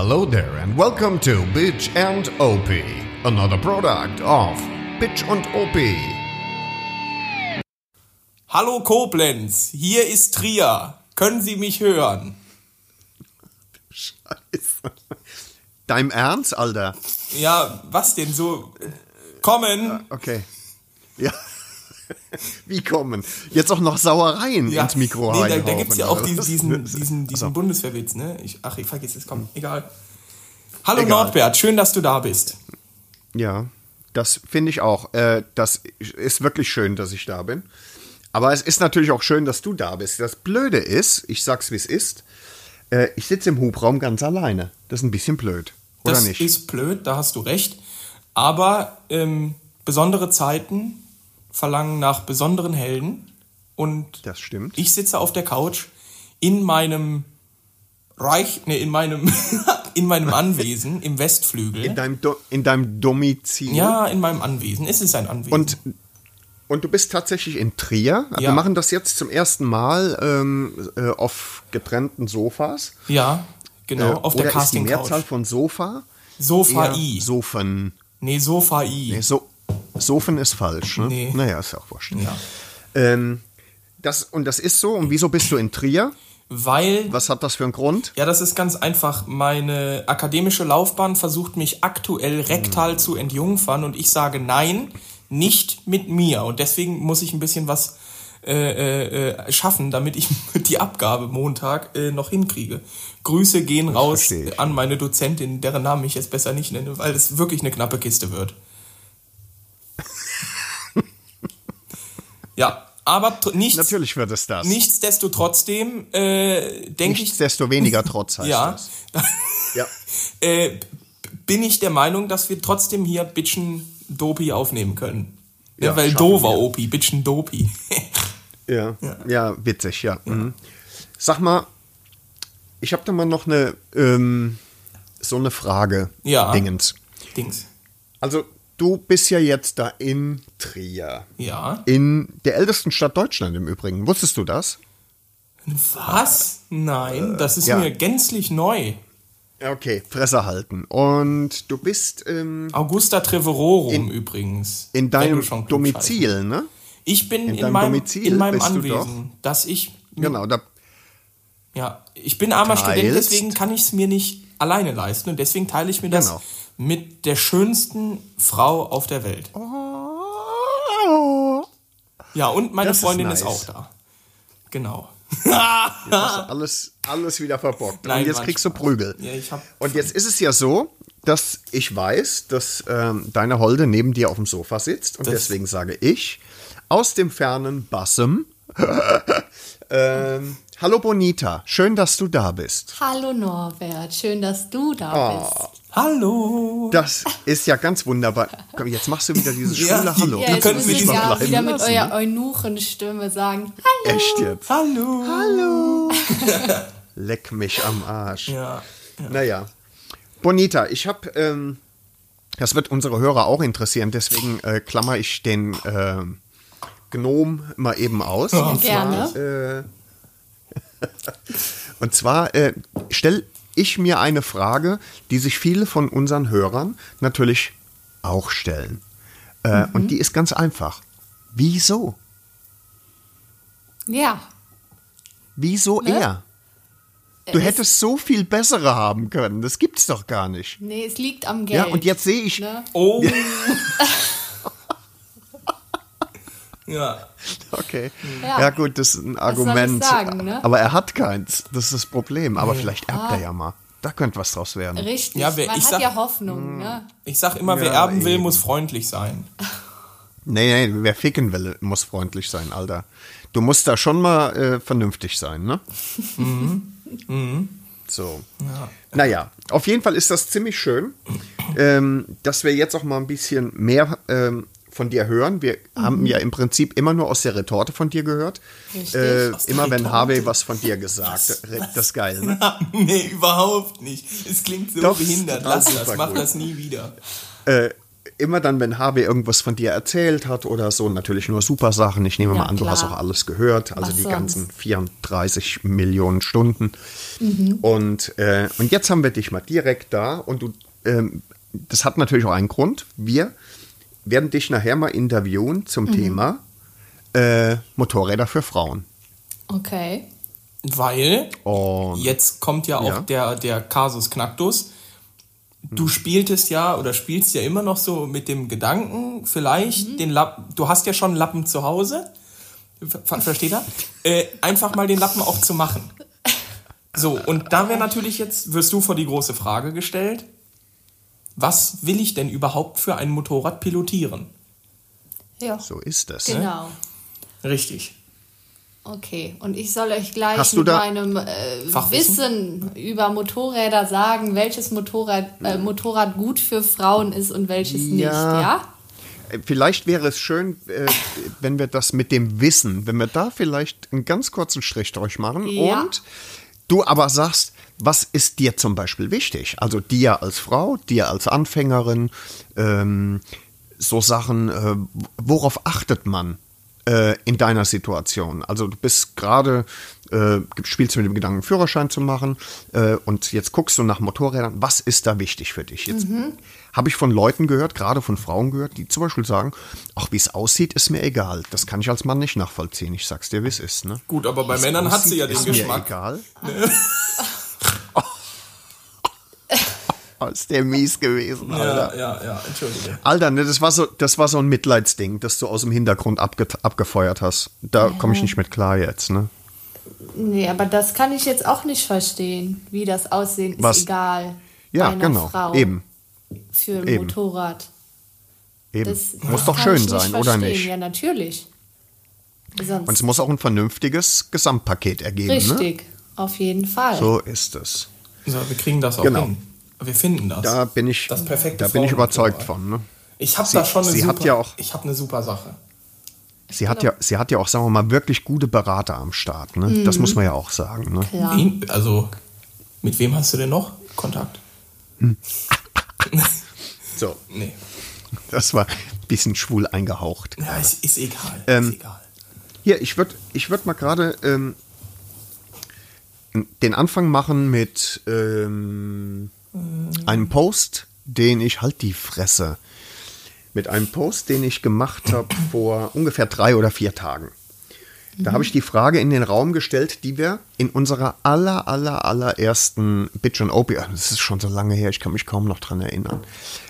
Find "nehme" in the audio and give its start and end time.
292.38-292.54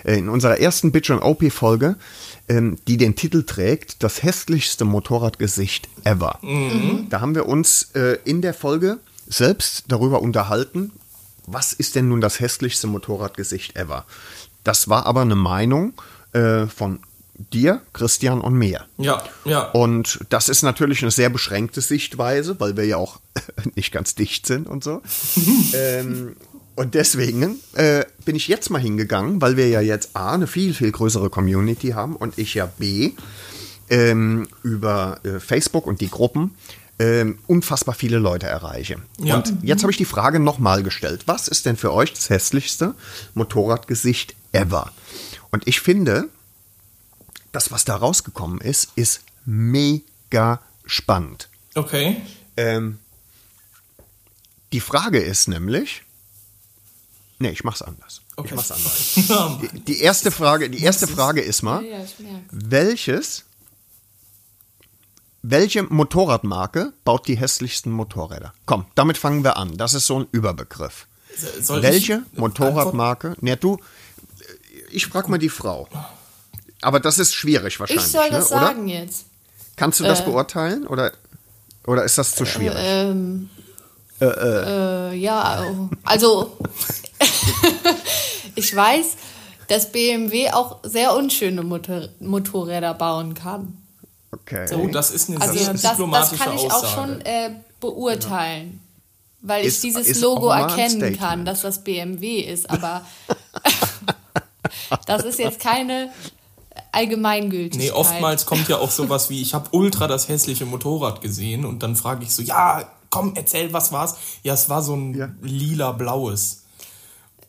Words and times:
äh, 0.05 0.19
in 0.19 0.29
unserer 0.29 0.59
ersten 0.59 0.93
Bitch 0.93 1.11
and 1.11 1.23
OP 1.23 1.51
Folge, 1.51 1.97
ähm, 2.49 2.77
die 2.87 2.99
den 2.99 3.17
Titel 3.17 3.45
trägt, 3.45 4.03
das 4.03 4.23
hässlichste 4.23 4.85
Motorradgesicht 4.85 5.89
ever. 6.05 6.39
Da 7.09 7.23
haben 7.23 7.35
wir 7.35 7.47
uns 7.47 7.93
äh, 7.95 8.19
in 8.25 8.43
der 8.43 8.53
Folge 8.53 8.99
selbst 9.27 9.85
darüber 9.89 10.21
unterhalten, 10.21 10.93
was 11.47 11.73
ist 11.73 11.95
denn 11.95 12.09
nun 12.11 12.21
das 12.21 12.41
hässlichste 12.41 12.89
Motorradgesicht 12.89 13.75
ever? 13.77 14.05
Das 14.65 14.89
war 14.89 15.07
aber 15.07 15.23
eine 15.23 15.37
Meinung 15.37 15.95
äh, 16.33 16.67
von 16.67 17.01
dir, 17.39 17.81
Christian 17.93 18.41
und 18.41 18.55
mir. 18.55 18.85
Ja, 18.99 19.23
ja. 19.45 19.71
Und 19.71 20.21
das 20.29 20.49
ist 20.49 20.63
natürlich 20.63 21.03
eine 21.03 21.11
sehr 21.11 21.31
beschränkte 21.31 21.81
Sichtweise, 21.81 22.59
weil 22.59 22.77
wir 22.77 22.85
ja 22.85 22.97
auch 22.97 23.21
nicht 23.75 23.93
ganz 23.93 24.15
dicht 24.15 24.47
sind 24.47 24.67
und 24.67 24.85
so. 24.85 25.03
ähm, 25.75 26.37
und 26.75 26.95
deswegen 26.95 27.59
äh, 27.75 28.05
bin 28.25 28.37
ich 28.37 28.49
jetzt 28.49 28.71
mal 28.71 28.81
hingegangen, 28.81 29.41
weil 29.41 29.57
wir 29.57 29.69
ja 29.69 29.81
jetzt 29.81 30.11
A, 30.15 30.35
eine 30.35 30.47
viel, 30.47 30.75
viel 30.75 30.93
größere 30.93 31.31
Community 31.31 31.89
haben 31.89 32.15
und 32.15 32.39
ich 32.39 32.55
ja 32.55 32.67
B, 32.67 33.13
ähm, 33.91 34.49
über 34.63 35.19
äh, 35.25 35.41
Facebook 35.41 35.87
und 35.87 36.01
die 36.01 36.11
Gruppen 36.11 36.55
ähm, 36.99 37.39
unfassbar 37.47 37.95
viele 37.95 38.19
Leute 38.19 38.47
erreiche. 38.47 38.97
Ja. 39.19 39.37
Und 39.37 39.55
jetzt 39.63 39.83
habe 39.83 39.93
ich 39.93 39.97
die 39.97 40.05
Frage 40.05 40.41
nochmal 40.41 40.83
gestellt. 40.83 41.23
Was 41.27 41.49
ist 41.49 41.67
denn 41.67 41.77
für 41.77 41.93
euch 41.93 42.13
das 42.13 42.29
hässlichste 42.31 42.95
Motorradgesicht 43.35 44.35
ever? 44.53 44.93
Und 45.51 45.67
ich 45.67 45.81
finde, 45.81 46.29
das, 47.53 47.71
was 47.71 47.85
da 47.85 47.97
rausgekommen 47.97 48.61
ist, 48.61 48.91
ist 48.97 49.21
mega 49.45 50.61
spannend. 50.87 51.49
Okay. 51.75 52.21
Ähm, 52.57 52.99
die 54.73 54.81
Frage 54.81 55.19
ist 55.19 55.49
nämlich. 55.49 56.03
Nee, 57.39 57.51
ich 57.51 57.65
mach's 57.65 57.83
anders. 57.83 58.21
Okay. 58.37 58.49
Ich 58.51 58.55
mach's 58.55 58.73
anders. 58.73 59.15
Die, 59.63 59.81
die 59.81 60.01
erste 60.01 60.31
Frage, 60.31 60.69
die 60.71 60.83
erste 60.83 61.07
Frage 61.07 61.41
ist 61.41 61.63
mal, 61.63 61.85
welches, 62.51 63.45
welche 65.43 65.85
Motorradmarke 65.85 66.93
baut 67.05 67.29
die 67.29 67.37
hässlichsten 67.37 67.93
Motorräder? 67.93 68.53
Komm, 68.67 68.87
damit 68.95 69.19
fangen 69.19 69.45
wir 69.45 69.57
an. 69.57 69.77
Das 69.77 69.95
ist 69.95 70.07
so 70.07 70.21
ein 70.21 70.27
Überbegriff. 70.33 71.07
Soll 71.61 71.83
Welche 71.83 72.25
ich 72.33 72.39
Motorradmarke? 72.39 73.37
Ne, 73.41 73.57
du, 73.57 73.79
ich 74.91 75.07
frag 75.07 75.29
mal 75.29 75.39
die 75.39 75.49
Frau. 75.49 75.89
Aber 76.83 77.01
das 77.01 77.19
ist 77.19 77.35
schwierig 77.35 77.79
wahrscheinlich, 77.81 78.05
Ich 78.07 78.13
soll 78.13 78.27
ne? 78.31 78.37
das 78.39 78.51
oder? 78.53 78.61
sagen 78.61 78.89
jetzt. 78.89 79.27
Kannst 79.77 80.01
du 80.01 80.05
das 80.05 80.25
beurteilen 80.25 80.87
oder, 80.87 81.13
oder 81.87 82.05
ist 82.05 82.19
das 82.19 82.35
zu 82.35 82.45
schwierig? 82.47 82.79
Ähm, 82.81 83.49
äh, 84.21 85.15
ja, 85.17 85.65
also 86.05 86.57
ich 88.55 88.75
weiß, 88.75 89.17
dass 89.69 89.93
BMW 89.93 90.51
auch 90.51 90.79
sehr 90.83 91.15
unschöne 91.15 91.63
Motor 91.63 92.09
Motorräder 92.21 92.95
bauen 92.95 93.35
kann. 93.35 93.77
okay. 94.33 94.67
Oh, 94.75 94.89
das 94.89 95.11
ist 95.11 95.29
eine 95.29 95.41
Also 95.41 95.55
sehr 95.55 95.73
das, 95.73 95.83
das 95.83 95.91
diplomatische 95.93 96.43
kann 96.43 96.55
ich 96.57 96.63
Aussage. 96.65 96.87
auch 96.87 96.95
schon 96.95 97.21
äh, 97.23 97.51
beurteilen. 97.81 98.81
Weil 99.41 99.65
Ist- 99.65 99.85
ich 99.85 99.93
dieses 99.95 100.21
Logo 100.21 100.49
erkennen 100.49 101.17
kann, 101.17 101.45
dass 101.45 101.61
das 101.61 101.85
BMW 101.85 102.41
ist, 102.41 102.69
aber 102.69 103.07
das 105.07 105.23
ist 105.25 105.39
jetzt 105.39 105.61
keine 105.61 106.11
Allgemeingültigkeit. 106.99 107.91
Nee, 107.91 107.91
oftmals 107.93 108.47
kommt 108.47 108.69
ja 108.69 108.77
auch 108.79 108.91
sowas 108.91 109.31
wie, 109.31 109.41
ich 109.43 109.55
habe 109.55 109.69
ultra 109.73 110.07
das 110.07 110.29
hässliche 110.29 110.65
Motorrad 110.67 111.21
gesehen 111.21 111.65
und 111.65 111.83
dann 111.83 111.97
frage 111.97 112.25
ich 112.25 112.33
so, 112.33 112.43
ja, 112.43 112.85
komm, 113.11 113.33
erzähl, 113.37 113.73
was 113.73 113.93
war's? 113.93 114.17
Ja, 114.43 114.55
es 114.55 114.69
war 114.69 114.83
so 114.83 114.95
ein 114.95 115.15
Ja. 115.15 115.29
lila-blaues. 115.43 116.63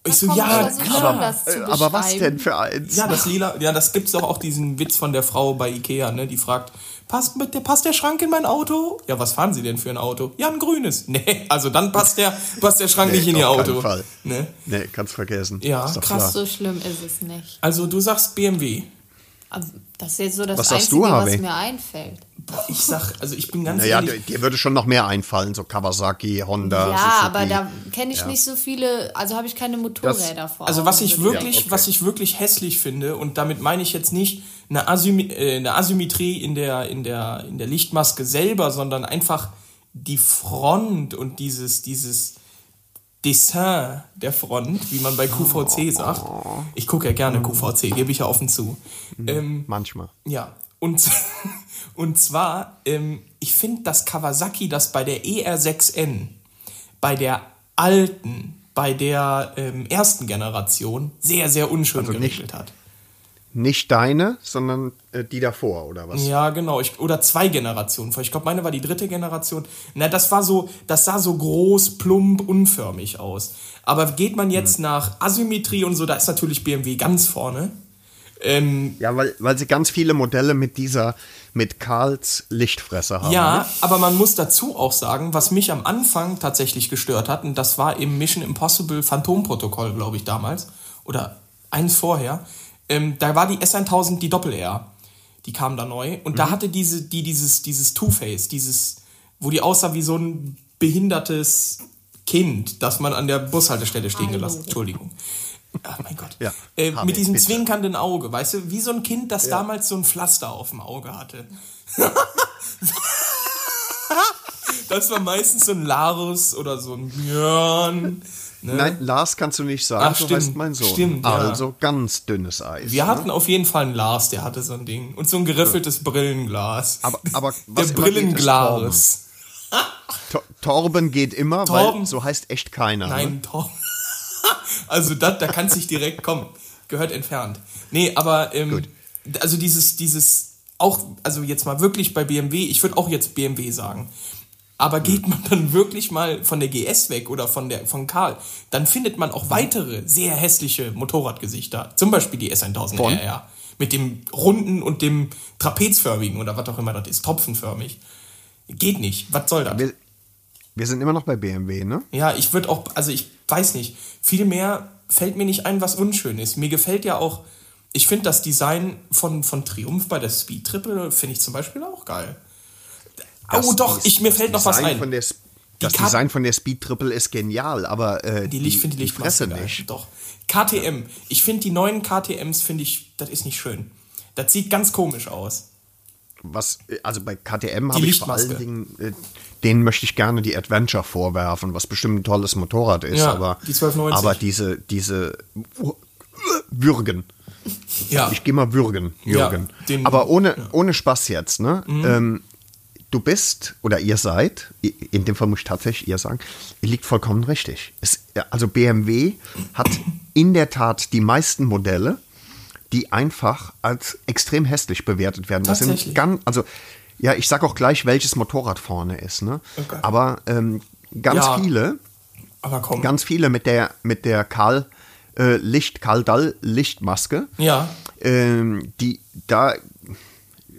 Ich 0.05 0.15
so, 0.15 0.27
ja, 0.33 0.45
versuch 0.69 0.83
klar. 0.83 1.35
schon, 1.45 1.61
Äh, 1.61 1.65
aber 1.65 1.91
was 1.91 2.15
denn 2.17 2.39
für 2.39 2.57
eins? 2.57 2.95
Ja, 2.95 3.05
das 3.07 3.25
lila, 3.25 3.55
ja, 3.59 3.73
das 3.73 3.91
gibt's 3.91 4.13
doch 4.13 4.23
auch 4.23 4.37
diesen 4.37 4.79
Witz 4.79 4.95
von 4.95 5.11
der 5.11 5.23
Frau 5.23 5.53
bei 5.55 5.69
Ikea, 5.69 6.11
ne, 6.13 6.25
die 6.25 6.37
fragt, 6.37 6.71
passt 7.09 7.35
mit 7.35 7.53
der, 7.53 7.59
passt 7.59 7.83
der 7.83 7.91
Schrank 7.91 8.21
in 8.21 8.29
mein 8.29 8.45
Auto? 8.45 9.01
Ja, 9.07 9.19
was 9.19 9.33
fahren 9.33 9.53
Sie 9.53 9.61
denn 9.61 9.77
für 9.77 9.89
ein 9.89 9.97
Auto? 9.97 10.31
Ja, 10.37 10.47
ein 10.49 10.57
grünes. 10.57 11.03
Nee, 11.07 11.45
also 11.49 11.69
dann 11.69 11.91
passt 11.91 12.17
der, 12.17 12.31
passt 12.61 12.79
der 12.79 12.87
Schrank 12.87 13.11
nicht 13.11 13.27
in 13.27 13.35
Ihr 13.35 13.49
auf 13.49 13.57
keinen 13.57 13.71
Auto. 13.71 13.81
Fall. 13.81 14.03
Ne? 14.23 14.47
Nee, 14.65 14.87
kannst 14.91 15.13
vergessen. 15.13 15.59
Ja, 15.63 15.81
krass. 15.85 15.99
klar. 15.99 16.31
So 16.31 16.45
schlimm 16.45 16.77
ist 16.77 17.03
es 17.05 17.21
nicht. 17.21 17.57
Also 17.59 17.85
du 17.85 17.99
sagst 17.99 18.35
BMW. 18.35 18.83
Das 19.97 20.11
ist 20.11 20.19
jetzt 20.19 20.35
so 20.35 20.45
das 20.45 20.59
Was 20.59 20.69
sagst 20.69 20.83
Einzige, 20.93 20.95
du, 20.97 21.01
was 21.03 21.11
Harvey? 21.11 21.37
mir 21.39 21.53
einfällt. 21.53 22.19
Boah, 22.37 22.63
Ich 22.67 22.77
sag, 22.81 23.13
also 23.19 23.35
ich 23.35 23.49
bin 23.51 23.63
ganz 23.65 23.81
Naja, 23.81 23.95
ehrlich. 24.01 24.25
dir 24.25 24.41
würde 24.41 24.57
schon 24.57 24.73
noch 24.73 24.85
mehr 24.85 25.07
einfallen, 25.07 25.53
so 25.55 25.63
Kawasaki, 25.63 26.43
Honda. 26.45 26.91
ja, 26.91 26.97
Suzuki. 26.97 27.25
aber 27.25 27.45
da 27.47 27.71
kenne 27.91 28.13
ich 28.13 28.25
nicht 28.25 28.43
so 28.43 28.55
viele, 28.55 29.15
also 29.15 29.35
habe 29.35 29.47
ich 29.47 29.55
keine 29.55 29.77
Motorräder 29.77 30.47
vor. 30.49 30.67
Also 30.67 30.85
was 30.85 31.01
ich 31.01 31.19
wirklich, 31.21 31.55
Ja, 31.55 31.61
okay. 31.61 31.71
was 31.71 31.87
ich 31.87 32.03
wirklich 32.05 32.39
hässlich 32.39 32.77
finde, 32.79 33.17
und 33.17 33.37
damit 33.39 33.59
meine 33.59 33.81
ich 33.81 33.91
jetzt 33.93 34.13
nicht 34.13 34.43
eine, 34.69 34.87
Asymmet 34.87 35.31
äh, 35.33 35.55
eine 35.57 35.75
Asymmetrie 35.75 36.37
in 36.41 36.53
der, 36.53 36.87
in, 36.89 37.03
der, 37.03 37.45
in 37.49 37.57
der 37.57 37.67
Lichtmaske 37.67 38.25
selber, 38.25 38.69
sondern 38.71 39.03
einfach 39.03 39.49
die 39.93 40.17
Front 40.19 41.15
und 41.15 41.39
dieses, 41.39 41.81
dieses 41.81 42.35
Dessin 43.25 44.01
der 44.15 44.31
Front, 44.31 44.91
wie 44.91 44.99
man 44.99 45.17
bei 45.17 45.27
QVC 45.27 45.91
sagt. 45.93 46.21
Ich 46.75 46.87
gucke 46.87 47.07
ja 47.07 47.13
gerne 47.13 47.41
QVC, 47.41 47.93
gebe 47.93 48.11
ich 48.11 48.19
ja 48.19 48.25
offen 48.25 48.47
zu. 48.47 48.77
Ähm, 49.25 49.65
Manchmal. 49.67 50.09
ja, 50.25 50.55
und, 50.79 51.09
und 51.95 52.17
zwar, 52.17 52.77
ähm, 52.85 53.21
ich 53.39 53.53
finde, 53.53 53.83
dass 53.83 54.05
Kawasaki 54.05 54.69
das 54.69 54.91
bei 54.91 55.03
der 55.03 55.23
ER6N, 55.23 56.27
bei 57.01 57.15
der 57.15 57.41
alten, 57.75 58.55
bei 58.73 58.93
der 58.93 59.53
ähm, 59.57 59.85
ersten 59.87 60.25
Generation 60.25 61.11
sehr, 61.19 61.49
sehr 61.49 61.69
unschön 61.69 62.01
Also 62.01 62.13
geregelt 62.13 62.53
hat. 62.53 62.71
Nicht 63.51 63.89
deine, 63.91 64.37
sondern 64.41 64.91
äh, 65.11 65.23
die 65.23 65.39
davor, 65.39 65.87
oder 65.87 66.07
was? 66.07 66.25
Ja, 66.27 66.51
genau. 66.51 66.81
Ich, 66.81 66.99
oder 66.99 67.19
zwei 67.21 67.47
Generationen 67.47 68.11
vor. 68.11 68.21
Ich 68.21 68.29
glaube, 68.31 68.45
meine 68.45 68.63
war 68.63 68.69
die 68.69 68.81
dritte 68.81 69.07
Generation. 69.07 69.65
Na, 69.95 70.07
das 70.07 70.31
war 70.31 70.43
so, 70.43 70.69
das 70.85 71.05
sah 71.05 71.17
so 71.17 71.33
groß, 71.35 71.97
plump, 71.97 72.47
unförmig 72.47 73.19
aus. 73.19 73.55
Aber 73.83 74.05
geht 74.11 74.35
man 74.35 74.51
jetzt 74.51 74.77
Hm. 74.77 74.83
nach 74.83 75.19
Asymmetrie 75.19 75.83
und 75.83 75.95
so, 75.95 76.05
da 76.05 76.13
ist 76.13 76.27
natürlich 76.27 76.63
BMW 76.63 76.95
ganz 76.95 77.25
vorne. 77.25 77.71
Ähm, 78.41 78.95
Ja, 78.99 79.15
weil, 79.15 79.33
weil 79.39 79.57
sie 79.57 79.65
ganz 79.65 79.89
viele 79.89 80.13
Modelle 80.13 80.53
mit 80.53 80.77
dieser, 80.77 81.15
mit 81.53 81.79
Karls 81.79 82.45
Lichtfresse 82.49 83.21
haben. 83.21 83.31
Ja, 83.31 83.57
ne? 83.57 83.65
aber 83.81 83.97
man 83.97 84.15
muss 84.15 84.35
dazu 84.35 84.77
auch 84.77 84.91
sagen, 84.91 85.33
was 85.33 85.49
mich 85.49 85.71
am 85.71 85.85
Anfang 85.85 86.39
tatsächlich 86.39 86.89
gestört 86.89 87.27
hat, 87.27 87.43
und 87.43 87.57
das 87.57 87.77
war 87.79 87.97
im 87.97 88.17
Mission 88.19 88.43
Impossible 88.43 89.01
Phantom-Protokoll, 89.01 89.93
glaube 89.93 90.17
ich, 90.17 90.23
damals, 90.23 90.67
oder 91.03 91.37
eins 91.71 91.97
vorher, 91.97 92.45
ähm, 92.89 93.17
da 93.19 93.35
war 93.35 93.47
die 93.47 93.57
S1000 93.57 94.19
die 94.19 94.29
Doppel-R. 94.29 94.91
Die 95.45 95.53
kam 95.53 95.77
da 95.77 95.85
neu. 95.85 96.19
Und 96.23 96.33
Mhm. 96.33 96.37
da 96.37 96.49
hatte 96.49 96.69
diese, 96.69 97.03
die 97.03 97.23
dieses, 97.23 97.61
dieses 97.61 97.93
Two-Face, 97.93 98.47
dieses, 98.49 98.97
wo 99.39 99.49
die 99.49 99.61
aussah 99.61 99.93
wie 99.93 100.01
so 100.01 100.17
ein 100.17 100.57
behindertes 100.79 101.79
Kind, 102.27 102.83
das 102.83 102.99
man 102.99 103.13
an 103.13 103.27
der 103.27 103.39
Bushaltestelle 103.39 104.09
stehen 104.09 104.31
gelassen. 104.31 104.63
Entschuldigung. 104.63 105.11
Ach 105.83 105.99
mein 106.03 106.15
Gott. 106.17 106.35
Ja, 106.39 106.51
äh, 106.77 106.91
mit 107.05 107.15
diesem 107.17 107.33
bitte. 107.33 107.45
zwinkernden 107.45 107.95
Auge, 107.95 108.31
weißt 108.31 108.55
du, 108.55 108.71
wie 108.71 108.79
so 108.81 108.91
ein 108.91 109.03
Kind, 109.03 109.31
das 109.31 109.49
damals 109.49 109.87
so 109.87 109.95
ein 109.95 110.03
Pflaster 110.03 110.51
auf 110.51 110.71
dem 110.71 110.81
Auge 110.81 111.17
hatte. 111.17 111.47
Das 114.89 115.09
war 115.11 115.19
meistens 115.19 115.65
so 115.65 115.71
ein 115.73 115.85
Larus 115.85 116.55
oder 116.55 116.79
so 116.79 116.95
ein 116.95 117.09
Björn. 117.09 118.21
Ne? 118.61 118.73
Nein, 118.73 118.97
Lars 118.99 119.37
kannst 119.37 119.57
du 119.59 119.63
nicht 119.63 119.85
sagen, 119.87 120.05
Ach, 120.11 120.15
so 120.17 120.25
stimmt, 120.25 120.41
heißt 120.41 120.55
mein 120.55 120.73
Sohn. 120.73 120.89
stimmt, 120.89 121.25
ja. 121.25 121.33
Also 121.33 121.73
ganz 121.79 122.25
dünnes 122.25 122.61
Eis. 122.61 122.91
Wir 122.91 123.05
ne? 123.05 123.09
hatten 123.09 123.29
auf 123.31 123.47
jeden 123.47 123.65
Fall 123.65 123.83
einen 123.83 123.95
Lars, 123.95 124.29
der 124.29 124.43
hatte 124.43 124.61
so 124.61 124.73
ein 124.73 124.85
Ding. 124.85 125.13
Und 125.15 125.29
so 125.29 125.37
ein 125.37 125.45
geriffeltes 125.45 126.03
Brillenglas. 126.03 126.99
Aber, 127.01 127.19
aber 127.33 127.53
der 127.67 127.83
Brillenglas. 127.85 129.27
Torben. 129.69 129.85
Tor- 130.31 130.43
Torben 130.61 131.11
geht 131.11 131.33
immer, 131.33 131.65
Torben. 131.65 132.01
weil 132.01 132.05
so 132.05 132.23
heißt 132.23 132.49
echt 132.49 132.71
keiner. 132.71 133.07
Ne? 133.07 133.13
Nein, 133.13 133.41
Tom. 133.41 133.69
also 134.87 135.15
das, 135.15 135.39
da 135.39 135.47
kannst 135.47 135.75
dich 135.75 135.87
direkt 135.87 136.23
kommen. 136.23 136.45
Gehört 136.89 137.11
entfernt. 137.11 137.59
Nee, 137.91 138.13
aber 138.15 138.53
ähm, 138.55 138.83
also 139.39 139.57
dieses, 139.57 139.95
dieses, 139.95 140.55
auch, 140.77 140.99
also 141.23 141.43
jetzt 141.43 141.65
mal 141.65 141.79
wirklich 141.79 142.13
bei 142.13 142.23
BMW, 142.23 142.65
ich 142.65 142.81
würde 142.83 142.97
auch 142.97 143.09
jetzt 143.09 143.35
BMW 143.35 143.69
sagen. 143.71 144.09
Aber 144.79 145.01
geht 145.01 145.27
man 145.27 145.43
dann 145.49 145.73
wirklich 145.73 146.09
mal 146.09 146.43
von 146.43 146.61
der 146.61 146.69
GS 146.69 147.09
weg 147.09 147.29
oder 147.29 147.47
von 147.49 147.67
der 147.67 147.85
von 147.85 148.07
Karl, 148.07 148.37
dann 148.71 148.87
findet 148.87 149.17
man 149.17 149.29
auch 149.31 149.49
weitere 149.49 150.07
sehr 150.07 150.33
hässliche 150.33 150.91
Motorradgesichter. 150.93 151.91
Zum 151.97 152.11
Beispiel 152.11 152.39
die 152.39 152.51
S1000 152.53 152.95
Von? 152.95 153.13
RR. 153.13 153.47
Mit 153.77 153.91
dem 153.91 154.21
runden 154.33 154.81
und 154.81 155.01
dem 155.01 155.29
trapezförmigen 155.59 156.39
oder 156.39 156.55
was 156.55 156.67
auch 156.69 156.79
immer 156.79 156.93
das 156.93 157.09
ist, 157.09 157.25
topfenförmig. 157.25 157.99
Geht 158.69 158.99
nicht. 158.99 159.27
Was 159.33 159.49
soll 159.49 159.65
das? 159.65 159.77
Wir, 159.77 159.93
wir 160.75 160.87
sind 160.87 161.01
immer 161.01 161.13
noch 161.13 161.23
bei 161.23 161.35
BMW, 161.35 161.83
ne? 161.83 162.01
Ja, 162.11 162.33
ich 162.35 162.53
würde 162.53 162.69
auch, 162.69 162.85
also 162.95 163.11
ich 163.11 163.29
weiß 163.49 163.75
nicht, 163.75 163.97
viel 164.21 164.45
mehr 164.45 164.89
fällt 165.09 165.35
mir 165.35 165.45
nicht 165.45 165.65
ein, 165.65 165.81
was 165.81 165.95
unschön 165.95 166.39
ist. 166.39 166.55
Mir 166.55 166.69
gefällt 166.69 167.03
ja 167.03 167.17
auch, 167.17 167.43
ich 167.91 168.07
finde 168.07 168.23
das 168.23 168.41
Design 168.43 168.95
von, 169.11 169.43
von 169.43 169.65
Triumph 169.65 170.07
bei 170.07 170.19
der 170.19 170.29
Speed 170.29 170.65
Triple, 170.65 171.11
finde 171.11 171.33
ich 171.33 171.41
zum 171.41 171.53
Beispiel 171.53 171.83
auch 171.83 172.05
geil. 172.05 172.37
Das 173.51 173.67
oh 173.67 173.73
doch, 173.73 174.03
ich, 174.03 174.21
mir 174.21 174.29
das 174.29 174.37
fällt 174.37 174.51
noch 174.51 174.65
was 174.65 174.77
ein. 174.77 174.97
Von 174.99 175.11
der, 175.11 175.19
Sp- 175.25 175.41
das 175.79 175.93
Kap- 175.93 176.05
Design 176.07 176.29
von 176.29 176.43
der 176.43 176.53
Speed 176.53 176.81
Triple 176.81 177.13
ist 177.13 177.31
genial, 177.31 177.85
aber 177.85 178.23
äh, 178.23 178.47
die 178.49 178.59
Licht, 178.59 178.81
finde 178.81 178.97
die 178.97 179.07
Fresse 179.07 179.45
Lichtmaske 179.45 179.63
nicht. 179.63 179.89
Doch. 179.89 180.07
KTM, 180.47 181.03
ich 181.29 181.43
finde 181.43 181.61
die 181.61 181.71
neuen 181.71 182.01
KTMs, 182.01 182.61
finde 182.61 182.83
ich, 182.83 183.11
das 183.17 183.29
ist 183.29 183.45
nicht 183.45 183.59
schön. 183.59 183.91
Das 184.35 184.51
sieht 184.51 184.69
ganz 184.69 184.91
komisch 184.91 185.27
aus. 185.27 185.69
Was, 186.43 186.79
äh, 186.87 186.97
also 187.03 187.21
bei 187.21 187.35
KTM 187.35 187.91
habe 187.93 188.05
ich 188.05 188.19
vor 188.19 188.33
allen 188.33 188.57
Dingen, 188.57 188.95
äh, 188.99 189.11
denen 189.63 189.83
möchte 189.83 190.05
ich 190.05 190.15
gerne 190.15 190.41
die 190.41 190.55
Adventure 190.55 191.03
vorwerfen, 191.03 191.73
was 191.73 191.85
bestimmt 191.87 192.19
ein 192.19 192.23
tolles 192.23 192.55
Motorrad 192.55 193.03
ist, 193.03 193.19
Ja, 193.19 193.31
aber, 193.33 193.55
die 193.67 193.73
1290. 193.73 194.17
aber 194.17 194.35
diese, 194.35 194.77
diese 194.79 195.37
Würgen. 196.71 197.23
Ja. 198.09 198.29
Ich 198.31 198.43
gehe 198.43 198.53
mal 198.53 198.71
würgen, 198.73 199.13
Jürgen. 199.25 199.69
Ja, 199.81 199.85
den- 199.87 200.05
Aber 200.05 200.27
ohne, 200.29 200.55
ohne 200.71 200.93
Spaß 200.93 201.27
jetzt, 201.27 201.59
ne? 201.59 201.83
Mhm. 201.87 202.05
Ähm, 202.05 202.43
du 203.11 203.19
bist 203.19 203.75
oder 203.81 203.99
ihr 203.99 204.17
seid, 204.17 204.71
in 204.81 205.25
dem 205.25 205.35
Fall 205.35 205.47
muss 205.47 205.59
ich 205.59 205.65
tatsächlich 205.65 206.07
ihr 206.07 206.17
sagen, 206.17 206.39
ihr 206.81 206.89
liegt 206.89 207.05
vollkommen 207.05 207.43
richtig. 207.43 207.93
Es, 208.01 208.23
also 208.51 208.67
BMW 208.67 209.33
hat 209.73 209.89
in 210.33 210.53
der 210.53 210.69
Tat 210.69 211.11
die 211.13 211.21
meisten 211.21 211.65
Modelle, 211.65 212.19
die 212.93 213.11
einfach 213.11 213.73
als 213.81 214.19
extrem 214.25 214.65
hässlich 214.65 215.05
bewertet 215.05 215.49
werden. 215.49 215.63
Das 215.63 215.79
sind 215.79 216.13
ganz, 216.15 216.41
also 216.45 216.63
ja, 217.19 217.33
ich 217.33 217.47
sag 217.47 217.63
auch 217.63 217.75
gleich, 217.75 218.05
welches 218.05 218.35
Motorrad 218.35 218.79
vorne 218.79 219.17
ist, 219.19 219.41
ne? 219.41 219.59
Okay. 219.77 219.97
Aber 220.01 220.41
ähm, 220.45 220.81
ganz 221.21 221.45
Ja. 221.45 221.59
viele, 221.59 221.99
Aber 222.61 222.79
komm. 222.81 223.01
ganz 223.01 223.23
viele 223.23 223.49
mit 223.49 223.65
der 223.65 223.91
mit 224.03 224.23
der 224.25 224.43
Karl 224.43 224.85
äh, 225.37 225.57
Licht 225.57 226.01
Karl 226.01 226.23
Dall 226.23 226.55
Lichtmaske 226.61 227.47
ja. 227.57 227.89
ähm, 228.21 228.93
die 229.01 229.19
da 229.47 229.73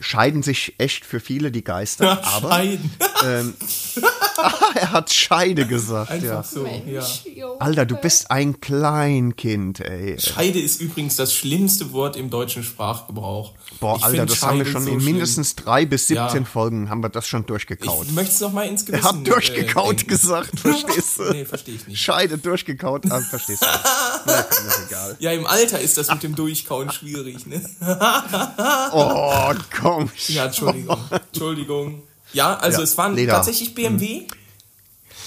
scheiden 0.01 0.43
sich 0.43 0.75
echt 0.79 1.05
für 1.05 1.21
viele 1.21 1.51
die 1.51 1.65
Geister. 1.65 2.25
aber 2.25 2.51
Scheiden. 2.51 2.91
er 4.75 4.93
hat 4.93 5.13
Scheide 5.13 5.67
gesagt. 5.67 6.11
Einfach 6.11 6.27
Ja. 6.29 6.43
so, 6.43 6.67
ja. 6.87 7.03
Junge. 7.35 7.61
Alter, 7.61 7.87
du 7.87 7.97
bist 7.97 8.31
ein 8.31 8.61
Kleinkind, 8.61 9.81
ey. 9.81 10.19
Scheide 10.19 10.59
ist 10.61 10.81
übrigens 10.81 11.17
das 11.17 11.35
schlimmste 11.35 11.93
Wort 11.93 12.17
im 12.17 12.31
deutschen 12.31 12.63
Sprachgebrauch. 12.63 13.53
Boah, 13.81 13.97
Ich 13.99 14.05
Alter, 14.05 14.27
das 14.27 14.43
haben 14.43 14.59
wir 14.59 14.65
Scheide 14.65 14.73
schon 14.73 14.85
so 14.85 14.91
in 14.91 15.01
schlimm. 15.01 15.13
mindestens 15.13 15.55
drei 15.57 15.85
bis 15.87 16.07
17 16.09 16.17
Ja. 16.43 16.45
Folgen 16.45 16.91
haben 16.91 17.03
wir 17.03 17.09
das 17.09 17.27
schon 17.27 17.47
durchgekaut. 17.47 18.07
Ich 18.07 18.13
möchte 18.13 18.33
es 18.35 18.41
noch 18.41 18.53
mal 18.53 18.67
ins 18.67 18.85
Gewissen. 18.85 19.05
Er 19.05 19.09
hat 19.09 19.27
durchgekaut 19.27 20.03
äh, 20.03 20.05
gesagt, 20.07 20.59
verstehst 20.61 21.19
du? 21.19 21.31
Nee, 21.33 21.45
verstehe 21.45 21.75
ich 21.77 21.87
nicht. 21.87 22.01
Scheide 22.01 22.39
durchgekaut, 22.39 23.11
ah, 23.11 23.21
verstehst 23.21 23.63
du. 23.63 23.67
Na, 24.27 24.41
ist 24.41 24.83
egal. 24.89 25.17
Ja, 25.21 25.33
im 25.33 25.47
Alter 25.47 25.81
ist 25.81 25.97
das 25.99 26.11
mit 26.11 26.23
dem 26.23 26.35
Durchkauen 26.35 26.91
schwierig, 26.91 27.47
ne? 27.47 27.63
Oh, 28.93 29.53
komm. 29.81 30.11
Ja, 30.29 30.47
Entschuldigung. 30.47 30.99
Entschuldigung. 31.33 32.03
Ja, 32.33 32.57
also 32.57 32.79
Ja, 32.79 32.85
es 32.85 32.99
waren 32.99 33.15
Leder. 33.15 33.33
Mhm. 33.33 33.37
tatsächlich 33.37 33.75
BMW. 33.75 34.23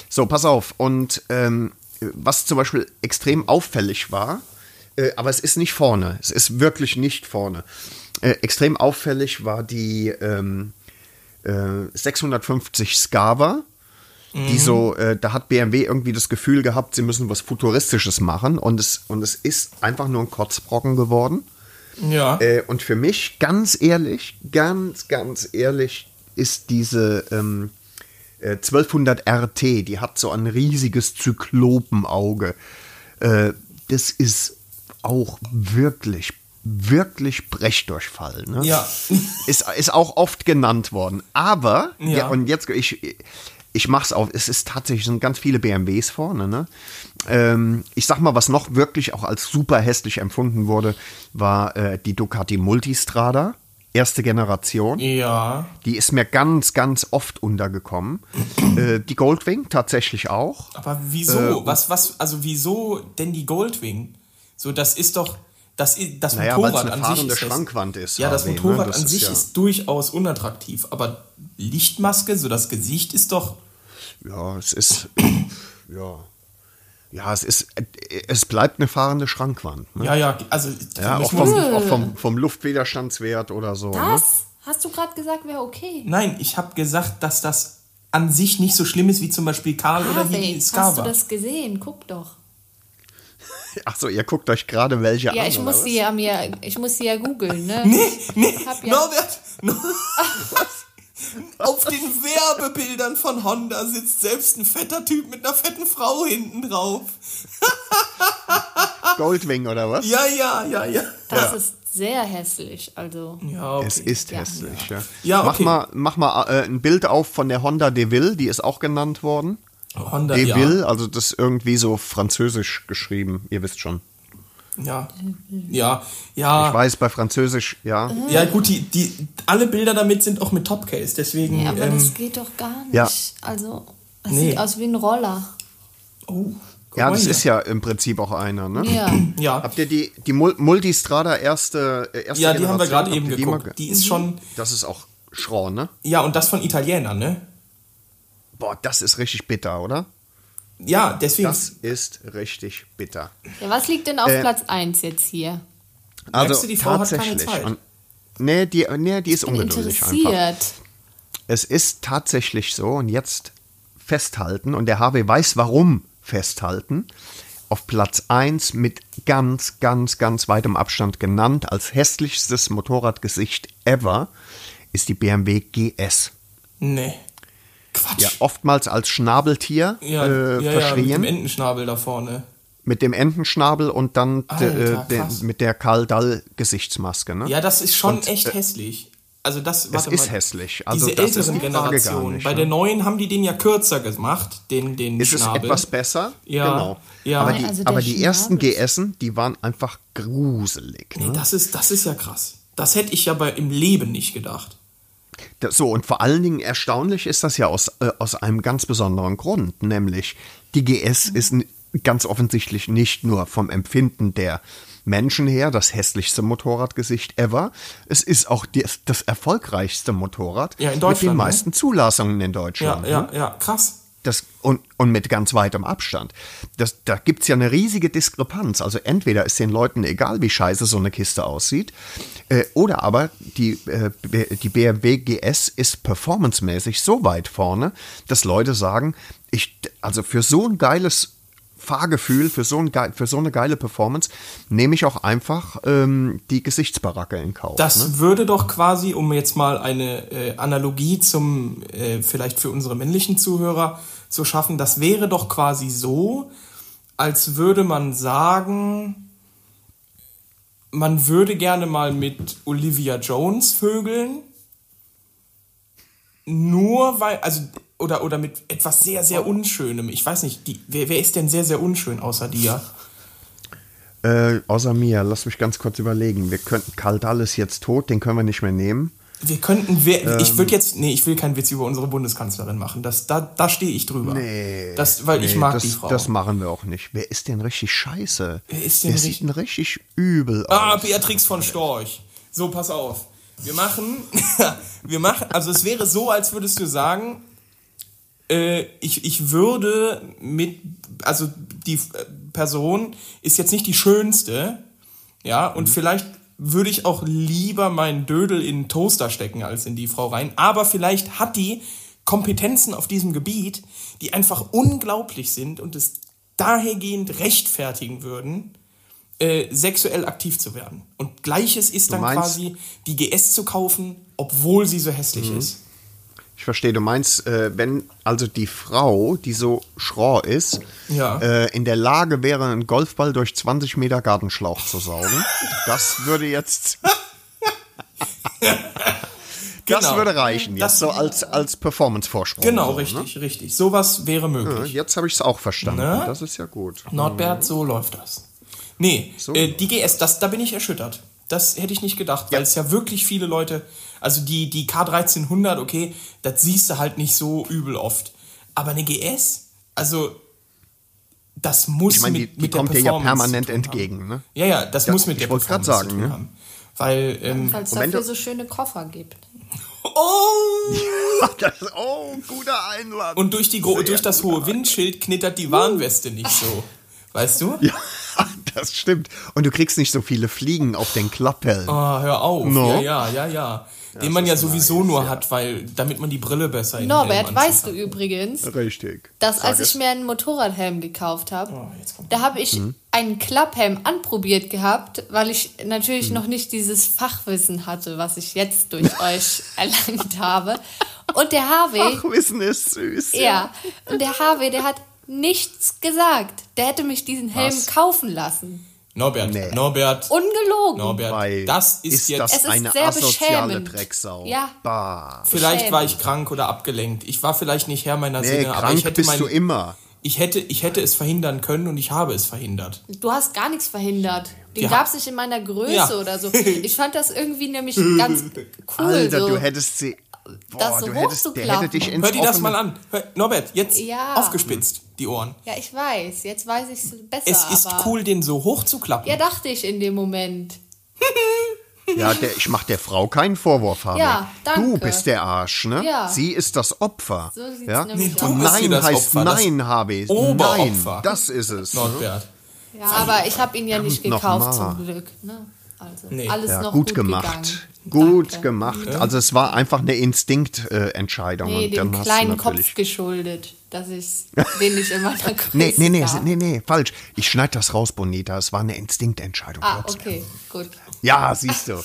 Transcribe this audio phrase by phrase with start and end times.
[0.09, 0.73] So, pass auf.
[0.77, 1.73] Und ähm,
[2.13, 4.41] was zum Beispiel extrem auffällig war,
[4.95, 6.17] äh, aber es ist nicht vorne.
[6.21, 7.63] Es ist wirklich nicht vorne.
[8.21, 10.73] Äh, extrem auffällig war die ähm,
[11.43, 11.51] äh,
[11.93, 13.63] 650 Scava.
[14.35, 18.57] Die so, äh, da hat BMW irgendwie das Gefühl gehabt, sie müssen was Futuristisches machen
[18.57, 21.43] und es, und es ist einfach nur ein Kotzbrocken geworden.
[22.09, 22.39] Ja.
[22.41, 27.69] Äh, und für mich, ganz ehrlich, ganz, ganz ehrlich, ist diese ähm,
[28.39, 32.55] äh, 1200 RT, die hat so ein riesiges Zyklopenauge.
[33.19, 33.53] Äh,
[33.89, 34.57] das ist
[35.01, 38.45] auch wirklich, wirklich Brechdurchfall.
[38.47, 38.61] Ne?
[38.63, 38.87] Ja.
[39.47, 41.21] Ist, ist auch oft genannt worden.
[41.33, 42.07] Aber, ja.
[42.09, 42.27] Ja.
[42.27, 43.17] und jetzt, ich,
[43.73, 46.47] ich mach's auf, es ist tatsächlich, sind ganz viele BMWs vorne.
[46.47, 46.67] Ne?
[47.27, 50.95] Ähm, ich sag mal, was noch wirklich auch als super hässlich empfunden wurde,
[51.33, 53.55] war äh, die Ducati Multistrada.
[53.93, 54.97] Erste Generation.
[54.99, 55.67] Ja.
[55.85, 58.21] Die ist mir ganz, ganz oft untergekommen.
[58.77, 60.73] äh, die Goldwing tatsächlich auch.
[60.73, 61.61] Aber wieso?
[61.61, 64.15] Äh, was, was, also wieso denn die Goldwing?
[64.57, 65.37] So, das ist doch,
[65.75, 68.51] das, das Naja, Motorrad eine an sich ist Schrankwand ist, Ja, das ne?
[68.53, 71.25] Motorrad Das an ist sich ja- ist durchaus unattraktiv, aber
[71.57, 73.57] Lichtmaske, so das Gesicht ist doch,
[74.25, 75.09] Ja, es ist.
[75.87, 76.19] ja.
[77.13, 77.67] Ja, es ist.
[78.27, 79.95] Es bleibt eine fahrende Schrankwand.
[79.95, 80.05] Ne?
[80.05, 83.91] ja, ja, also Ja, ich auch vom, auch vom, vom Luftwiderstandswert oder so.
[83.91, 83.99] Ne?
[84.01, 84.45] Was?
[84.65, 86.03] Hast du gerade gesagt, wäre okay?
[86.07, 89.77] Nein, ich habe gesagt, dass das an sich nicht so schlimm ist wie zum Beispiel
[89.77, 91.01] Karl oder Harvey, die hast du Skava.
[91.03, 91.79] das gesehen?
[91.79, 92.31] Guck doch.
[93.85, 95.47] Achso, ihr guckt euch gerade welche Ja, an.
[95.49, 97.83] ich oder muss sie ja mir, ich muss sie ja googeln, ne?
[97.85, 99.73] Nee, nee, Hab ja- Norbert, no,
[101.59, 106.69] auf den Werbebildern von Honda sitzt selbst ein fetter Typ mit einer fetten Frau hinten
[106.69, 107.01] drauf.
[109.17, 110.07] Goldwing oder was?
[110.07, 111.03] Ja, ja, ja, ja.
[111.29, 113.39] Das ist sehr hässlich, also.
[113.47, 113.87] Ja, okay.
[113.87, 114.39] Es ist Ja.
[114.39, 115.03] hässlich, ja.
[115.23, 115.63] Ja, Mach okay.
[115.63, 119.21] mal, mach mal äh, ein Bild auf von der Honda DeVille, die ist auch genannt
[119.23, 119.57] worden.
[119.95, 124.01] Honda, DeVille, also das ist irgendwie so französisch geschrieben, ihr wisst schon.
[124.77, 125.07] Ja.
[125.69, 126.01] Ja,
[126.35, 128.11] ja, Ich weiß, bei Französisch, ja.
[128.29, 128.45] ja.
[128.45, 131.61] gut, die, die, alle Bilder damit sind auch mit Topcase, deswegen.
[131.61, 132.93] Ja, aber ähm, das geht doch gar nicht.
[132.93, 133.07] ja.
[133.41, 133.85] Also,
[134.23, 134.49] das Nee.
[134.51, 135.43] sieht aus wie ein Roller.
[136.27, 136.45] oh,
[136.95, 138.83] Ja, mal das ist ja im Prinzip auch einer, ne?
[138.89, 139.13] Ja.
[139.39, 142.89] Ja, Habt ihr die, die Mul- Multistrada erste, äh, erste ja die haben wir Generation?
[142.89, 143.63] gerade eben die mal geguckt.
[143.77, 144.39] ge- Die ist schon.
[144.55, 145.89] Das ist auch Schroh, ne?
[146.03, 147.41] Ja, und das von Italienern, ne?
[148.59, 150.05] Boah, das ist richtig bitter, oder?
[150.79, 151.47] Ja, deswegen.
[151.47, 153.31] Das ist richtig bitter.
[153.61, 155.61] Ja, was liegt denn auf Äh, Platz 1 jetzt hier?
[156.31, 157.45] Also du, die Frau hat keine tatsächlich.
[157.49, 157.65] Zeit?
[157.65, 157.77] Und,
[158.39, 160.13] nee, die, nee, die ist Bin ungeduldig einfach.
[160.17, 160.65] interessiert.
[161.47, 163.51] Es ist tatsächlich so, und jetzt
[164.03, 167.07] festhalten, und der HW weiß warum festhalten,
[167.69, 174.27] auf Platz 1 mit ganz, ganz, ganz weitem Abstand genannt als hässlichstes Motorradgesicht ever
[174.91, 176.31] ist die BMW GS.
[176.79, 177.13] nee.
[177.93, 178.21] Quatsch.
[178.21, 181.07] Ja, oftmals als Schnabeltier Ja, äh, ja, ja, mit verschrien.
[181.09, 182.43] dem Entenschnabel da vorne.
[182.83, 185.41] mit dem Entenschnabel und dann de, Alter, de, krass.
[185.41, 187.33] mit der Karl Dall Gesichtsmaske.
[187.35, 187.47] Ne?
[187.47, 189.09] Ja, das ist schon Und, echt äh, hässlich.
[189.45, 190.87] Also das, es warte ist mal, hässlich.
[190.87, 192.35] Also diese das ist älteren die Frage gar Generationen.
[192.35, 192.55] nicht, Bei ne?
[192.57, 195.65] der neuen haben die den ja kürzer gemacht, den, den ist es Schnabel.
[195.65, 196.31] etwas besser.
[196.45, 196.97] Ja, Genau.
[197.25, 197.41] ja.
[197.41, 201.15] Aber die, also aber die ersten GSen, die waren einfach gruselig.
[201.17, 201.33] Nee, Ne?
[201.33, 202.55] das ist, das ist ja krass.
[202.75, 204.77] Das hätte ich ja bei, im Leben nicht gedacht.
[205.69, 209.37] So, und vor allen Dingen erstaunlich ist das ja aus, äh, aus einem ganz besonderen
[209.37, 210.35] Grund, nämlich
[210.75, 211.65] die GS ist n-
[212.03, 214.61] ganz offensichtlich nicht nur vom Empfinden der
[215.05, 217.71] Menschen her das hässlichste Motorradgesicht ever,
[218.07, 221.33] es ist auch die, das erfolgreichste Motorrad Ja, mit den ne?
[221.35, 223.07] meisten Zulassungen in Ja, Deutschland.
[223.07, 223.29] ja, ne?
[223.33, 224.02] ja, krass.
[224.23, 226.33] Das, und, und mit ganz weitem Abstand.
[226.77, 228.81] Das, da gibt es ja eine riesige Diskrepanz.
[228.81, 231.91] Also entweder ist den Leuten egal, wie scheiße so eine Kiste aussieht,
[232.49, 234.11] äh, oder aber die, äh,
[234.55, 237.91] die BMW GS ist performancemäßig so weit vorne,
[238.27, 239.13] dass Leute sagen,
[239.51, 241.32] ich, also für so ein geiles
[241.83, 244.29] Fahrgefühl, für so, ein, für so eine geile Performance,
[244.69, 247.75] nehme ich auch einfach ähm, die Gesichtsbaracke in Kauf.
[247.75, 248.19] Das ne?
[248.19, 253.37] würde doch quasi, um jetzt mal eine äh, Analogie zum, äh, vielleicht für unsere männlichen
[253.37, 256.51] Zuhörer zu schaffen, das wäre doch quasi so,
[257.17, 259.29] als würde man sagen,
[260.91, 264.41] man würde gerne mal mit Olivia Jones vögeln,
[266.45, 267.61] nur weil, also,
[268.03, 270.09] oder, oder mit etwas sehr, sehr Unschönem.
[270.09, 272.81] Ich weiß nicht, die, wer, wer ist denn sehr, sehr unschön außer dir?
[274.23, 276.51] Äh, außer mir, lass mich ganz kurz überlegen.
[276.51, 279.11] Wir könnten, Karl Dahl ist jetzt tot, den können wir nicht mehr nehmen.
[279.41, 280.57] Wir könnten, wer, ich Ähm.
[280.57, 283.03] würde jetzt, nee, ich will keinen Witz über unsere Bundeskanzlerin machen.
[283.03, 284.33] Das, da, da stehe ich drüber.
[284.33, 284.95] Nee.
[284.95, 286.07] Das, weil ich nee, mag das, die Frau.
[286.07, 287.09] Das machen wir auch nicht.
[287.13, 288.61] Wer ist denn richtig scheiße?
[288.67, 291.01] Wer ist denn Der richtig- sieht denn richtig übel ah, aus.
[291.01, 292.21] Beatrix von Storch.
[292.51, 293.25] So, pass auf.
[293.61, 294.17] Wir machen,
[295.03, 297.41] wir machen, also es wäre so, als würdest du sagen,
[298.53, 300.79] äh, ich, ich würde mit,
[301.23, 301.49] also
[301.87, 301.99] die äh,
[302.53, 304.83] Person ist jetzt nicht die schönste,
[305.43, 306.25] ja, und vielleicht
[306.57, 310.51] würde ich auch lieber meinen Dödel in den Toaster stecken als in die Frau rein,
[310.55, 311.81] aber vielleicht hat die
[312.25, 313.81] Kompetenzen auf diesem Gebiet,
[314.21, 316.13] die einfach unglaublich sind und es
[316.55, 318.71] dahergehend rechtfertigen würden,
[319.39, 321.01] äh, sexuell aktiv zu werden.
[321.17, 322.75] Und gleiches ist dann meinst- quasi
[323.07, 325.79] die GS zu kaufen, obwohl sie so hässlich ist.
[326.63, 331.37] Ich verstehe, du meinst, äh, wenn also die Frau, die so schroh ist, Ja.
[331.39, 335.43] äh, in der Lage wäre, einen Golfball durch 20 Meter Gartenschlauch zu saugen,
[335.87, 336.99] das würde jetzt,
[338.61, 338.77] das
[339.85, 340.15] Genau.
[340.15, 342.63] würde reichen, Das- jetzt so als, als Performance-Vorsprung.
[342.63, 343.75] Genau, so, richtig, richtig.
[343.75, 344.59] Sowas wäre Ne?
[344.59, 344.93] Ja, möglich.
[344.93, 345.99] jetzt habe ich es auch verstanden.
[346.01, 346.23] Ne?
[346.25, 347.03] Das ist ja gut.
[347.11, 348.45] Nordbert, so läuft das.
[348.99, 351.19] Nee, äh, die GS, das, da bin ich erschüttert.
[351.53, 353.83] Das hätte ich nicht gedacht, weil es ja wirklich viele Leute,
[354.19, 358.33] also die, die K1300, okay, das siehst du halt nicht so übel oft.
[358.73, 360.35] Aber eine GS, also
[361.55, 364.27] das muss Ich meine, die, mit, die mit der kommt dir ja permanent entgegen.
[364.27, 364.41] Ne?
[364.55, 366.31] Ja, ja, das muss mit ich der Performance sagen, zu tun ne?
[366.31, 366.49] haben.
[366.97, 369.37] Weil, ähm, Falls Und wenn dafür so schöne Koffer gibt.
[370.03, 370.09] oh!
[371.59, 373.37] Das, oh, guter Einwand.
[373.37, 376.83] Und durch, die, durch das hohe Windschild knittert die Warnweste nicht so.
[377.33, 377.75] Weißt du?
[377.81, 377.93] ja,
[378.75, 379.29] das stimmt.
[379.55, 381.89] Und du kriegst nicht so viele Fliegen auf den Klapphelm.
[381.89, 382.65] Ah, hör auf.
[382.65, 383.01] No.
[383.01, 383.87] Ja, ja, ja, ja.
[384.21, 387.87] Den man ja sowieso nur hat, weil, damit man die Brille besser in Norbert, weißt
[387.87, 389.31] du übrigens, Richtig.
[389.39, 389.89] dass Sag als es.
[389.89, 391.71] ich mir einen Motorradhelm gekauft habe.
[391.73, 392.93] Oh, da habe ich Mhm.
[393.09, 396.35] einen Klapphelm anprobiert gehabt, weil ich natürlich Mhm.
[396.35, 400.75] noch nicht dieses Fachwissen hatte, was ich jetzt durch euch erlangt habe.
[401.33, 403.31] Und der HW, Ach, Wissen ist süß.
[403.33, 403.71] ja,
[404.05, 406.63] und der HW, der hat nichts gesagt.
[406.77, 407.87] Der hätte mich diesen Helm Was?
[407.87, 408.85] kaufen lassen.
[409.15, 409.69] Norbert, Nee.
[409.75, 410.97] Norbert, Ungelogen.
[410.97, 412.39] Norbert, Weil das ist, ist jetzt.
[412.39, 413.93] das Es ist eine sehr asoziale beschämend.
[413.93, 414.45] Drecksau.
[414.47, 414.69] Ja.
[414.81, 415.43] Bah.
[415.45, 417.23] vielleicht war ich krank oder abgelenkt.
[417.27, 419.45] Ich war vielleicht nicht Herr meiner Nee, Sinne, aber krank ich hätte bist mein, du
[419.45, 419.95] immer.
[420.23, 423.03] ich hätte, ich hätte es verhindern können und ich habe es verhindert.
[423.07, 424.49] Du hast gar nichts verhindert.
[424.75, 424.89] Den Ja.
[424.89, 426.09] gab's nicht in meiner Größe Ja.
[426.15, 426.51] oder so.
[426.53, 428.45] Ich fand das irgendwie nämlich ganz
[428.97, 429.05] cool.
[429.05, 429.47] Alter, so.
[429.49, 430.17] du hättest sie.
[430.71, 431.79] Boah, Das so hättest, hochzuklappen.
[431.81, 432.99] hätte dich ins Hör dir das mal an.
[433.11, 434.35] Hör, Norbert, jetzt Ja.
[434.35, 435.55] aufgespitzt, die Ohren.
[435.63, 436.43] Ja, ich weiß.
[436.43, 437.43] Jetzt weiß ich es besser.
[437.45, 439.29] Es ist aber cool, den so hoch zu klappen.
[439.29, 440.79] Ja, dachte ich in dem Moment.
[442.17, 444.19] Ja, der, ich mach der Frau keinen Vorwurf, Harvey.
[444.19, 444.81] Ja, danke.
[444.81, 446.03] Du bist der Arsch, ne?
[446.05, 446.27] Ja.
[446.27, 447.51] Sie ist das Opfer.
[447.55, 448.03] So sieht's ja?
[448.03, 448.39] nämlich Nee, aus.
[448.41, 450.25] du hier Nein das heißt Opfer, das nein, Harvey.
[450.27, 451.11] Oberopfer.
[451.13, 451.93] Nein, das ist es.
[451.93, 452.45] Norbert.
[452.99, 455.27] Ja, aber ich habe ihn ja nicht gekauft, zum Glück.
[455.43, 455.65] Ne?
[455.97, 456.49] Also, Nee.
[456.49, 457.43] alles Ja, noch gut, gut, gemacht.
[457.45, 457.79] gegangen.
[458.09, 458.61] Gut Danke.
[458.67, 459.07] gemacht.
[459.07, 461.69] Also es war einfach eine Instinktentscheidung.
[461.69, 464.45] Nee, und dann dem kleinen Kopf geschuldet, dass ich
[464.79, 467.13] den nicht meiner Größe Nee, nee, nee, nee, nee, falsch.
[467.35, 468.57] Ich schneide das raus, Bonita.
[468.57, 469.83] Es war eine Instinktentscheidung.
[469.83, 470.89] Ah, okay, gut.
[471.21, 472.03] Ja, siehst du.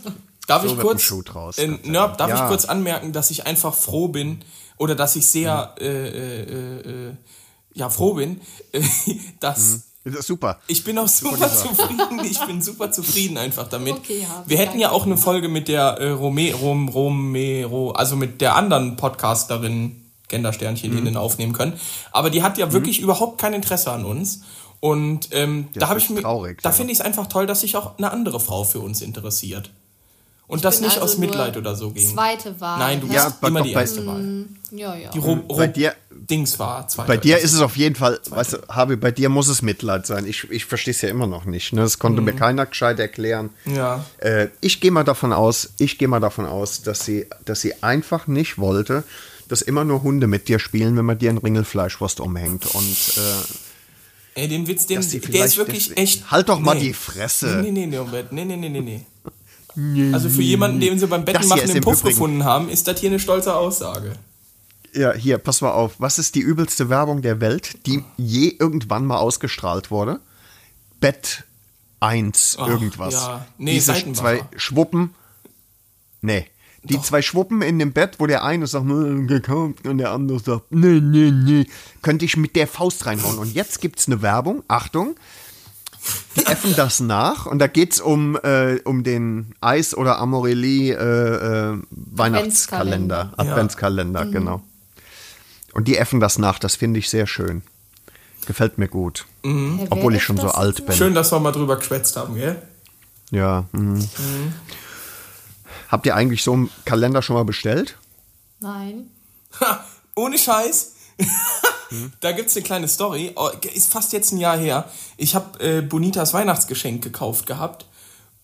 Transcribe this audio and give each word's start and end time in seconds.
Darf 0.46 0.62
So 0.64 0.74
ich 0.74 0.80
kurz, 0.80 0.96
ein 0.96 1.00
Schuh 1.00 1.22
draus, 1.22 1.58
äh, 1.58 1.68
Nörb, 1.84 2.18
darf 2.18 2.28
Ja. 2.30 2.42
ich 2.42 2.48
kurz 2.48 2.64
anmerken, 2.64 3.12
dass 3.12 3.30
ich 3.30 3.46
einfach 3.46 3.72
froh 3.72 4.08
bin 4.08 4.42
oder 4.78 4.96
dass 4.96 5.14
ich 5.14 5.26
sehr 5.26 5.74
äh, 5.78 5.86
äh, 5.86 6.42
äh, 6.42 7.08
äh, 7.10 7.14
ja 7.72 7.88
froh 7.88 8.14
bin, 8.14 8.40
äh, 8.72 8.80
dass 9.40 9.56
Das 9.56 9.58
ist 9.68 9.89
super. 10.04 10.58
ich 10.66 10.82
bin 10.84 10.98
auch 10.98 11.08
super 11.08 11.50
zufrieden. 11.54 12.20
Ich 12.24 12.40
bin 12.46 12.62
super 12.62 12.90
zufrieden 12.90 13.36
einfach 13.38 13.68
damit. 13.68 13.94
Okay, 13.94 14.22
ja, 14.22 14.44
Wir 14.46 14.58
hätten 14.58 14.78
ja 14.78 14.90
auch 14.90 15.04
eine 15.06 15.16
Folge 15.16 15.48
mit 15.48 15.68
der 15.68 15.98
äh, 15.98 16.10
Rome, 16.10 16.54
Rom, 16.54 16.88
Romero, 16.88 17.90
also 17.92 18.16
mit 18.16 18.40
der 18.40 18.56
anderen 18.56 18.96
Podcasterin 18.96 19.96
Gendersternchen 20.28 21.04
Mhm. 21.04 21.16
aufnehmen 21.16 21.52
können. 21.52 21.78
Aber 22.12 22.30
die 22.30 22.42
hat 22.42 22.56
ja 22.56 22.72
wirklich 22.72 23.00
überhaupt 23.00 23.38
kein 23.38 23.52
Interesse 23.52 23.90
an 23.90 24.04
uns. 24.04 24.42
Und 24.78 25.28
ähm, 25.32 25.68
da 25.74 25.88
habe 25.88 25.98
ich 25.98 26.08
mir, 26.08 26.22
traurig, 26.22 26.62
da 26.62 26.70
ja. 26.70 26.74
finde 26.74 26.92
ich 26.92 27.00
es 27.00 27.04
einfach 27.04 27.26
toll, 27.26 27.46
dass 27.46 27.60
sich 27.60 27.76
auch 27.76 27.98
eine 27.98 28.10
andere 28.12 28.40
Frau 28.40 28.64
für 28.64 28.80
uns 28.80 29.02
interessiert. 29.02 29.70
Und 30.50 30.64
das 30.64 30.76
bin 30.78 30.86
nicht 30.88 31.00
also 31.00 31.12
aus 31.14 31.18
Mitleid 31.18 31.56
oder 31.56 31.74
so 31.76 31.90
ging. 31.90 32.06
Zweite 32.06 32.60
Wahl. 32.60 32.78
Nein, 32.78 33.00
du 33.00 33.06
bist 33.08 33.16
Ja, 33.16 33.36
immer 33.46 33.62
die 33.62 33.72
bei- 33.72 33.80
erste 33.82 34.04
Wahl. 34.06 34.46
Ja, 34.72 34.94
ja. 34.96 35.10
Die 35.10 35.18
Ro 35.18 35.36
Bei 35.36 35.66
dir- 35.66 35.94
Dings 36.10 36.58
war 36.58 36.86
zweite. 36.88 37.08
Bei 37.08 37.16
dir 37.16 37.38
ist 37.38 37.52
es 37.52 37.60
auf 37.60 37.76
jeden 37.76 37.94
Fall, 37.94 38.20
weißt 38.28 38.52
du, 38.52 38.58
Harvey, 38.68 38.96
bei 38.96 39.10
dir 39.10 39.28
muss 39.28 39.48
es 39.48 39.62
Mitleid 39.62 40.06
sein. 40.06 40.26
Ich, 40.26 40.48
ich 40.50 40.64
verstehe 40.64 40.92
es 40.92 41.00
ja 41.00 41.08
immer 41.08 41.26
noch 41.26 41.44
nicht. 41.44 41.72
Ne? 41.72 41.80
Das 41.80 41.98
konnte 41.98 42.20
mir 42.20 42.32
keiner 42.34 42.66
gescheit 42.66 42.98
erklären. 43.00 43.50
Mhm. 43.64 43.74
Ja. 43.76 44.04
Äh, 44.18 44.48
ich 44.60 44.80
gehe 44.80 44.90
mal 44.90 45.02
davon 45.04 45.32
aus, 45.32 45.70
ich 45.78 45.98
gehe 45.98 46.08
mal 46.08 46.20
davon 46.20 46.46
aus, 46.46 46.82
dass 46.82 47.04
sie, 47.04 47.26
dass 47.44 47.60
sie 47.62 47.82
einfach 47.82 48.26
nicht 48.26 48.58
wollte, 48.58 49.02
dass 49.48 49.62
immer 49.62 49.84
nur 49.84 50.02
Hunde 50.02 50.26
mit 50.28 50.46
dir 50.48 50.58
spielen, 50.60 50.96
wenn 50.96 51.04
man 51.04 51.18
dir 51.18 51.30
ein 51.30 51.38
Ringelfleischwurst 51.38 52.20
umhängt. 52.20 52.66
Und 52.74 53.14
äh, 53.16 54.40
Ey, 54.42 54.46
den 54.48 54.66
Witz, 54.68 54.86
den, 54.86 55.00
der 55.00 55.44
ist 55.44 55.56
wirklich 55.56 55.88
deswegen- 55.88 56.00
echt. 56.00 56.30
Halt 56.30 56.48
doch 56.48 56.60
mal 56.60 56.78
die 56.78 56.92
Fresse. 56.92 57.60
Nee, 57.62 57.72
nee, 57.72 57.86
nee, 57.86 57.96
Norbert. 57.96 58.30
Nee, 58.32 58.44
nee, 58.44 58.56
nee, 58.56 58.68
nee, 58.68 58.80
nee. 58.80 59.06
Also 60.12 60.28
für 60.28 60.42
jemanden, 60.42 60.80
den 60.80 60.98
sie 60.98 61.06
beim 61.06 61.24
Bettenmachen 61.24 61.62
ist 61.62 61.70
im 61.70 61.76
im 61.78 61.82
Puff 61.82 62.00
Übrigen- 62.00 62.14
gefunden 62.16 62.44
haben, 62.44 62.68
ist 62.68 62.86
das 62.88 63.00
hier 63.00 63.10
eine 63.10 63.18
stolze 63.20 63.54
Aussage. 63.54 64.12
ja, 64.92 65.12
hier, 65.12 65.38
pass 65.38 65.60
mal 65.60 65.70
auf. 65.72 65.92
Was 65.98 66.18
ist 66.18 66.34
die 66.34 66.40
übelste 66.40 66.88
Werbung 66.88 67.22
der 67.22 67.40
Welt, 67.40 67.86
die 67.86 68.02
je 68.16 68.48
irgendwann 68.58 69.06
mal 69.06 69.18
ausgestrahlt 69.18 69.90
wurde? 69.90 70.20
Bett 71.00 71.44
1 72.00 72.56
Ach, 72.58 72.68
irgendwas. 72.68 73.14
ja. 73.14 73.46
Nee, 73.58 73.74
Diese 73.74 73.94
zwei 74.14 74.42
Schwuppen. 74.56 75.14
Nee. 76.22 76.46
Die 76.82 77.00
zwei 77.02 77.20
Schwuppen 77.20 77.60
in 77.60 77.78
dem 77.78 77.92
Bett, 77.92 78.14
wo 78.18 78.26
der 78.26 78.42
eine 78.42 78.66
sagt, 78.66 78.86
"Hm, 78.86 79.26
gekauft 79.26 79.86
und 79.86 79.98
der 79.98 80.12
andere 80.12 80.38
sagt, 80.40 80.72
nee, 80.72 80.98
nee, 80.98 81.30
nee, 81.30 81.66
könnte 82.00 82.24
ich 82.24 82.38
mit 82.38 82.56
der 82.56 82.66
Faust 82.66 83.04
reinhauen. 83.04 83.38
Und 83.38 83.52
jetzt 83.54 83.82
gibt's 83.82 84.06
eine 84.06 84.22
Werbung, 84.22 84.62
Achtung, 84.66 85.14
die 86.36 86.46
äffen 86.46 86.74
das 86.76 87.00
nach 87.00 87.46
und 87.46 87.58
da 87.58 87.66
geht's 87.66 88.00
um, 88.00 88.36
äh, 88.36 88.80
um 88.84 89.04
den 89.04 89.54
Eis- 89.60 89.96
oder 89.96 90.18
Amorelli 90.18 90.90
äh, 90.90 90.94
äh, 90.94 91.78
Weihnachtskalender, 91.90 93.32
Adventskalender. 93.36 93.38
Adventskalender, 93.38 94.26
genau. 94.26 94.62
Und 95.72 95.88
die 95.88 95.96
äffen 95.96 96.20
das 96.20 96.38
nach, 96.38 96.58
das 96.58 96.76
finde 96.76 96.98
ich 96.98 97.08
sehr 97.10 97.26
schön. 97.26 97.62
Gefällt 98.46 98.78
mir 98.78 98.88
gut. 98.88 99.26
Wer 99.42 99.86
Obwohl 99.90 100.16
ich 100.16 100.22
schon 100.24 100.36
so 100.36 100.48
alt 100.48 100.84
bin. 100.86 100.96
Schön, 100.96 101.14
dass 101.14 101.30
wir 101.30 101.40
mal 101.40 101.52
drüber 101.52 101.76
geschwätzt 101.76 102.16
haben, 102.16 102.34
gell? 102.34 102.60
Ja. 103.30 103.66
mhm. 103.72 104.08
Habt 105.88 106.06
ihr 106.06 106.14
eigentlich 106.14 106.42
so 106.42 106.52
einen 106.52 106.70
Kalender 106.84 107.22
schon 107.22 107.34
mal 107.34 107.44
bestellt? 107.44 107.96
Nein. 108.60 109.10
Ha, 109.60 109.84
ohne 110.14 110.38
Scheiß. 110.38 110.94
Hm? 111.90 112.12
Da 112.20 112.32
gibt's 112.32 112.56
eine 112.56 112.64
kleine 112.64 112.88
Story. 112.88 113.32
Oh, 113.36 113.50
Ist 113.74 113.92
fast 113.92 114.12
jetzt 114.12 114.32
ein 114.32 114.38
Jahr 114.38 114.58
her. 114.58 114.88
Ich 115.16 115.34
habe 115.34 115.60
äh, 115.60 115.82
Bonitas 115.82 116.32
Weihnachtsgeschenk 116.34 117.02
gekauft 117.02 117.46
gehabt. 117.46 117.86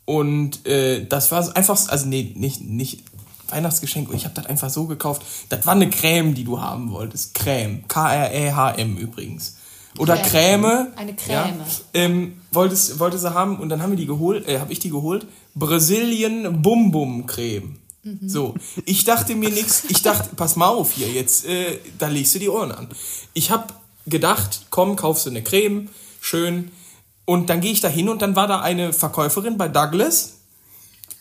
Und 0.05 0.67
äh, 0.67 1.05
das 1.05 1.33
war 1.33 1.43
so 1.43 1.53
einfach, 1.55 1.89
also 1.89 2.07
nee, 2.07 2.33
nicht, 2.37 2.61
nicht 2.61 3.03
Weihnachtsgeschenk. 3.49 4.13
Ich 4.13 4.25
habe 4.25 4.35
das 4.35 4.47
einfach 4.47 4.71
so 4.71 4.87
gekauft. 4.87 5.23
Das 5.49 5.67
war 5.67 5.75
eine 5.75 5.91
Creme, 5.91 6.35
die 6.35 6.45
du 6.45 6.61
haben 6.61 6.91
wolltest. 6.91 7.35
Creme. 7.35 7.87
K-R-E-H-M 7.89 8.97
übrigens. 8.97 9.57
Oder 9.99 10.17
Creme. 10.17 10.63
Creme. 10.63 10.87
Eine 10.97 11.15
Creme. 11.15 11.59
Ja, 11.59 11.67
ähm, 11.95 12.41
wolltest, 12.53 12.99
wollte 12.99 13.19
sie 13.19 13.33
haben 13.33 13.59
und 13.59 13.69
dann 13.69 13.83
haben 13.83 13.91
wir 13.91 13.97
die 13.97 14.07
geholt, 14.07 14.47
äh, 14.49 14.59
habe 14.59 14.73
ich 14.73 14.79
die 14.79 14.91
geholt. 14.91 15.27
Brazilian 15.55 16.63
Bum 16.63 16.91
Bum 16.91 17.27
Creme. 17.27 17.79
So, 18.27 18.55
ich 18.85 19.05
dachte 19.05 19.35
mir 19.35 19.51
nichts, 19.51 19.85
ich 19.89 20.03
dachte, 20.03 20.31
pass 20.37 20.55
mal 20.57 20.69
auf 20.69 20.93
hier, 20.93 21.09
jetzt, 21.09 21.45
äh, 21.47 21.79
da 21.99 22.07
legst 22.09 22.35
du 22.35 22.39
die 22.39 22.49
Ohren 22.49 22.71
an. 22.73 22.89
Ich 23.33 23.51
habe 23.51 23.75
gedacht, 24.07 24.67
komm, 24.71 24.95
kaufst 24.97 25.27
du 25.27 25.31
eine 25.31 25.43
Creme, 25.43 25.89
schön. 26.21 26.71
Und 27.25 27.51
dann 27.51 27.61
gehe 27.61 27.73
ich 27.73 27.81
da 27.81 27.89
hin 27.89 28.09
und 28.09 28.23
dann 28.23 28.37
war 28.37 28.47
da 28.47 28.61
eine 28.61 28.93
Verkäuferin 28.93 29.59
bei 29.59 29.69
Douglas, 29.69 30.35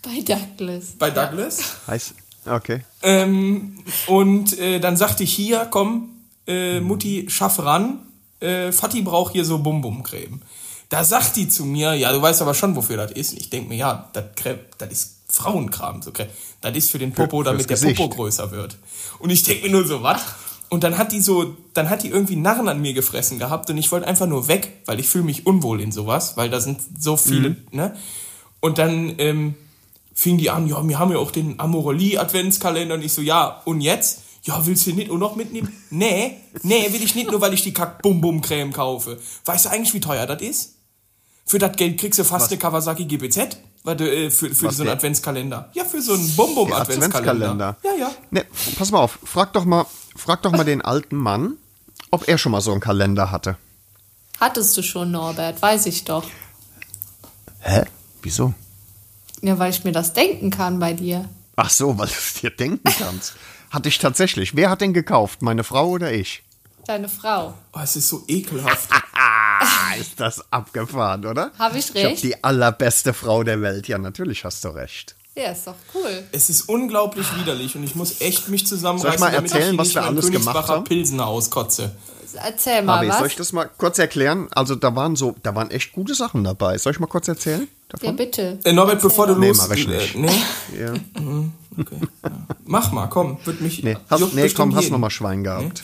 Bei 0.03 0.21
Douglas. 0.21 0.91
bei 0.99 1.09
Douglas. 1.09 1.59
Heißt, 1.87 2.13
Okay. 2.47 2.85
Ähm, 3.01 3.83
und 4.05 4.57
äh, 4.59 4.79
dann 4.79 4.97
sagte 4.97 5.23
ich 5.23 5.33
hier, 5.33 5.65
komm, 5.71 6.09
äh, 6.45 6.79
Mutti, 6.79 7.25
schaff 7.27 7.57
ran. 7.57 7.99
Äh, 8.39 8.71
Vati 8.71 9.01
braucht 9.01 9.33
hier 9.33 9.45
so 9.45 9.57
Bum-Bum-Creme. 9.57 10.41
Da 10.89 11.03
sagt 11.03 11.35
die 11.37 11.49
zu 11.49 11.65
mir, 11.65 11.95
ja, 11.95 12.11
du 12.11 12.21
weißt 12.21 12.43
aber 12.43 12.53
schon, 12.53 12.75
wofür 12.75 12.97
das 12.97 13.11
ist. 13.13 13.31
Und 13.33 13.39
ich 13.41 13.49
denke 13.49 13.69
mir, 13.69 13.77
ja, 13.77 14.09
das 14.13 14.25
Creme, 14.35 14.59
das 14.77 14.91
ist 14.91 15.14
Frauenkram. 15.35 16.01
So, 16.01 16.11
Creme. 16.11 16.29
Das 16.61 16.75
ist 16.75 16.89
für 16.91 16.97
den 16.99 17.11
Popo, 17.13 17.39
Für- 17.39 17.43
damit 17.45 17.69
der 17.69 17.75
Gesicht. 17.77 17.97
Popo 17.97 18.15
größer 18.15 18.51
wird. 18.51 18.77
Und 19.19 19.29
ich 19.29 19.43
denke 19.43 19.65
mir 19.67 19.71
nur 19.73 19.85
so, 19.87 20.01
was? 20.03 20.21
Und 20.69 20.83
dann 20.83 20.97
hat 20.97 21.11
die 21.11 21.21
so, 21.21 21.55
dann 21.73 21.89
hat 21.89 22.03
die 22.03 22.09
irgendwie 22.09 22.35
Narren 22.35 22.67
an 22.67 22.81
mir 22.81 22.93
gefressen 22.93 23.37
gehabt 23.37 23.69
und 23.69 23.77
ich 23.77 23.91
wollte 23.91 24.07
einfach 24.07 24.25
nur 24.27 24.47
weg, 24.47 24.81
weil 24.85 24.99
ich 24.99 25.07
fühle 25.07 25.23
mich 25.23 25.45
unwohl 25.45 25.79
in 25.79 25.91
sowas, 25.91 26.37
weil 26.37 26.49
da 26.49 26.59
sind 26.59 26.79
so 26.99 27.17
viele, 27.17 27.49
Mhm. 27.51 27.57
ne? 27.71 27.95
Und 28.61 28.79
dann 28.79 29.13
ähm, 29.19 29.53
fing 30.15 30.37
die 30.39 30.49
an, 30.49 30.67
ja, 30.67 30.85
wir 30.87 30.97
haben 30.97 31.11
ja 31.11 31.17
auch 31.19 31.29
den 31.31 31.59
Amorelie-Adventskalender 31.59 32.95
und 32.95 33.03
ich 33.03 33.13
so, 33.13 33.21
ja, 33.21 33.61
und 33.65 33.81
jetzt? 33.81 34.21
Ja, 34.43 34.65
willst 34.65 34.85
du 34.85 34.91
den 34.91 34.97
nicht 34.97 35.11
auch 35.11 35.17
noch 35.17 35.35
mitnehmen? 35.35 35.71
Nee, 35.89 36.37
nee, 36.63 36.87
will 36.91 37.03
ich 37.03 37.15
nicht 37.15 37.29
nur, 37.31 37.41
weil 37.41 37.53
ich 37.53 37.63
die 37.63 37.73
Kack-Bum-Bum-Creme 37.73 38.73
kaufe. 38.73 39.19
Weißt 39.45 39.65
du 39.65 39.69
eigentlich, 39.69 39.93
wie 39.93 39.99
teuer 39.99 40.25
das 40.27 40.41
ist? 40.41 40.75
Für 41.45 41.57
das 41.59 41.75
Geld 41.77 41.99
kriegst 41.99 42.17
du 42.19 42.23
fast 42.23 42.49
eine 42.51 42.57
Kawasaki 42.59 43.05
GBZ 43.05 43.57
du, 43.93 44.09
äh, 44.11 44.31
für, 44.31 44.49
für 44.55 44.67
Was 44.67 44.77
so 44.77 44.81
einen 44.81 44.87
der- 44.87 44.95
Adventskalender. 44.95 45.69
Ja, 45.73 45.85
für 45.85 46.01
so 46.01 46.13
einen 46.13 46.35
Bum-Bum-Adventskalender. 46.35 47.77
Ja, 47.83 47.91
ja. 47.99 48.11
Ne, 48.31 48.45
pass 48.77 48.89
mal 48.91 48.99
auf, 48.99 49.19
frag 49.23 49.53
doch 49.53 49.65
mal, 49.65 49.85
frag 50.15 50.41
doch 50.41 50.51
mal 50.51 50.63
den 50.63 50.81
alten 50.81 51.15
Mann, 51.17 51.57
ob 52.09 52.27
er 52.27 52.37
schon 52.39 52.51
mal 52.53 52.61
so 52.61 52.71
einen 52.71 52.81
Kalender 52.81 53.29
hatte. 53.31 53.57
Hattest 54.39 54.75
du 54.77 54.81
schon, 54.81 55.11
Norbert, 55.11 55.61
weiß 55.61 55.85
ich 55.85 56.03
doch. 56.05 56.23
Hä? 57.59 57.83
Wieso? 58.23 58.53
Ja, 59.41 59.59
weil 59.59 59.69
ich 59.69 59.83
mir 59.83 59.91
das 59.91 60.13
denken 60.13 60.49
kann 60.49 60.79
bei 60.79 60.93
dir. 60.93 61.29
Ach 61.55 61.69
so, 61.69 61.97
weil 61.97 62.07
du 62.07 62.13
es 62.13 62.33
dir 62.35 62.49
denken 62.49 62.89
kannst. 62.97 63.35
Hatte 63.69 63.89
ich 63.89 63.97
tatsächlich. 63.99 64.55
Wer 64.55 64.69
hat 64.69 64.81
den 64.81 64.93
gekauft? 64.93 65.41
Meine 65.41 65.63
Frau 65.63 65.89
oder 65.89 66.11
ich? 66.13 66.43
Deine 66.87 67.09
Frau. 67.09 67.53
Oh, 67.73 67.79
es 67.83 67.95
ist 67.95 68.07
so 68.09 68.23
ekelhaft. 68.27 68.89
Ah, 69.61 69.95
ist 69.99 70.19
das 70.19 70.43
abgefahren, 70.51 71.25
oder? 71.25 71.51
Hab 71.57 71.75
ich 71.75 71.93
Ich 71.95 72.03
hab 72.03 72.11
recht? 72.11 72.23
die 72.23 72.43
allerbeste 72.43 73.13
Frau 73.13 73.43
der 73.43 73.61
Welt. 73.61 73.87
Ja, 73.87 73.97
natürlich 73.97 74.43
hast 74.45 74.63
du 74.63 74.69
recht. 74.69 75.15
Ja, 75.37 75.51
ist 75.51 75.67
doch 75.67 75.75
cool. 75.93 76.23
Es 76.31 76.49
ist 76.49 76.69
unglaublich 76.69 77.27
widerlich 77.37 77.75
und 77.75 77.83
ich 77.83 77.93
muss 77.95 78.21
echt 78.21 78.47
mich 78.47 78.65
zusammenreißen, 78.65 79.01
Soll 79.09 79.15
ich 79.15 79.19
mal 79.19 79.31
damit 79.35 79.51
erzählen, 79.51 79.73
ich 79.73 79.79
was 79.79 79.93
wir 79.93 80.03
alles 80.03 80.31
gemacht 80.31 80.67
haben? 80.69 80.83
Pilsener 80.85 81.27
auskotze. 81.27 81.91
Erzähl 82.43 82.81
mal 82.83 82.95
Harvey, 82.97 83.09
was. 83.09 83.17
soll 83.19 83.27
ich 83.27 83.35
das 83.35 83.53
mal 83.53 83.69
kurz 83.77 83.97
erklären? 83.99 84.47
Also 84.55 84.75
da 84.75 84.95
waren 84.95 85.15
so, 85.15 85.35
da 85.43 85.55
waren 85.55 85.71
echt 85.71 85.91
gute 85.93 86.15
Sachen 86.15 86.43
dabei. 86.43 86.77
Soll 86.77 86.91
ich 86.93 86.99
mal 86.99 87.07
kurz 87.07 87.27
erzählen? 87.27 87.61
ja, 87.61 87.97
Davon? 87.99 88.15
bitte. 88.17 88.59
Äh, 88.63 88.73
Norbert, 88.73 89.01
bevor 89.01 89.27
du 89.27 89.35
Nee, 89.35 89.49
los... 89.49 89.57
mach 89.57 89.71
ich 89.75 89.87
nicht. 89.87 90.15
Äh, 90.15 90.19
nee? 90.19 90.41
Ja. 90.79 90.93
Okay. 91.77 91.95
Ja. 92.23 92.31
Mach 92.65 92.91
mal, 92.91 93.07
komm. 93.07 93.37
Wird 93.45 93.59
mich... 93.61 93.83
Nee, 93.83 93.97
hast, 94.09 94.33
nee 94.33 94.49
komm, 94.49 94.73
hast 94.75 94.83
jeden. 94.83 94.93
noch 94.93 94.99
mal 94.99 95.09
Schwein 95.09 95.43
gehabt. 95.43 95.83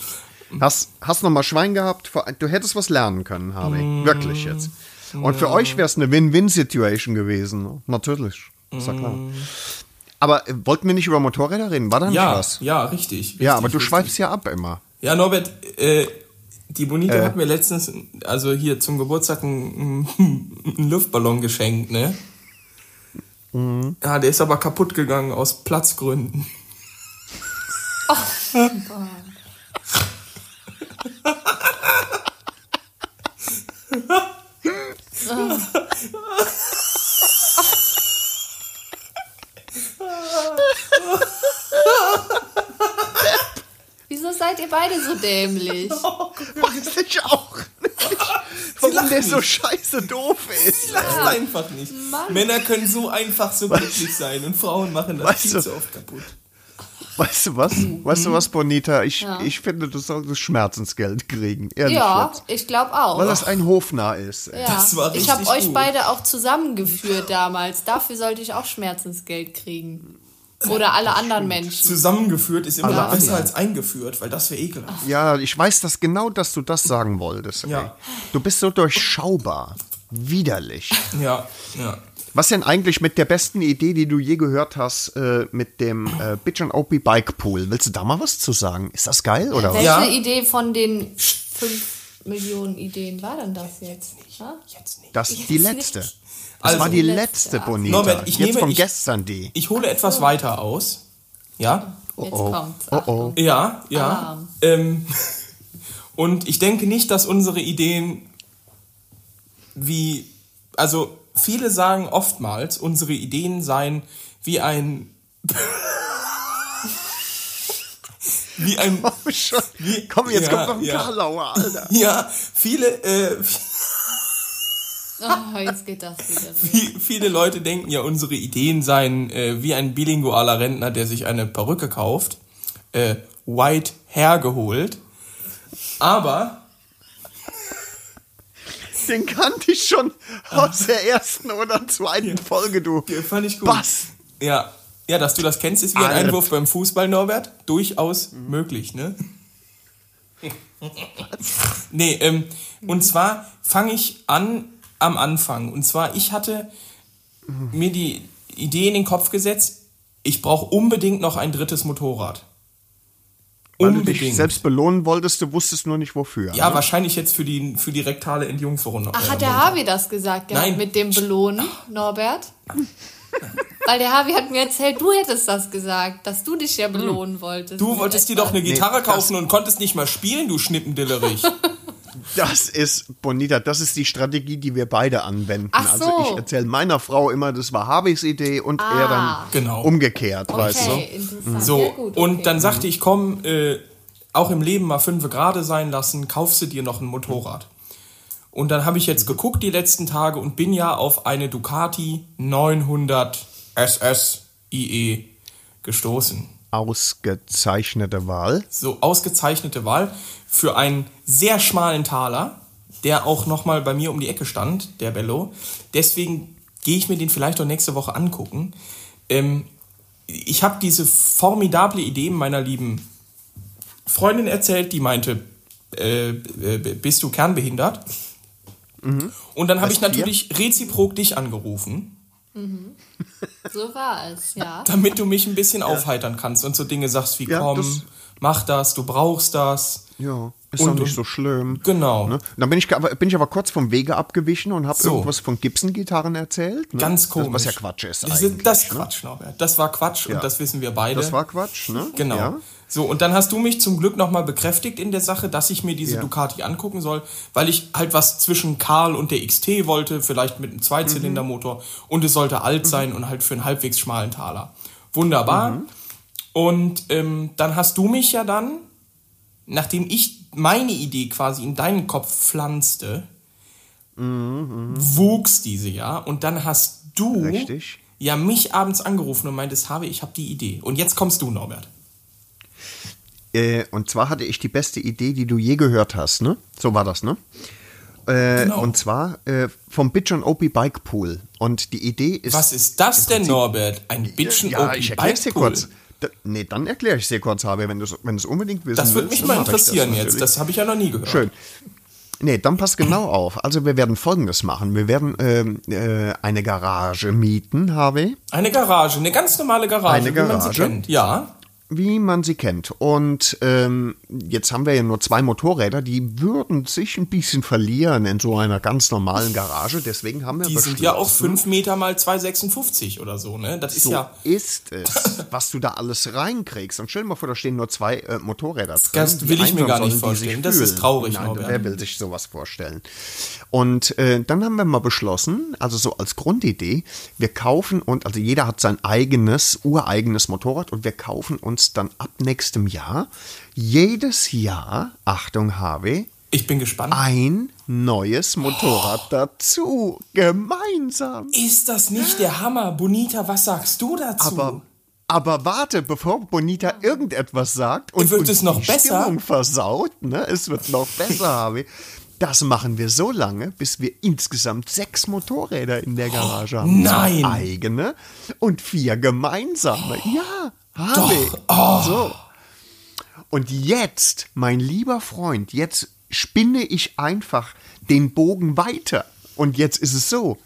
Hast, 0.59 0.89
hast 1.01 1.23
noch 1.23 1.29
mal 1.29 1.43
Schwein 1.43 1.73
gehabt. 1.73 2.11
Du 2.39 2.47
hättest 2.47 2.75
was 2.75 2.89
lernen 2.89 3.23
können, 3.23 3.53
Harvey. 3.55 3.81
Mm. 3.81 4.05
Wirklich 4.05 4.43
jetzt. 4.45 4.69
Und 5.13 5.35
für 5.35 5.49
euch 5.49 5.77
wäre 5.77 5.85
es 5.85 5.95
eine 5.97 6.09
Win-Win-Situation 6.11 7.15
gewesen. 7.15 7.81
Natürlich. 7.87 8.43
Ist 8.71 8.87
ja 8.87 8.93
klar. 8.93 9.13
Aber 10.19 10.47
äh, 10.47 10.53
wollten 10.65 10.87
wir 10.87 10.93
nicht 10.93 11.07
über 11.07 11.19
Motorräder 11.19 11.71
reden? 11.71 11.91
War 11.91 11.99
da 11.99 12.05
nicht 12.07 12.15
Ja, 12.15 12.35
was? 12.37 12.59
ja, 12.61 12.83
richtig. 12.85 13.33
Ja, 13.33 13.37
richtig, 13.37 13.49
aber 13.51 13.69
du 13.69 13.77
richtig. 13.77 13.89
schweifst 13.89 14.17
ja 14.17 14.29
ab 14.29 14.47
immer. 14.47 14.81
Ja, 15.01 15.15
Norbert, 15.15 15.51
äh, 15.79 16.05
die 16.69 16.85
Bonita 16.85 17.15
Äh. 17.15 17.23
hat 17.25 17.35
mir 17.35 17.45
letztens, 17.45 17.91
also 18.25 18.53
hier 18.53 18.79
zum 18.79 18.97
Geburtstag 18.97 19.43
einen, 19.43 20.07
einen 20.17 20.89
Luftballon 20.89 21.41
geschenkt, 21.41 21.91
ne? 21.91 22.15
Mhm. 23.51 23.97
Ja, 24.01 24.19
der 24.19 24.29
ist 24.29 24.39
aber 24.39 24.57
kaputt 24.57 24.93
gegangen 24.93 25.31
aus 25.33 25.63
Platzgründen. 25.65 26.45
Wieso 44.09 44.31
seid 44.33 44.59
ihr 44.59 44.67
beide 44.69 45.01
so 45.01 45.15
dämlich? 45.15 45.89
Weiß 45.91 46.97
ich 47.05 47.23
auch 47.23 47.57
nicht. 47.81 48.17
Warum 48.81 49.09
der 49.09 49.23
so 49.23 49.41
scheiße 49.41 50.01
doof 50.01 50.37
ist. 50.67 50.91
Lacht 50.91 51.17
einfach 51.19 51.69
nicht. 51.69 51.93
Männer 52.29 52.59
können 52.59 52.87
so 52.87 53.07
einfach 53.09 53.53
so 53.53 53.69
glücklich 53.69 54.15
sein 54.15 54.43
und 54.43 54.55
Frauen 54.55 54.91
machen 54.91 55.17
das 55.17 55.27
Weißt 55.27 55.41
viel 55.43 55.51
du- 55.53 55.61
zu 55.61 55.73
oft 55.75 55.93
kaputt. 55.93 56.23
Weißt 57.17 57.47
du 57.47 57.57
was? 57.57 57.73
Weißt 58.03 58.25
du 58.25 58.31
was, 58.33 58.47
Bonita? 58.49 59.03
Ich, 59.03 59.21
Ja. 59.21 59.39
ich 59.41 59.59
finde, 59.59 59.87
du 59.87 59.99
solltest 59.99 60.39
Schmerzensgeld 60.39 61.27
kriegen. 61.27 61.69
Ehrlich 61.75 61.97
Ja, 61.97 62.27
jetzt. 62.27 62.43
ich 62.47 62.67
glaube 62.67 62.93
auch. 62.93 63.17
Weil 63.19 63.27
das 63.27 63.43
ein 63.43 63.65
Hofnarr 63.65 64.17
ist. 64.17 64.47
ja. 64.47 64.65
Das 64.67 64.95
war 64.95 65.13
ich 65.15 65.29
habe 65.29 65.41
richtig 65.41 65.67
euch 65.69 65.73
beide 65.73 66.07
auch 66.09 66.23
zusammengeführt 66.23 67.29
damals. 67.29 67.83
Dafür 67.83 68.15
sollte 68.15 68.41
ich 68.41 68.53
auch 68.53 68.65
Schmerzensgeld 68.65 69.53
kriegen. 69.53 70.15
Oder 70.69 70.93
alle 70.93 71.15
anderen 71.15 71.47
Menschen. 71.47 71.71
Zusammengeführt 71.87 72.67
ist 72.67 72.77
immer 72.77 72.89
Alle 72.89 72.97
noch 72.97 73.09
besser 73.09 73.31
anderen. 73.33 73.41
als 73.41 73.55
eingeführt, 73.55 74.21
weil 74.21 74.29
das 74.29 74.51
wäre 74.51 74.61
ekelhaft. 74.61 75.07
Ja, 75.07 75.35
ich 75.37 75.57
weiß 75.57 75.79
das 75.79 75.99
genau, 75.99 76.29
dass 76.29 76.53
du 76.53 76.61
das 76.61 76.83
sagen 76.83 77.19
wolltest. 77.19 77.63
Ja. 77.65 77.95
Du 78.31 78.39
bist 78.39 78.59
so 78.59 78.69
durchschaubar. 78.69 79.75
Widerlich. 80.11 80.91
Ja, 81.19 81.47
ja. 81.79 81.97
Was 82.33 82.47
denn 82.47 82.63
eigentlich 82.63 83.01
mit 83.01 83.17
der 83.17 83.25
besten 83.25 83.61
Idee, 83.61 83.93
die 83.93 84.07
du 84.07 84.17
je 84.19 84.37
gehört 84.37 84.77
hast, 84.77 85.09
äh, 85.17 85.47
mit 85.51 85.81
dem 85.81 86.07
äh, 86.07 86.37
Bitch 86.43 86.61
and 86.61 86.73
OP 86.73 86.89
Bike 87.03 87.37
Pool? 87.37 87.69
Willst 87.69 87.87
du 87.87 87.91
da 87.91 88.03
mal 88.03 88.19
was 88.19 88.39
zu 88.39 88.53
sagen? 88.53 88.89
Ist 88.93 89.07
das 89.07 89.23
geil 89.23 89.53
oder 89.53 89.73
was? 89.73 89.83
Welche. 89.83 90.11
Idee 90.11 90.43
von 90.43 90.73
den 90.73 91.17
5 91.17 92.21
Millionen 92.25 92.77
Ideen 92.77 93.21
war 93.21 93.37
denn 93.37 93.53
das 93.53 93.81
jetzt? 93.81 94.15
Ha? 94.39 94.55
Jetzt 94.67 95.01
nicht. 95.01 95.15
Das 95.15 95.29
ist 95.31 95.49
die 95.49 95.57
letzte. 95.57 95.99
Das 95.99 96.15
Also- 96.61 96.79
war 96.79 96.89
die 96.89 97.01
letzte, 97.01 97.57
letzte, 97.57 97.59
Bonita. 97.59 97.97
Norbert, 97.97 98.29
ich 98.29 98.37
Jetzt 98.37 98.47
nehme- 98.47 98.59
von 98.59 98.71
ich- 98.71 98.77
gestern 98.77 99.25
die. 99.25 99.49
Ich 99.53 99.69
hole 99.69 99.89
etwas 99.89 100.21
weiter 100.21 100.59
aus. 100.59 101.07
Ja? 101.57 101.97
Jetzt 102.17 102.31
oh. 102.33 102.51
kommt's. 102.51 102.85
Oh, 102.91 103.01
oh. 103.07 103.33
Ja, 103.35 103.83
ja. 103.89 104.41
Ähm, 104.61 105.05
und 106.15 106.47
ich 106.47 106.59
denke 106.59 106.85
nicht, 106.85 107.09
dass 107.11 107.25
unsere 107.25 107.59
Ideen 107.59 108.29
wie, 109.73 110.27
also 110.77 111.17
viele 111.35 111.69
sagen 111.71 112.07
oftmals, 112.07 112.77
unsere 112.77 113.13
Ideen 113.13 113.61
seien 113.63 114.03
wie 114.43 114.59
ein, 114.59 115.09
wie 118.57 118.77
ein, 118.77 119.03
Schon. 119.31 119.59
Wie- 119.77 120.07
Komm, 120.07 120.29
jetzt 120.29 120.51
ja, 120.51 120.65
kommt 120.65 120.67
noch 120.67 120.77
ein 120.77 120.83
ja. 120.83 120.97
Karlauer, 121.01 121.55
Alter. 121.55 121.87
ja, 121.91 122.29
viele, 122.53 122.87
äh, 123.03 123.37
Oh, 125.23 125.57
jetzt 125.59 125.85
geht 125.85 126.01
das 126.01 126.17
wieder. 126.17 126.41
so. 126.53 126.73
Wie- 126.73 126.99
Viele 126.99 127.27
Leute 127.27 127.61
denken 127.61 127.91
ja, 127.91 128.01
unsere 128.01 128.33
Ideen 128.33 128.81
seien 128.81 129.29
äh, 129.29 129.61
wie 129.61 129.75
ein 129.75 129.93
bilingualer 129.93 130.59
Rentner, 130.59 130.89
der 130.89 131.05
sich 131.05 131.27
eine 131.27 131.45
Perücke 131.45 131.89
kauft, 131.89 132.37
äh, 132.91 133.15
white 133.45 133.93
hair 134.07 134.39
geholt. 134.39 134.97
Aber 135.99 136.60
Den 139.11 139.25
kannte 139.25 139.71
ich 139.71 139.87
schon 139.87 140.13
aus 140.49 140.87
der 140.87 141.05
ersten 141.07 141.51
oder 141.51 141.85
zweiten 141.87 142.37
Folge, 142.37 142.81
du. 142.81 143.03
äh, 143.09 143.21
fand 143.21 143.45
ich 143.45 143.59
gut. 143.59 143.67
Was? 143.67 144.07
Ja, 144.41 144.71
ja, 145.09 145.17
dass 145.17 145.33
du 145.33 145.41
das 145.41 145.59
kennst, 145.59 145.83
ist 145.83 145.95
wie 145.95 145.99
ein 145.99 146.05
Alter. 146.05 146.27
Einwurf 146.27 146.49
beim 146.49 146.65
Fußball, 146.65 147.09
Norbert. 147.09 147.51
Durchaus 147.65 148.31
möglich, 148.31 148.93
ne? 148.93 149.15
nee, 151.91 152.13
ähm, 152.21 152.45
und 152.87 153.03
zwar 153.03 153.51
fange 153.61 153.93
ich 153.93 154.23
an 154.27 154.65
am 154.99 155.17
Anfang. 155.17 155.73
Und 155.73 155.83
zwar, 155.83 156.15
ich 156.15 156.31
hatte 156.31 156.71
mir 157.71 157.91
die 157.91 158.21
Idee 158.55 158.87
in 158.87 158.93
den 158.93 159.05
Kopf 159.05 159.31
gesetzt, 159.31 159.81
ich 160.23 160.41
brauche 160.41 160.67
unbedingt 160.67 161.19
noch 161.19 161.35
ein 161.35 161.51
drittes 161.51 161.83
Motorrad. 161.83 162.45
Weil 163.81 163.93
du 163.93 164.01
dich 164.01 164.35
selbst 164.35 164.63
belohnen 164.63 165.05
wolltest, 165.05 165.41
du 165.41 165.51
wusstest 165.51 165.87
nur 165.87 165.97
nicht 165.97 166.15
wofür. 166.15 166.53
Ja, 166.53 166.69
ne? 166.69 166.75
wahrscheinlich 166.75 167.15
jetzt 167.15 167.35
für 167.35 167.45
die, 167.45 167.75
für 167.77 167.91
die 167.91 168.01
rektale 168.01 168.47
Entjungferung. 168.47 169.09
Ach, 169.13 169.29
hat 169.29 169.41
der 169.41 169.55
Harvey 169.55 169.83
das 169.83 170.09
gesagt 170.09 170.49
gehabt 170.49 170.67
Nein. 170.67 170.77
mit 170.77 170.95
dem 170.95 171.11
Belohnen, 171.11 171.65
Norbert? 171.89 172.47
Weil 173.85 173.99
der 173.99 174.11
Harvey 174.11 174.33
hat 174.33 174.51
mir 174.51 174.61
erzählt, 174.61 175.01
du 175.01 175.11
hättest 175.11 175.47
das 175.47 175.71
gesagt, 175.71 176.27
dass 176.27 176.43
du 176.43 176.55
dich 176.55 176.77
ja 176.77 176.87
belohnen 176.87 177.41
wolltest. 177.41 177.81
Du 177.81 177.97
wolltest 177.97 178.29
dir 178.29 178.35
doch 178.35 178.49
eine 178.49 178.61
Gitarre 178.61 179.01
das- 179.01 179.05
kaufen 179.05 179.35
und 179.35 179.47
konntest 179.47 179.79
nicht 179.79 179.95
mal 179.95 180.07
spielen, 180.07 180.47
du 180.47 180.57
Schnippendillerich. 180.57 181.41
Das 182.35 182.69
ist, 182.69 183.21
Bonita, 183.21 183.59
das 183.59 183.79
ist 183.79 183.95
die 183.95 184.05
Strategie, 184.05 184.57
die 184.57 184.75
wir 184.75 184.85
beide 184.87 185.23
anwenden. 185.23 185.69
Ach 185.71 185.93
Also 185.93 186.05
so. 186.05 186.25
ich 186.31 186.37
erzähle 186.37 186.65
meiner 186.65 186.99
Frau 186.99 187.29
immer, 187.29 187.53
das 187.53 187.71
war 187.73 187.87
Harveys 187.87 188.23
Idee 188.23 188.59
und 188.61 188.81
er 188.81 189.07
dann 189.07 189.37
Genau. 189.51 189.81
umgekehrt, 189.81 190.51
weißt 190.51 190.87
du? 190.87 190.91
Okay, 190.91 191.09
interessant. 191.15 191.63
So, 191.63 191.79
ja, 191.83 191.89
gut, 191.91 192.17
und 192.17 192.33
okay. 192.35 192.43
dann 192.43 192.59
sagte 192.59 192.87
ich, 192.87 192.99
komm, 192.99 193.43
äh, 193.45 193.77
auch 194.33 194.49
im 194.49 194.61
Leben 194.61 194.85
mal 194.85 194.99
fünf 194.99 195.29
gerade 195.29 195.63
sein 195.63 195.91
lassen, 195.91 196.27
kaufst 196.27 196.61
du 196.61 196.65
dir 196.65 196.83
noch 196.83 197.01
ein 197.01 197.05
Motorrad. 197.05 197.67
Und 198.51 198.69
dann 198.69 198.83
habe 198.85 198.97
ich 198.97 199.07
jetzt 199.07 199.27
geguckt 199.27 199.63
die 199.63 199.69
letzten 199.69 200.07
Tage 200.07 200.39
und 200.39 200.55
bin 200.57 200.73
ja 200.73 200.95
auf 200.95 201.25
eine 201.25 201.47
Ducati 201.47 202.25
900 202.37 203.45
SS 203.75 204.43
IE 204.73 205.25
gestoßen. 205.83 206.49
Ausgezeichnete 206.71 208.27
Wahl. 208.27 208.63
So 208.69 208.97
ausgezeichnete 209.01 209.85
Wahl 209.85 210.11
für 210.53 210.75
einen 210.75 211.05
sehr 211.25 211.59
schmalen 211.59 212.03
Taler, 212.03 212.59
der 213.05 213.25
auch 213.25 213.45
nochmal 213.47 213.81
bei 213.81 213.93
mir 213.93 214.11
um 214.11 214.19
die 214.19 214.27
Ecke 214.27 214.45
stand, 214.45 214.99
der 214.99 215.11
Bello. 215.11 215.53
Deswegen 215.93 216.55
gehe 216.83 216.97
ich 216.97 217.07
mir 217.09 217.17
den 217.17 217.29
vielleicht 217.29 217.59
auch 217.61 217.65
nächste 217.65 217.95
Woche 217.95 218.13
angucken. 218.15 218.73
Ähm, 219.29 219.65
ich 220.27 220.61
habe 220.61 220.77
diese 220.81 221.05
formidable 221.05 222.01
Idee 222.01 222.29
meiner 222.29 222.61
lieben 222.61 223.07
Freundin 224.05 224.47
erzählt, 224.47 224.91
die 224.93 224.99
meinte, 224.99 225.43
äh, 225.97 226.29
äh, 226.29 226.77
bist 226.95 227.23
du 227.23 227.29
kernbehindert? 227.29 228.03
Und 229.55 229.67
dann 229.67 229.81
habe 229.81 229.91
ich 229.91 230.01
natürlich 230.01 230.49
reziprok 230.59 231.15
dich 231.15 231.37
angerufen, 231.37 232.17
So 233.71 233.95
war 233.95 234.29
es, 234.29 234.55
ja. 234.55 234.83
damit 234.87 235.17
du 235.17 235.25
mich 235.25 235.47
ein 235.47 235.55
bisschen 235.55 235.81
aufheitern 235.83 236.35
kannst 236.35 236.65
und 236.65 236.75
so 236.75 236.83
Dinge 236.83 237.07
sagst 237.07 237.39
wie, 237.39 237.47
Ja, 237.49 237.59
komm, 237.59 237.77
das- 237.77 238.01
mach 238.41 238.63
das, 238.63 238.93
du 238.93 239.03
brauchst 239.05 239.55
das. 239.55 240.07
Ja, 240.21 240.53
ist 240.71 240.81
Und- 240.81 240.97
doch 240.99 241.03
nicht 241.03 241.15
so 241.15 241.23
schlimm. 241.23 241.79
Genau. 241.83 242.27
Ne? 242.27 242.37
Dann 242.57 242.69
bin 242.69 242.77
ich, 242.77 242.87
bin 242.87 243.27
ich 243.27 243.35
aber 243.35 243.47
kurz 243.47 243.71
vom 243.71 243.89
Wege 243.91 244.15
abgewichen 244.15 244.71
und 244.71 244.87
habe 244.87 245.01
So. 245.01 245.09
irgendwas 245.11 245.39
von 245.39 245.59
Gibson-Gitarren 245.59 246.35
erzählt. 246.35 246.93
Ne? 246.93 246.99
Ganz 246.99 247.29
komisch. 247.29 247.47
Das, 247.51 247.53
was 247.53 247.65
ja 247.65 247.71
Quatsch 247.79 248.03
ist 248.03 248.23
Das 248.23 248.31
eigentlich. 248.41 248.63
das 248.63 248.83
ist 248.83 248.91
ne? 248.91 248.97
Quatsch, 248.99 249.23
Norbert. 249.23 249.59
Das 249.59 249.77
war 249.77 249.91
Quatsch 249.91 250.27
Ja. 250.29 250.35
und 250.35 250.43
das 250.43 250.59
wissen 250.59 250.79
wir 250.81 250.91
beide. 250.91 251.19
Das 251.19 251.31
war 251.31 251.45
Quatsch, 251.45 251.89
ne? 251.89 252.07
Genau. 252.15 252.35
Ja. 252.35 252.57
So, 252.87 253.05
und 253.05 253.21
dann 253.21 253.31
hast 253.33 253.51
du 253.53 253.57
mich 253.57 253.79
zum 253.79 253.97
Glück 253.97 254.17
nochmal 254.17 254.43
bekräftigt 254.43 254.99
in 254.99 255.11
der 255.11 255.21
Sache, 255.21 255.47
dass 255.47 255.69
ich 255.69 255.83
mir 255.85 255.95
diese 255.95 256.15
Ja. 256.15 256.21
Ducati 256.21 256.61
angucken 256.61 256.99
soll, 257.01 257.21
weil 257.53 257.69
ich 257.69 257.89
halt 257.95 258.13
was 258.13 258.39
zwischen 258.39 258.77
Karl 258.79 259.15
und 259.15 259.31
der 259.31 259.39
XT 259.47 259.87
wollte, 259.87 260.21
vielleicht 260.21 260.59
mit 260.59 260.71
einem 260.71 260.81
Zweizylindermotor 260.81 261.75
Mhm. 261.75 261.81
und 262.09 262.23
es 262.25 262.33
sollte 262.33 262.61
alt 262.63 262.85
sein 262.85 263.13
und 263.13 263.29
halt 263.29 263.43
für 263.43 263.53
einen 263.53 263.63
halbwegs 263.65 263.97
schmalen 263.97 264.31
Taler. 264.31 264.73
Wunderbar. 265.13 265.71
Mhm. 265.71 265.81
Und 266.53 267.03
ähm, 267.09 267.51
dann 267.55 267.75
hast 267.77 267.97
du 267.97 268.07
mich 268.09 268.33
ja 268.33 268.43
dann, 268.43 268.79
nachdem 269.65 270.05
ich 270.09 270.45
meine 270.53 270.91
Idee 270.91 271.29
quasi 271.29 271.63
in 271.63 271.75
deinen 271.75 272.07
Kopf 272.07 272.29
pflanzte, 272.29 273.23
wuchs 274.17 275.61
diese 275.61 275.89
ja 275.89 276.17
und 276.17 276.43
dann 276.43 276.63
hast 276.63 277.01
du 277.15 277.35
Mhm, 277.35 277.45
Richtig. 277.55 277.99
ja 278.19 278.35
mich 278.35 278.73
abends 278.73 279.01
angerufen 279.01 279.47
und 279.47 279.55
meintest, 279.55 279.89
Harvey, 279.89 280.07
ich 280.07 280.21
habe 280.21 280.31
die 280.35 280.47
Idee. 280.51 280.79
Und 280.83 280.97
jetzt 280.97 281.15
kommst 281.15 281.41
du, 281.41 281.49
Norbert. 281.51 281.87
Äh, 283.53 283.85
und 283.91 284.09
zwar 284.09 284.29
hatte 284.29 284.43
ich 284.45 284.59
die 284.59 284.67
beste 284.69 284.99
Idee, 284.99 285.33
die 285.33 285.45
du 285.45 285.57
je 285.57 285.75
gehört 285.75 286.15
hast, 286.15 286.41
ne? 286.41 286.55
So 286.79 286.93
war 286.93 287.03
das, 287.03 287.23
ne? 287.23 287.35
Äh, 288.27 288.63
Genau. 288.63 288.81
Und 288.81 288.95
zwar 288.95 289.39
äh, 289.45 289.67
vom 289.89 290.11
Bitch 290.11 290.31
and 290.31 290.45
Opie 290.45 290.69
Bike 290.69 291.03
Pool. 291.03 291.39
Und 291.59 291.91
die 291.93 292.05
Idee 292.07 292.35
ist. 292.35 292.53
Was 292.53 292.71
ist 292.71 292.99
das 292.99 293.25
denn, 293.25 293.45
Norbert? 293.47 294.01
Ein 294.07 294.31
Bitchen 294.35 294.69
ja, 294.69 294.85
OP 294.89 294.95
ich 294.95 295.09
erkläre 295.09 295.33
es 295.33 295.41
dir 295.41 295.49
Bikepool? 295.49 295.69
kurz. 295.69 295.87
Nee, 296.43 296.63
dann 296.65 296.87
erkläre 296.87 297.17
ich 297.17 297.23
es 297.23 297.29
dir 297.29 297.39
kurz, 297.39 297.63
habe, 297.63 297.87
wenn 297.89 297.99
du 297.99 298.05
es 298.05 298.15
wenn 298.23 298.35
du's 298.35 298.45
unbedingt 298.45 298.85
wissen 298.85 298.97
Das 298.97 299.13
würde 299.13 299.29
willst. 299.29 299.41
mich 299.41 299.47
mal 299.47 299.53
ich 299.55 299.59
das 299.59 299.67
interessieren 299.69 300.09
jetzt. 300.09 300.17
natürlich. 300.25 300.39
Das 300.41 300.59
habe 300.59 300.69
ich 300.71 300.77
ja 300.77 300.85
noch 300.85 300.95
nie 300.95 301.11
gehört. 301.11 301.29
Schön. 301.29 301.51
Nee, 302.43 302.57
dann 302.57 302.77
passt 302.77 302.97
genau 302.97 303.25
auf. 303.25 303.63
Also 303.63 303.85
wir 303.85 303.97
werden 303.97 304.15
Folgendes 304.15 304.63
machen. 304.63 304.95
Wir 304.95 305.07
werden 305.07 305.35
ähm, 305.39 305.79
äh, 305.87 306.33
eine 306.41 306.63
Garage 306.63 307.31
mieten, 307.31 307.93
Harvey, 307.93 308.35
Eine 308.49 308.71
Garage, 308.71 309.19
eine 309.19 309.31
ganz 309.31 309.59
normale 309.59 309.87
Garage, 309.87 310.15
Eine 310.15 310.35
wie 310.35 310.39
man 310.39 310.47
sie 310.47 310.69
Garage? 310.69 310.81
kennt. 310.83 311.07
Ja. 311.07 311.55
wie 311.89 312.17
man 312.19 312.41
sie 312.43 312.55
kennt. 312.55 312.89
Und 312.97 313.57
ähm, 313.61 314.15
jetzt 314.31 314.71
haben 314.71 314.85
wir 314.85 314.93
ja 314.93 315.03
nur 315.03 315.19
zwei 315.19 315.41
Motorräder, 315.41 316.01
die 316.01 316.39
würden 316.39 316.85
sich 316.85 317.17
ein 317.17 317.27
bisschen 317.27 317.63
verlieren 317.63 318.25
in 318.25 318.39
so 318.39 318.57
einer 318.57 318.79
ganz 318.79 319.11
normalen 319.11 319.53
Garage. 319.53 320.01
Deswegen 320.01 320.45
haben 320.45 320.59
wir 320.59 320.67
Die 320.67 320.77
sind 320.77 320.99
ja 320.99 321.13
auch 321.13 321.29
5 321.29 321.65
Meter 321.65 321.95
mal 321.95 322.13
2,56 322.13 323.19
oder 323.19 323.37
so, 323.37 323.57
ne? 323.57 323.77
Das 323.79 323.95
ist 323.95 324.03
So 324.03 324.11
ja. 324.11 324.31
ist 324.43 324.91
es, 324.91 325.45
was 325.51 325.69
du 325.71 325.79
da 325.79 325.89
alles 325.91 326.33
reinkriegst. 326.33 326.99
Und 326.99 327.09
stell 327.09 327.23
dir 327.23 327.29
mal 327.29 327.35
vor, 327.35 327.49
da 327.49 327.55
stehen 327.55 327.75
nur 327.75 327.89
zwei 327.89 328.17
äh, 328.19 328.39
Motorräder 328.39 328.95
drin. 328.95 329.09
Das 329.13 329.47
will 329.47 329.61
ich 329.61 329.73
mir 329.73 329.85
gar 329.85 329.99
nicht 329.99 330.17
vorstellen. 330.17 330.61
Das 330.61 330.77
ist 330.77 330.97
traurig, 330.97 331.33
Nein, 331.33 331.51
wer 331.55 331.83
will 331.83 331.99
sich 331.99 332.17
sowas 332.17 332.45
vorstellen? 332.45 333.01
Und 333.69 334.17
äh, 334.17 334.43
dann 334.43 334.63
haben 334.63 334.75
wir 334.75 334.85
mal 334.85 334.99
beschlossen, 334.99 335.75
also 335.79 335.97
so 335.97 336.17
als 336.17 336.35
Grundidee, 336.35 337.03
wir 337.37 337.49
kaufen 337.49 338.01
und, 338.01 338.25
also 338.25 338.39
jeder 338.39 338.67
hat 338.67 338.79
sein 338.79 339.03
eigenes, 339.03 339.79
ureigenes 339.83 340.47
Motorrad 340.47 340.91
und 340.91 341.03
wir 341.03 341.11
kaufen 341.11 341.57
uns 341.57 341.93
dann 341.93 342.09
ab 342.17 342.29
nächstem 342.39 342.87
Jahr 342.87 343.27
jedes 343.75 344.51
Jahr, 344.51 345.11
Achtung 345.25 345.77
Harvey, 345.79 346.29
Ich 346.51 346.67
bin 346.67 346.79
gespannt. 346.79 347.13
ein 347.15 347.69
neues 347.87 348.57
Motorrad 348.57 349.27
dazu. 349.31 350.19
Gemeinsam. 350.33 351.47
Ist 351.53 351.89
das 351.89 352.09
nicht 352.11 352.39
der 352.39 352.59
Hammer? 352.61 352.91
Bonita, 352.91 353.47
was 353.47 353.65
sagst 353.65 354.01
du 354.01 354.15
dazu? 354.15 354.47
Aber, 354.47 354.81
aber 355.27 355.65
warte, 355.65 356.01
bevor 356.01 356.39
Bonita 356.41 356.93
irgendetwas 357.01 357.73
sagt 357.73 358.13
und, 358.13 358.29
Wird 358.29 358.49
es 358.49 358.61
noch 358.61 358.79
die 358.81 358.87
besser? 358.87 359.21
Stimmung 359.23 359.39
versaut, 359.39 360.11
ne? 360.21 360.45
Es 360.47 360.69
wird 360.69 360.89
noch 360.89 361.07
besser, 361.17 361.47
Harvey. 361.47 361.85
Das 362.39 362.61
machen 362.61 362.97
wir 362.97 363.09
so 363.09 363.31
lange, 363.31 363.69
bis 363.71 363.99
wir 363.99 364.11
insgesamt 364.23 364.89
sechs 364.89 365.27
Motorräder 365.27 366.03
in 366.03 366.15
der 366.15 366.29
Garage 366.31 366.79
haben. 366.79 367.03
nein. 367.03 367.45
Eigene 367.45 368.15
und 368.57 368.81
vier 368.81 369.15
gemeinsame. 369.15 370.17
Ja, 370.25 370.71
Harvey. 370.95 371.47
Oh. 371.67 372.01
So. 372.03 372.31
Und 373.51 373.69
jetzt, 373.69 374.47
mein 374.55 374.79
lieber 374.79 375.21
Freund, 375.21 375.73
jetzt 375.73 376.07
spinne 376.29 376.83
ich 376.83 377.19
einfach 377.19 377.75
den 378.09 378.33
Bogen 378.33 378.77
weiter. 378.77 379.25
Und 379.55 379.77
jetzt 379.77 379.97
ist 379.97 380.13
es 380.13 380.29
so, 380.29 380.57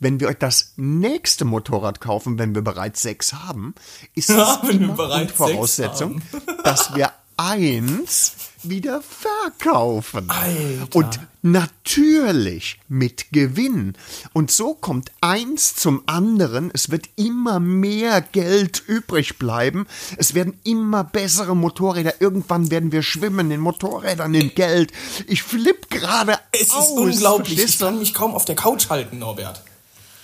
wenn 0.00 0.18
wir 0.20 0.28
euch 0.28 0.38
das 0.38 0.74
nächste 0.76 1.44
Motorrad 1.44 2.00
kaufen, 2.00 2.38
wenn 2.38 2.54
wir 2.54 2.62
bereits 2.62 3.02
sechs 3.02 3.32
haben, 3.32 3.74
ist 4.14 4.30
es 4.30 4.36
Ja, 4.36 4.60
immer 4.68 4.94
bereits 4.94 5.36
Grundvoraussetzung, 5.36 6.20
dass 6.64 6.94
wir 6.94 7.12
eins 7.36 8.32
wieder 8.68 9.02
verkaufen. 9.02 10.30
Alter. 10.30 10.96
Und 10.96 11.20
natürlich 11.42 12.80
mit 12.88 13.32
Gewinn. 13.32 13.94
Und 14.32 14.50
so 14.50 14.74
kommt 14.74 15.12
eins 15.20 15.76
zum 15.76 16.02
anderen. 16.06 16.70
Es 16.72 16.90
wird 16.90 17.08
immer 17.16 17.60
mehr 17.60 18.20
Geld 18.20 18.82
übrig 18.86 19.38
bleiben. 19.38 19.86
Es 20.16 20.34
werden 20.34 20.58
immer 20.64 21.04
bessere 21.04 21.54
Motorräder. 21.54 22.20
Irgendwann 22.20 22.70
werden 22.70 22.92
wir 22.92 23.02
schwimmen 23.02 23.50
in 23.50 23.60
Motorrädern, 23.60 24.34
in 24.34 24.54
Geld. 24.54 24.92
Ich 25.26 25.42
flipp 25.42 25.90
gerade 25.90 26.38
es 26.52 26.70
aus. 26.70 26.88
ist 26.88 26.92
unglaublich. 26.92 27.52
Ich 27.52 27.58
verstehst 27.58 27.80
kann 27.80 27.98
mich 27.98 28.14
kaum 28.14 28.34
auf 28.34 28.44
der 28.44 28.56
Couch 28.56 28.88
halten, 28.88 29.18
Norbert. 29.18 29.62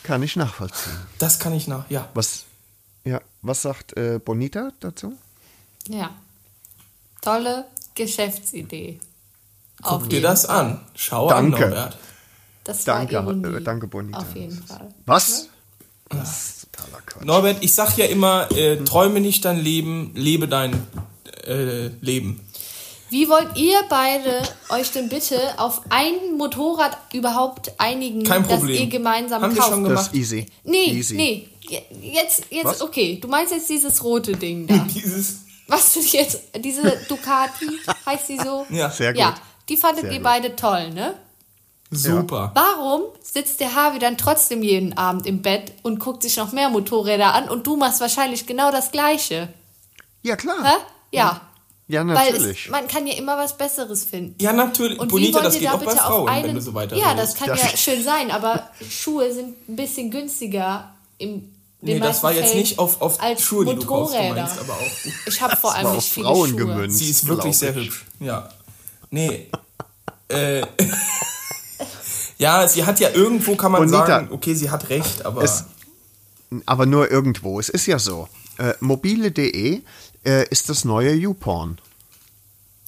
Kann 0.02 0.22
ich 0.22 0.36
nachvollziehen. 0.36 0.96
Das 1.18 1.38
kann 1.38 1.52
ich 1.52 1.68
nach, 1.68 1.88
ja. 1.90 2.08
Was, 2.14 2.44
ja, 3.04 3.20
was 3.42 3.62
sagt 3.62 3.96
äh, 3.96 4.18
Bonita 4.18 4.72
dazu? 4.80 5.16
Ja. 5.88 6.10
Tolle 7.20 7.66
Geschäftsidee. 7.94 8.98
Guck 9.82 10.08
dir 10.10 10.20
das 10.20 10.46
Fall. 10.46 10.56
an. 10.66 10.80
Schau 10.94 11.28
Danke. 11.28 11.64
an, 11.64 11.70
Norbert. 11.70 11.98
Das 12.64 12.84
Danke, 12.84 13.16
äh, 13.16 13.62
danke, 13.62 13.86
Bonita. 13.86 14.18
Auf 14.18 14.34
jeden 14.36 14.62
Fall. 14.62 14.88
Was? 15.06 15.48
Das 16.10 16.28
ist 16.28 16.66
totaler 16.72 17.02
Quatsch. 17.06 17.24
Norbert, 17.24 17.56
ich 17.62 17.74
sag 17.74 17.96
ja 17.96 18.04
immer, 18.06 18.50
äh, 18.52 18.76
träume 18.84 19.20
nicht 19.20 19.44
dein 19.44 19.58
Leben, 19.58 20.12
lebe 20.14 20.46
dein 20.48 20.74
äh, 21.46 21.88
Leben. 22.00 22.40
Wie 23.08 23.28
wollt 23.28 23.56
ihr 23.56 23.76
beide 23.88 24.42
euch 24.68 24.92
denn 24.92 25.08
bitte 25.08 25.40
auf 25.58 25.80
ein 25.88 26.36
Motorrad 26.36 26.96
überhaupt 27.12 27.72
einigen, 27.78 28.22
Kein 28.22 28.42
das 28.44 28.52
Problem. 28.58 28.82
ihr 28.82 28.86
gemeinsam 28.88 29.42
Haben 29.42 29.54
wir 29.54 29.60
kauft? 29.62 29.72
schon 29.72 29.82
Das 29.82 29.88
gemacht. 29.90 30.14
ist 30.14 30.20
easy. 30.20 30.46
Nee, 30.62 30.84
easy. 30.92 31.16
nee. 31.16 31.48
Je- 31.60 31.82
Jetzt, 32.12 32.42
jetzt, 32.50 32.64
Was? 32.66 32.82
okay. 32.82 33.18
Du 33.20 33.26
meinst 33.26 33.52
jetzt 33.52 33.68
dieses 33.68 34.04
rote 34.04 34.36
Ding 34.36 34.66
da. 34.66 34.74
Dieses, 34.94 35.40
Was 35.70 35.96
ist 35.96 36.12
jetzt? 36.12 36.40
Diese 36.58 36.82
Ducati, 37.08 37.66
heißt 38.06 38.28
die 38.28 38.38
so? 38.38 38.66
Ja. 38.70 38.90
Sehr 38.90 39.12
gut. 39.12 39.20
Ja, 39.20 39.34
die 39.68 39.76
fandet 39.76 40.02
Sehr 40.02 40.12
ihr 40.12 40.18
gut. 40.18 40.24
beide 40.24 40.56
toll, 40.56 40.90
ne? 40.90 41.14
super. 41.92 42.52
Warum 42.54 43.02
sitzt 43.20 43.58
der 43.58 43.74
Harvey 43.74 43.98
dann 43.98 44.16
trotzdem 44.16 44.62
jeden 44.62 44.96
Abend 44.96 45.26
im 45.26 45.42
Bett 45.42 45.72
und 45.82 45.98
guckt 45.98 46.22
sich 46.22 46.36
noch 46.36 46.52
mehr 46.52 46.68
Motorräder 46.70 47.34
an 47.34 47.48
und 47.48 47.66
du 47.66 47.76
machst 47.76 48.00
wahrscheinlich 48.00 48.46
genau 48.46 48.70
das 48.70 48.92
Gleiche? 48.92 49.48
Ja, 50.22 50.36
klar. 50.36 50.62
Hä? 50.62 50.72
Ja. 51.10 51.40
Ja, 51.88 52.06
Weil 52.06 52.30
natürlich. 52.30 52.66
es, 52.66 52.70
man 52.70 52.86
kann 52.86 53.08
ja 53.08 53.14
immer 53.14 53.36
was 53.36 53.56
Besseres 53.58 54.04
finden. 54.04 54.36
Ja, 54.40 54.52
natürlich. 54.52 55.00
Und 55.00 55.08
wie 55.08 55.14
Bonita, 55.14 55.40
das 55.40 55.54
geht 55.54 55.64
da 55.66 55.72
auch 55.72 55.78
bei 55.80 55.86
bitte 55.86 56.04
auf 56.04 56.06
Frauen, 56.12 56.28
einen... 56.28 56.44
wenn 56.46 56.54
du 56.54 56.60
so 56.60 56.72
weiter 56.74 56.94
Ja, 56.94 57.10
redest. 57.10 57.32
das 57.32 57.38
kann 57.40 57.48
Das- 57.48 57.62
ja 57.72 57.76
schön 57.76 58.04
sein, 58.04 58.30
aber 58.30 58.70
Schuhe 58.88 59.32
sind 59.32 59.68
ein 59.68 59.74
bisschen 59.74 60.12
günstiger 60.12 60.94
im 61.18 61.52
Nee, 61.82 61.98
das 61.98 62.22
war 62.22 62.32
jetzt 62.32 62.54
nicht 62.54 62.78
auf, 62.78 63.00
auf 63.00 63.22
als 63.22 63.40
Schuhe, 63.42 63.64
die 63.64 63.74
du 63.74 63.86
kaufst, 63.86 64.14
du 64.14 64.18
Motorräder. 64.18 64.42
meinst, 64.46 64.58
aber 64.60 64.74
auch. 64.74 65.26
Ich 65.26 65.40
habe 65.40 65.56
vor 65.56 65.74
allem 65.74 65.92
nicht 65.94 66.12
viele 66.12 66.26
Frauen 66.26 66.50
Schuhe. 66.50 66.56
gemünzt. 66.58 66.98
Sie 66.98 67.08
ist 67.10 67.26
wirklich 67.26 67.56
sehr 67.56 67.74
hübsch. 67.74 68.04
Ja. 68.20 68.48
Nee. 69.10 69.48
äh. 70.28 70.60
ja, 72.38 72.66
sie 72.68 72.84
hat 72.84 73.00
ja 73.00 73.10
irgendwo, 73.10 73.54
kann 73.56 73.72
man 73.72 73.82
Bonita. 73.82 74.06
sagen, 74.06 74.28
okay, 74.30 74.54
sie 74.54 74.70
hat 74.70 74.88
recht, 74.90 75.24
aber. 75.24 75.42
Es- 75.42 75.64
Aber 76.66 76.84
nur 76.86 77.10
irgendwo. 77.10 77.60
Es 77.60 77.68
ist 77.68 77.86
ja 77.86 77.98
so. 77.98 78.28
Äh, 78.58 78.74
mobile.de 78.80 79.80
äh, 80.24 80.48
ist 80.50 80.68
das 80.68 80.84
neue 80.84 81.14
YouPorn. 81.14 81.78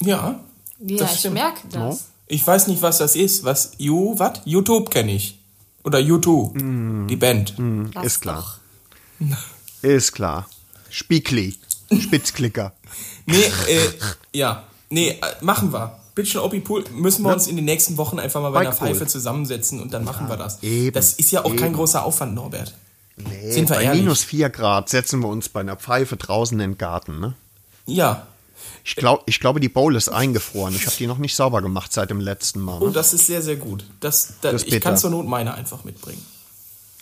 ja. 0.01 0.41
Ja, 0.85 0.97
das 0.99 1.13
ich 1.13 1.19
stimmt. 1.21 1.35
merke 1.35 1.61
das. 1.71 2.07
Ich 2.27 2.45
weiß 2.45 2.67
nicht, 2.67 2.83
was 2.83 2.99
das 2.99 3.15
ist. 3.15 3.45
Was? 3.45 3.71
You, 3.79 4.19
was? 4.19 4.41
YouTube 4.45 4.91
kenne 4.91 5.13
ich. 5.13 5.39
Oder 5.85 6.01
YouTube. 6.01 6.55
Die 6.59 7.15
Band. 7.17 7.55
Lass 7.95 8.05
Ist 8.05 8.21
klar. 8.21 8.37
doch. 8.39 8.59
Ist 9.83 10.13
klar. 10.13 10.49
Spiegli. 10.91 11.57
Spitzklicker. 11.99 12.73
Nee, 13.25 13.37
äh, 13.69 13.89
ja. 14.33 14.65
Nee, 14.91 15.11
äh, 15.11 15.19
machen 15.45 15.73
wir. 15.73 15.97
Bitchen 16.15 16.41
Opi 16.41 16.59
Pool 16.61 16.85
müssen 16.91 17.23
wir 17.25 17.33
uns 17.33 17.47
in 17.47 17.55
den 17.57 17.65
nächsten 17.65 17.97
Wochen 17.97 18.19
einfach 18.19 18.43
mal 18.43 18.51
bei 18.51 18.61
Bei 18.65 18.67
einer. 18.67 18.73
Pfeife 18.75 19.07
zusammensetzen 19.07 19.81
und 19.81 19.93
dann 19.95 20.03
machen 20.05 20.29
wir 20.29 20.37
das. 20.37 20.61
eben, 20.63 20.93
das 20.93 21.13
ist 21.15 21.31
ja 21.31 21.45
auch 21.45 21.55
kein 21.55 21.67
eben. 21.69 21.75
großer 21.75 22.05
Aufwand, 22.05 22.35
Norbert. 22.35 22.75
Sind 23.49 23.69
wir 23.71 23.77
bei 23.77 23.85
ehrlich? 23.85 24.03
minus 24.03 24.25
4 24.25 24.51
Grad 24.51 24.89
setzen 24.89 25.21
wir 25.21 25.29
uns 25.29 25.49
bei 25.49 25.61
einer 25.61 25.77
Pfeife 25.77 26.17
draußen 26.17 26.59
in 26.61 26.73
den 26.73 26.79
Garten. 26.79 27.21
Ne? 27.21 27.35
Ja. 27.87 28.27
Ich, 28.85 28.97
glaub, 28.97 29.23
ich 29.27 29.39
glaube, 29.39 29.61
die 29.61 29.69
Bowl 29.69 29.95
ist 29.95 30.09
eingefroren. 30.09 30.75
Ich 30.75 30.87
habe 30.87 30.97
die 30.97 31.07
noch 31.07 31.19
nicht 31.19 31.37
sauber 31.37 31.63
gemacht 31.63 31.93
seit 31.93 32.11
dem 32.11 32.21
letzten 32.21 32.61
Mal. 32.61 32.83
Oh, 32.83 32.87
Ne? 32.89 32.93
das 32.93 33.15
ist 33.15 33.27
sehr, 33.29 33.41
sehr 33.41 33.57
gut. 33.57 33.85
Das, 34.01 34.35
da, 34.41 34.51
Das 34.51 34.65
ist 34.65 34.73
ich 34.75 34.81
kann 34.81 34.97
zur 34.97 35.11
Not 35.11 35.27
meine 35.27 35.55
einfach 35.55 35.85
mitbringen. 35.85 36.25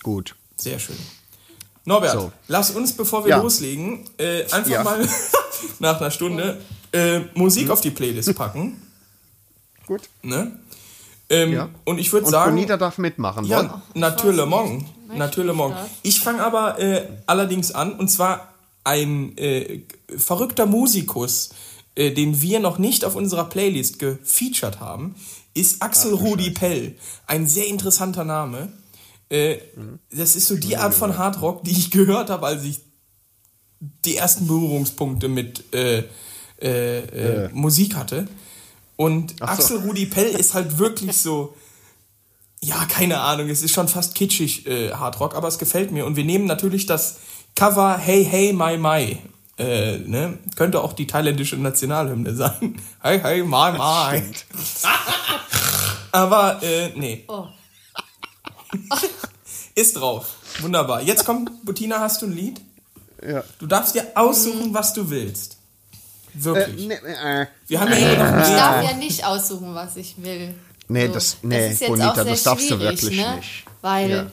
Gut. 0.03 0.35
Sehr 0.57 0.79
schön. 0.79 0.97
Norbert, 1.85 2.13
So. 2.13 2.33
lass 2.49 2.71
uns, 2.71 2.93
bevor 2.93 3.25
wir 3.25 3.31
Ja. 3.31 3.43
loslegen, 3.43 4.01
äh, 4.19 4.43
einfach 4.51 4.71
Ja. 4.71 4.83
mal 4.85 5.09
nach 5.79 6.01
einer 6.01 6.11
Stunde 6.11 6.61
äh, 6.93 7.21
Musik 7.35 7.71
auf 7.71 7.81
die 7.81 7.91
Playlist 7.91 8.35
packen. 8.35 8.81
Gut. 9.87 10.03
Ne? 10.23 10.59
Ähm, 11.29 11.53
Ja. 11.53 11.69
Und 11.85 11.99
ich 11.99 12.13
würde 12.13 12.29
sagen. 12.29 12.53
Bonita 12.55 12.77
darf 12.77 12.99
mitmachen. 12.99 13.45
Ja, 13.45 13.59
wollen? 13.59 13.71
natürlich 13.95 14.41
weiß 14.41 14.49
morgen. 14.49 14.87
Natürlich 15.15 15.51
ich 15.51 15.57
morgen. 15.57 15.75
Ich 16.03 16.21
fange 16.21 16.43
aber 16.43 16.79
äh, 16.79 17.07
allerdings 17.27 17.73
an, 17.73 17.93
und 17.95 18.09
zwar 18.09 18.53
ein 18.85 19.37
äh, 19.39 19.81
verrückter 20.17 20.67
Musikus, 20.67 21.51
äh, 21.97 22.11
den 22.13 22.41
wir 22.43 22.61
noch 22.61 22.79
nicht 22.79 23.05
auf 23.05 23.15
unserer 23.17 23.45
Playlist 23.45 23.99
gefeatured 23.99 24.81
haben, 24.81 25.15
ist 25.55 25.83
Axel 25.83 26.15
Rudi 26.15 26.51
Pell. 26.51 26.95
Ein 27.27 27.47
sehr 27.47 27.67
interessanter 27.67 28.25
Name. 28.25 28.73
Äh, 29.31 29.59
Das 30.11 30.37
ist 30.37 30.49
so 30.49 30.57
die 30.57 30.77
Art 30.77 30.95
von 30.95 31.17
Hardrock, 31.17 31.65
die 31.65 31.71
ich 31.71 31.91
gehört 31.91 32.31
habe, 32.31 32.47
als 32.47 32.65
ich 32.65 32.81
die 34.05 34.17
ersten 34.17 34.47
Berührungspunkte 34.47 35.29
mit 35.29 35.73
äh, 35.73 36.05
äh, 36.61 36.99
äh, 36.99 37.49
Musik 37.53 37.95
hatte. 37.97 38.29
Und 38.97 39.39
so. 39.39 39.45
Axel 39.45 39.79
Rudi 39.79 40.07
Pell 40.07 40.29
ist 40.39 40.53
halt 40.53 40.79
wirklich 40.79 41.17
so, 41.17 41.55
ja, 42.63 42.85
keine 42.85 43.21
Ahnung, 43.21 43.49
es 43.49 43.63
ist 43.63 43.73
schon 43.73 43.89
fast 43.89 44.15
kitschig 44.15 44.67
äh, 44.67 44.93
Hardrock, 44.93 45.35
aber 45.35 45.49
es 45.49 45.59
gefällt 45.59 45.93
mir. 45.93 46.05
Und 46.05 46.17
wir 46.17 46.25
nehmen 46.25 46.45
natürlich 46.45 46.85
das 46.85 47.17
Cover 47.55 47.97
Hey 47.97 48.25
Hey 48.25 48.53
My 48.53 48.77
My. 48.77 49.19
Äh, 49.57 49.99
ne? 49.99 50.39
Könnte 50.57 50.83
auch 50.83 50.93
die 50.93 51.07
thailändische 51.07 51.57
Nationalhymne 51.57 52.35
sein. 52.35 52.81
Hey 53.03 53.21
Hey 53.21 53.43
My 53.43 53.73
My. 53.73 54.23
aber 56.13 56.63
äh, 56.63 56.91
nee. 56.97 57.25
Oh. 57.29 57.47
Ist 59.75 59.97
drauf. 59.97 60.27
Wunderbar. 60.61 61.03
Jetzt 61.03 61.25
kommt, 61.25 61.65
Bettina, 61.65 62.01
hast 62.01 62.23
du 62.23 62.27
ein 62.27 62.33
Lied? 62.33 62.61
Ja. 63.27 63.45
Du 63.59 63.67
darfst 63.67 63.95
dir 63.95 64.07
aussuchen, 64.15 64.73
was 64.75 64.93
du 64.95 65.09
willst. 65.11 65.57
Äh, 66.35 66.45
Wirklich. 66.45 66.87
nee, 66.87 66.95
äh, 66.95 67.47
Wir 67.67 67.81
haben 67.81 67.93
ja 67.93 68.17
noch 68.17 68.33
ein 68.33 68.41
Ich 68.43 68.49
darf 68.57 68.85
ja 68.85 68.97
nicht 68.97 69.25
aussuchen, 69.25 69.75
was 69.75 69.97
ich 69.97 70.15
will. 70.23 70.55
Nee, 70.89 71.09
das- 71.09 71.39
nee, 71.43 71.71
ist 71.71 71.81
jetzt 71.81 71.89
Bonita, 71.89 72.11
auch 72.11 72.15
sehr 72.15 72.25
das 72.25 72.43
darfst 72.43 72.71
du 72.71 72.79
wirklich 72.81 73.17
ne? 73.17 73.37
nicht. 73.37 73.65
Weil 73.81 74.11
Ja. 74.11 74.27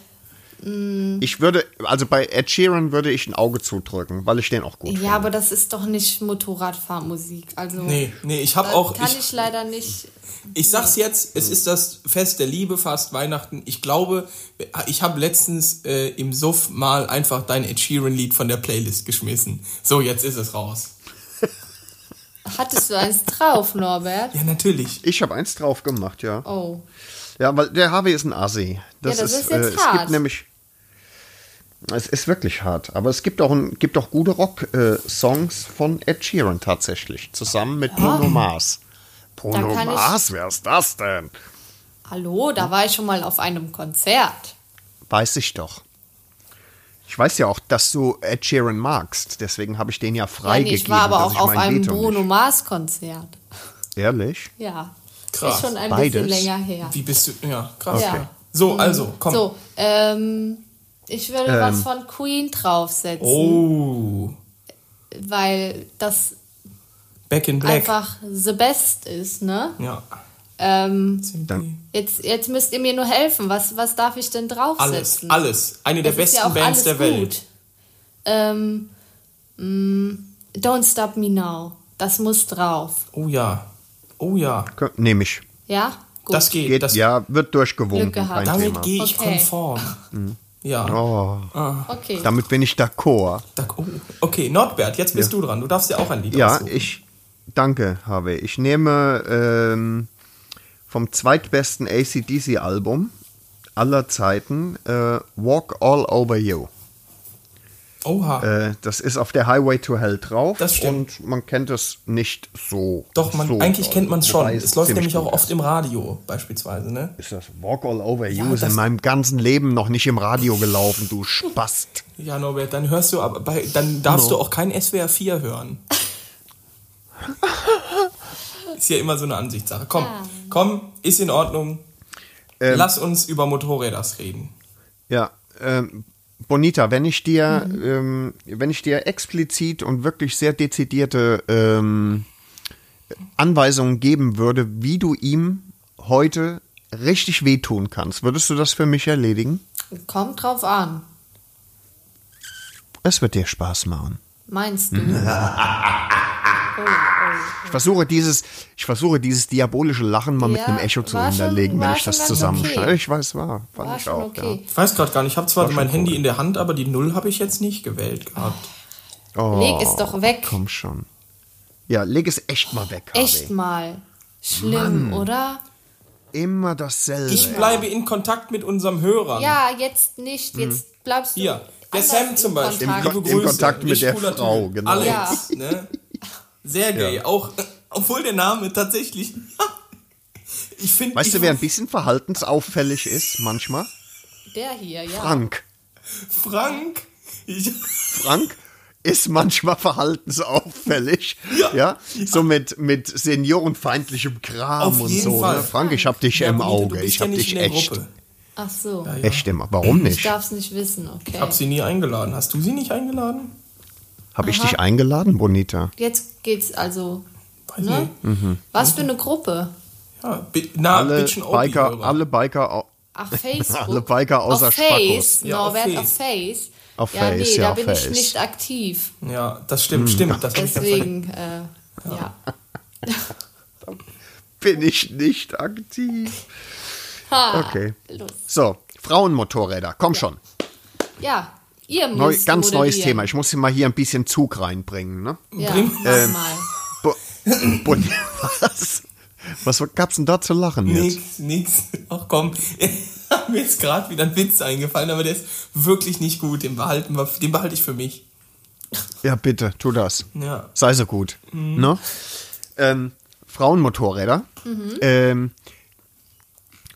Ich 0.60 1.40
würde, 1.40 1.66
also 1.84 2.06
bei 2.08 2.26
Ed 2.26 2.50
Sheeran 2.50 2.92
würde 2.92 3.12
ich 3.12 3.28
ein 3.28 3.36
Auge 3.36 3.60
zudrücken, 3.62 4.26
weil 4.26 4.40
ich 4.40 4.50
den 4.50 4.64
auch 4.64 4.80
gut 4.80 4.90
Ja, 4.94 4.96
finde. 4.98 5.12
aber 5.12 5.30
das 5.30 5.52
ist 5.52 5.72
doch 5.72 5.86
nicht 5.86 6.22
Motorradfahrmusik. 6.22 7.46
Also 7.56 7.82
Nee, 7.84 8.12
nee, 8.24 8.42
ich 8.42 8.56
habe 8.56 8.70
auch. 8.70 8.96
kann 8.96 9.06
Ich, 9.08 9.20
ich, 9.20 9.32
leider 9.34 9.64
nicht. 9.66 10.08
ich 10.56 10.70
sag's 10.70 10.96
jetzt, 10.96 11.36
es 11.36 11.50
ist 11.50 11.68
das 11.68 12.00
Fest 12.08 12.40
der 12.40 12.48
Liebe, 12.48 12.78
fast 12.78 13.14
Weihnachten. 13.14 13.62
Ich 13.66 13.82
glaube, 13.84 14.28
ich 14.88 15.04
habe 15.04 15.20
letztens 15.20 15.82
äh, 15.86 16.10
im 16.10 16.34
Suff 16.34 16.70
mal 16.70 17.08
einfach 17.08 17.46
dein 17.46 17.64
Ed 17.64 17.80
Sheeran-Lied 17.80 18.34
von 18.34 18.48
der 18.48 18.58
Playlist 18.58 19.06
geschmissen. 19.06 19.60
So, 19.84 20.02
jetzt 20.02 20.26
ist 20.26 20.38
es 20.38 20.54
raus. 20.56 20.92
Hattest 22.58 22.90
du 22.90 22.98
eins 22.98 23.26
drauf, 23.26 23.76
Norbert? 23.76 24.34
Ja, 24.34 24.44
natürlich. 24.44 25.02
Ich 25.04 25.22
habe 25.22 25.34
eins 25.36 25.56
drauf 25.56 25.84
gemacht, 25.84 26.24
ja. 26.24 26.42
Oh. 26.46 26.82
Ja, 27.40 27.56
weil 27.56 27.70
der 27.70 27.92
Harvey 27.92 28.14
ist 28.14 28.24
ein 28.26 28.34
Assi. 28.34 28.80
Das, 29.02 29.18
Ja, 29.18 29.24
das 29.24 29.32
ist, 29.34 29.40
ist 29.42 29.50
jetzt 29.52 29.66
äh, 29.66 29.70
es 29.76 29.86
hart. 29.86 29.98
gibt 30.00 30.10
nämlich. 30.12 30.46
Es 31.92 32.08
ist 32.08 32.28
wirklich 32.28 32.64
hart, 32.64 32.96
aber 32.96 33.12
es 33.12 33.22
gibt 33.22 33.40
auch, 33.40 33.52
ein, 33.52 33.78
gibt 33.78 34.00
auch 34.00 34.10
gute 34.10 34.32
Rock-Songs 34.32 35.64
von 35.66 36.02
Ed 36.08 36.26
Sheeran 36.26 36.60
tatsächlich, 36.60 37.30
zusammen 37.34 37.78
mit 37.78 37.96
Bruno 37.96 38.28
Mars. 38.30 38.80
Bruno 39.36 39.76
Mars, 39.86 40.32
wer 40.32 40.48
ist 40.48 40.66
das 40.66 40.98
denn? 40.98 41.30
Hallo, 42.10 42.52
da 42.52 42.72
war 42.72 42.86
ich 42.86 42.94
schon 42.96 43.06
mal 43.06 43.22
auf 43.24 43.38
einem 43.38 43.72
Konzert. 43.72 44.56
Weiß 45.12 45.36
ich 45.36 45.54
doch. 45.54 45.84
Ich 47.08 47.18
weiß 47.18 47.38
ja 47.38 47.46
auch, 47.46 47.60
dass 47.60 47.92
du 47.92 48.18
Ed 48.22 48.44
Sheeran 48.44 48.78
magst, 48.80 49.40
deswegen 49.42 49.78
habe 49.78 49.92
ich 49.92 50.00
den 50.00 50.16
ja 50.16 50.24
Ja, 50.24 50.28
freigegeben. 50.28 50.72
nee, 50.72 50.76
ich 50.84 50.90
war 50.90 51.02
aber 51.02 51.24
auch 51.24 51.36
auf 51.40 51.50
einem 51.56 51.84
Veto 51.84 51.94
Bruno 51.94 52.24
Mars 52.24 52.66
Konzert. 52.66 53.28
Ehrlich? 53.96 54.50
Ja. 54.58 54.96
Krass. 55.32 55.56
Ist 55.56 55.62
schon 55.62 55.78
ein 55.78 55.90
Beides? 55.90 56.24
bisschen 56.24 56.28
länger 56.30 56.58
her. 56.58 56.90
Wie 56.92 57.02
bist 57.02 57.28
du? 57.28 57.48
Ja, 57.48 57.70
krass. 57.80 58.02
Ja. 58.02 58.30
So, 58.54 58.76
also, 58.76 59.14
komm. 59.20 59.34
So, 59.34 59.56
ähm, 59.76 60.58
ich 61.08 61.30
würde 61.30 61.52
Ähm. 61.52 61.60
was 61.62 61.82
von 61.84 62.08
Queen 62.08 62.50
draufsetzen, 62.50 63.28
Oh, 63.28 64.30
weil 65.28 65.86
das 66.00 66.34
Back 67.30 67.48
in 67.50 67.60
Black. 67.60 67.74
einfach 67.76 68.16
the 68.32 68.54
best 68.54 69.06
ist, 69.06 69.42
ne? 69.42 69.72
Ja. 69.80 70.02
Ähm, 70.60 71.22
Dann- 71.46 71.78
jetzt, 71.94 72.24
jetzt 72.24 72.50
müsst 72.50 72.74
ihr 72.74 72.80
mir 72.80 72.94
nur 72.94 73.06
helfen. 73.06 73.48
Was, 73.48 73.78
was 73.78 73.96
darf 73.96 74.18
ich 74.18 74.30
denn 74.32 74.50
Alles, 74.50 74.58
draufsetzen? 74.58 75.30
alles. 75.30 75.80
Eine 75.84 76.02
der 76.02 76.14
Das 76.14 76.18
ist 76.20 76.24
besten 76.34 76.38
ja 76.38 76.50
auch 76.50 76.54
Bands 76.56 76.80
alles 76.80 76.84
der 76.86 77.00
Welt. 77.00 77.20
gut. 77.20 77.42
Ähm, 78.26 78.90
mh, 79.58 80.18
Don't 80.58 80.90
Stop 80.92 81.16
Me 81.16 81.30
Now. 81.30 81.74
Das 82.00 82.18
muss 82.20 82.46
drauf. 82.48 83.06
Oh 83.12 83.28
ja. 83.28 83.68
Oh 84.20 84.36
ja. 84.36 84.66
Nehme 84.98 85.24
ich. 85.24 85.42
Ja? 85.68 85.94
Gut. 86.26 86.36
Das 86.36 86.50
geht. 86.50 86.68
Geht, 86.68 86.84
das, 86.84 86.96
ja, 86.96 87.24
wird 87.28 87.54
durchgewunken, 87.56 88.28
Damit 88.46 88.60
Thema. 88.74 88.82
gehe 88.82 89.04
ich 89.04 89.18
Okay. 89.18 89.30
konform. 89.32 89.80
Ja. 90.64 90.86
Oh, 90.94 91.38
Okay. 91.88 92.20
damit 92.24 92.48
bin 92.50 92.62
ich 92.62 92.74
d'accord. 92.76 93.42
Da, 93.56 93.66
oh. 93.78 93.86
Okay, 94.22 94.50
Nordbert, 94.50 94.98
jetzt 94.98 95.14
bist 95.16 95.32
du 95.32 95.42
dran. 95.42 95.62
Du 95.62 95.68
darfst 95.68 95.90
dir 95.90 95.98
auch 96.00 96.10
ein 96.10 96.24
Lied 96.24 96.36
Ja, 96.36 96.56
aussuchen. 96.56 96.72
ich 96.76 97.06
danke, 97.56 98.00
Harvey. 98.06 98.36
Ich 98.38 98.58
nehme 98.58 99.24
ähm, 99.30 100.08
vom 100.88 101.12
zweitbesten 101.12 101.88
ACDC-Album 101.88 103.12
aller 103.76 104.08
Zeiten 104.10 104.78
äh, 104.86 105.20
Walk 105.36 105.78
All 105.80 106.04
Over 106.06 106.36
You. 106.38 106.68
Oha. 108.04 108.68
Äh, 108.68 108.74
das 108.82 109.00
ist 109.00 109.18
auf 109.18 109.32
der 109.32 109.48
Highway 109.48 109.80
to 109.80 109.98
Hell 109.98 110.18
drauf. 110.18 110.58
Das 110.58 110.76
stimmt. 110.76 111.20
Und 111.20 111.28
man 111.28 111.46
kennt 111.46 111.70
es 111.70 112.00
nicht 112.06 112.50
so. 112.70 113.06
Doch, 113.14 113.34
man, 113.34 113.48
so 113.48 113.60
eigentlich 113.60 113.92
kennt 113.92 114.10
man 114.10 114.20
es 114.20 114.28
schon. 114.28 114.42
wobei 114.42 114.56
Es 114.56 114.76
läuft 114.76 114.94
nämlich 114.94 115.18
auch 115.18 115.32
oft 115.32 115.46
ist. 115.46 115.52
im 115.52 115.60
Radio, 115.60 116.22
beispielsweise, 116.28 116.92
ne? 116.92 117.14
Ist 117.18 117.32
das 117.32 117.46
Walk 117.62 117.86
All 117.86 118.00
Over 118.02 118.30
You? 118.30 118.46
Ja, 118.46 118.54
ist 118.54 118.64
in 118.64 118.76
meinem 118.76 118.98
ganzen 118.98 119.40
Leben 119.40 119.74
noch 119.74 119.90
nicht 119.90 120.08
im 120.08 120.18
Radio 120.18 120.58
gelaufen, 120.58 121.08
du 121.10 121.24
Spast. 121.24 122.04
Ja, 122.18 122.40
Norbert, 122.40 122.74
dann 122.74 122.90
hörst 122.90 123.14
du 123.14 123.22
aber 123.22 123.40
bei, 123.40 123.68
dann 123.74 124.02
darfst 124.02 124.32
du 124.32 124.38
auch 124.38 124.50
kein 124.50 124.72
SWR 124.80 125.10
4 125.10 125.42
hören. 125.42 125.80
ist 128.78 128.90
ja 128.90 128.98
immer 128.98 129.18
so 129.18 129.26
eine 129.26 129.36
Ansichtssache. 129.36 129.86
Komm, 129.88 130.06
komm, 130.50 130.82
ist 131.02 131.20
in 131.20 131.30
Ordnung. 131.30 131.80
Ähm. 132.60 132.78
Lass 132.78 132.98
uns 132.98 133.26
über 133.26 133.46
Motorräder 133.46 134.04
reden. 134.20 134.50
Ja, 135.10 135.32
ähm, 135.62 136.04
Bonita, 136.48 136.92
wenn 136.92 137.04
ich 137.06 137.24
dir, 137.24 137.66
Mhm. 137.68 137.84
ähm, 137.84 138.34
wenn 138.46 138.70
ich 138.70 138.82
dir 138.82 139.08
explizit 139.08 139.82
und 139.84 140.04
wirklich 140.04 140.38
sehr 140.38 140.54
dezidierte 140.54 141.44
ähm, 141.48 142.26
Anweisungen 143.38 144.00
geben 144.00 144.38
würde, 144.38 144.68
wie 144.82 145.00
du 145.00 145.14
ihm 145.16 145.64
heute 145.98 146.62
richtig 146.92 147.44
wehtun 147.44 147.90
kannst, 147.90 148.24
würdest 148.24 148.50
du 148.50 148.56
das 148.56 148.74
für 148.74 148.86
mich 148.86 149.08
erledigen? 149.08 149.60
Kommt 150.06 150.42
drauf 150.44 150.64
an. 150.64 151.02
Es 153.04 153.22
wird 153.22 153.36
dir 153.36 153.46
Spaß 153.46 153.86
machen. 153.88 154.20
Meinst 154.48 154.94
du? 154.94 154.98
Ich 157.66 157.72
versuche 157.72 158.06
dieses, 158.06 158.44
ich 158.76 158.86
versuche 158.86 159.20
dieses 159.20 159.48
diabolische 159.48 160.04
Lachen 160.04 160.38
mal 160.38 160.48
mit 160.48 160.62
Ja, 160.62 160.68
einem 160.68 160.78
Echo 160.78 161.02
zu 161.04 161.18
schon- 161.18 161.30
hinterlegen, 161.30 161.80
wenn 161.80 161.94
ich 161.94 162.04
das 162.04 162.28
zusammenschneide. 162.28 162.82
okay. 162.82 162.94
Ich 162.96 163.10
weiß, 163.10 163.36
war, 163.36 163.68
fand 163.74 163.90
War 163.90 163.98
ich 163.98 164.10
auch. 164.10 164.24
okay. 164.26 164.64
Ich 164.66 164.78
weiß 164.78 164.96
gerade 164.96 165.12
gar 165.12 165.24
nicht, 165.24 165.34
ich 165.34 165.38
habe 165.38 165.48
zwar 165.48 165.70
mein 165.72 165.90
Handy 165.90 166.12
cool. 166.12 166.18
in 166.18 166.24
der 166.24 166.38
Hand, 166.38 166.58
aber 166.58 166.74
die 166.74 166.86
Null 166.86 167.14
habe 167.16 167.30
ich 167.30 167.40
jetzt 167.40 167.62
nicht 167.62 167.84
gewählt 167.84 168.34
gehabt. 168.34 168.66
Ja. 169.36 169.42
Oh, 169.44 169.60
Leg 169.60 169.82
es 169.88 169.96
doch 169.96 170.22
weg. 170.22 170.46
Komm 170.50 170.68
schon. 170.68 171.06
Ja, 171.88 172.04
leg 172.04 172.28
es 172.28 172.42
echt 172.48 172.74
mal 172.74 172.90
weg, 172.90 173.04
Echt 173.14 173.44
Harvey. 173.44 173.54
mal. 173.54 174.02
Schlimm, 174.42 175.14
oder? 175.14 175.60
Immer 176.32 176.76
dasselbe. 176.76 177.34
Ich 177.34 177.54
bleibe 177.56 177.86
in 177.88 178.06
Kontakt 178.06 178.52
mit 178.52 178.64
unserem 178.64 179.02
Hörer. 179.02 179.40
Ja, 179.42 179.70
jetzt 179.78 180.18
nicht. 180.18 180.56
Jetzt 180.58 181.04
bleibst 181.04 181.36
du. 181.38 181.42
Hier, 181.42 181.62
der 181.94 182.02
Sam 182.04 182.36
zum 182.36 182.52
in 182.52 182.56
Beispiel. 182.56 182.88
Kontakt. 182.88 183.16
Im 183.16 183.40
im. 183.40 183.46
Kontakt 183.46 183.84
mit 183.84 184.02
der 184.02 184.16
Frau, 184.18 184.70
genau. 184.70 184.92
Alex, 184.92 185.50
ne? 185.52 185.88
Sehr 186.68 186.94
gay. 186.94 187.22
Auch, 187.22 187.52
obwohl 187.90 188.24
der 188.24 188.34
Name 188.34 188.72
tatsächlich. 188.72 189.34
ich 190.80 190.92
finde. 190.92 191.16
Weißt 191.16 191.34
du, 191.34 191.42
wer 191.42 191.52
ein 191.52 191.58
bisschen 191.58 191.88
verhaltensauffällig 191.88 193.06
ist 193.08 193.40
manchmal? 193.40 193.86
Der 194.56 194.72
hier, 194.74 195.04
ja. 195.04 195.22
Frank. 195.22 195.64
Frank. 196.30 197.04
Ich, 197.46 197.72
Frank 197.72 198.56
ist 199.04 199.30
manchmal 199.30 199.76
verhaltensauffällig. 199.78 201.38
Ja. 201.74 201.98
So 202.26 202.44
mit, 202.44 202.78
mit 202.78 203.08
seniorenfeindlichem 203.08 204.42
Kram 204.42 204.82
Auf 204.82 205.00
und 205.00 205.10
jeden 205.10 205.24
so. 205.24 205.40
Fall. 205.40 205.58
Ne? 205.58 205.64
Frank, 205.64 205.92
ich 205.94 206.06
hab 206.06 206.20
dich 206.20 206.40
Ja, 206.40 206.50
im 206.50 206.62
Auge. 206.62 207.02
Ich 207.04 207.16
ja 207.18 207.22
hab 207.22 207.30
nicht 207.30 207.52
dich 207.52 207.58
echt. 207.58 207.90
Gruppe. 207.92 208.08
Ach 208.56 208.70
so. 208.70 209.06
Ja, 209.06 209.16
ja. 209.18 209.24
Echt 209.24 209.48
immer. 209.48 209.68
Warum 209.72 209.98
Ich 209.98 210.04
nicht? 210.16 210.26
darf 210.26 210.44
es 210.44 210.52
nicht 210.52 210.74
wissen, 210.74 211.08
okay. 211.08 211.34
Ich 211.36 211.40
hab 211.40 211.54
sie 211.54 211.68
nie 211.68 211.82
eingeladen. 211.82 212.34
Hast 212.34 212.54
du 212.54 212.62
sie 212.62 212.72
nicht 212.72 212.92
eingeladen? 212.92 213.52
Habe 214.38 214.50
ich 214.52 214.60
dich 214.62 214.80
eingeladen, 214.80 215.38
Bonita? 215.38 215.92
Jetzt 215.98 216.44
geht's 216.44 216.72
also. 216.74 217.26
Weiß 217.76 217.86
Ne? 217.86 218.10
nicht. 218.22 218.60
Was 218.72 218.92
für 218.94 219.02
eine 219.02 219.16
Gruppe? 219.16 219.70
Ja, 220.24 220.46
bi 220.52 220.72
na, 220.76 220.98
Alle 220.98 221.26
Biker, 221.26 222.00
alle 222.02 222.26
Biker, 222.26 222.86
Ach, 223.14 223.30
Facebook. 223.42 223.88
Alle 223.90 224.02
Biker 224.02 224.44
außer 224.44 224.68
auf 224.70 224.74
Face. 224.74 225.42
Ja, 225.44 225.60
auf 225.60 225.74
Norbert, 225.74 225.84
Face. 225.94 225.98
auf 226.00 226.12
Face. 226.18 226.72
Auf 226.98 227.14
ja, 227.14 227.20
Face, 227.22 227.50
nee, 227.50 227.56
ja, 227.56 227.62
da 227.64 227.70
auf 227.70 227.76
bin 227.76 227.86
Face. 227.86 228.04
ich 228.06 228.10
nicht 228.12 228.40
aktiv. 228.40 229.12
Ja, 229.22 229.62
das 229.68 229.82
Hm. 229.82 229.86
stimmt, 229.86 230.10
stimmt. 230.10 230.44
Das 230.44 230.54
Deswegen, 230.54 231.30
äh, 231.32 231.62
ja. 232.10 232.34
bin 234.60 234.82
ich 234.82 235.12
nicht 235.12 235.60
aktiv. 235.60 236.46
Ha, 237.32 237.60
Okay. 237.60 237.94
Los. 238.10 238.30
So, 238.48 238.78
Frauenmotorräder, 239.02 239.96
komm 239.98 240.16
schon. 240.16 240.38
Ja, 241.20 241.52
ihr 241.88 242.08
müsst 242.10 242.18
Neu, 242.20 242.54
ganz 242.54 242.72
neues. 242.72 243.00
Thema. 243.00 243.24
Ich 243.24 243.34
muss 243.34 243.50
hier 243.50 243.60
mal 243.60 243.72
hier 243.72 243.86
ein 243.88 243.94
bisschen 243.94 244.26
Zug 244.26 244.60
reinbringen. 244.60 245.24
Ne? 245.24 245.38
Ja, 245.54 245.72
Bring- 245.72 245.92
Ähm, 246.06 246.32
mal. 246.34 246.58
Bo 247.84 247.96
was? 248.60 249.04
Was 249.64 249.82
gab's 249.96 250.16
denn 250.18 250.26
da 250.26 250.42
zu 250.42 250.54
lachen 250.54 250.88
jetzt? 250.88 251.40
Nix, 251.40 251.40
nix. 251.40 251.72
Ach 252.10 252.26
komm, 252.28 252.52
mir 253.50 253.62
ist 253.64 253.80
gerade 253.80 254.10
wieder 254.10 254.24
ein 254.26 254.36
Witz 254.36 254.62
eingefallen, 254.62 255.10
aber 255.10 255.24
der 255.24 255.32
ist 255.34 255.46
wirklich 255.74 256.20
nicht 256.20 256.40
gut. 256.40 256.64
Den 256.64 256.76
behalten 256.76 257.16
wir, 257.16 257.26
den 257.42 257.52
behalte 257.54 257.74
ich 257.74 257.82
für 257.84 257.94
mich. 257.94 258.26
Ja, 259.24 259.36
bitte, 259.36 259.74
tu 259.78 259.92
das. 259.92 260.26
Ja. 260.34 260.70
Sei 260.74 260.94
so 260.94 261.06
gut. 261.06 261.38
Ne? 261.54 261.98
Ähm, 262.78 263.12
Frauenmotorräder. 263.46 264.44
Mhm. 264.66 264.94
Ähm, 265.02 265.52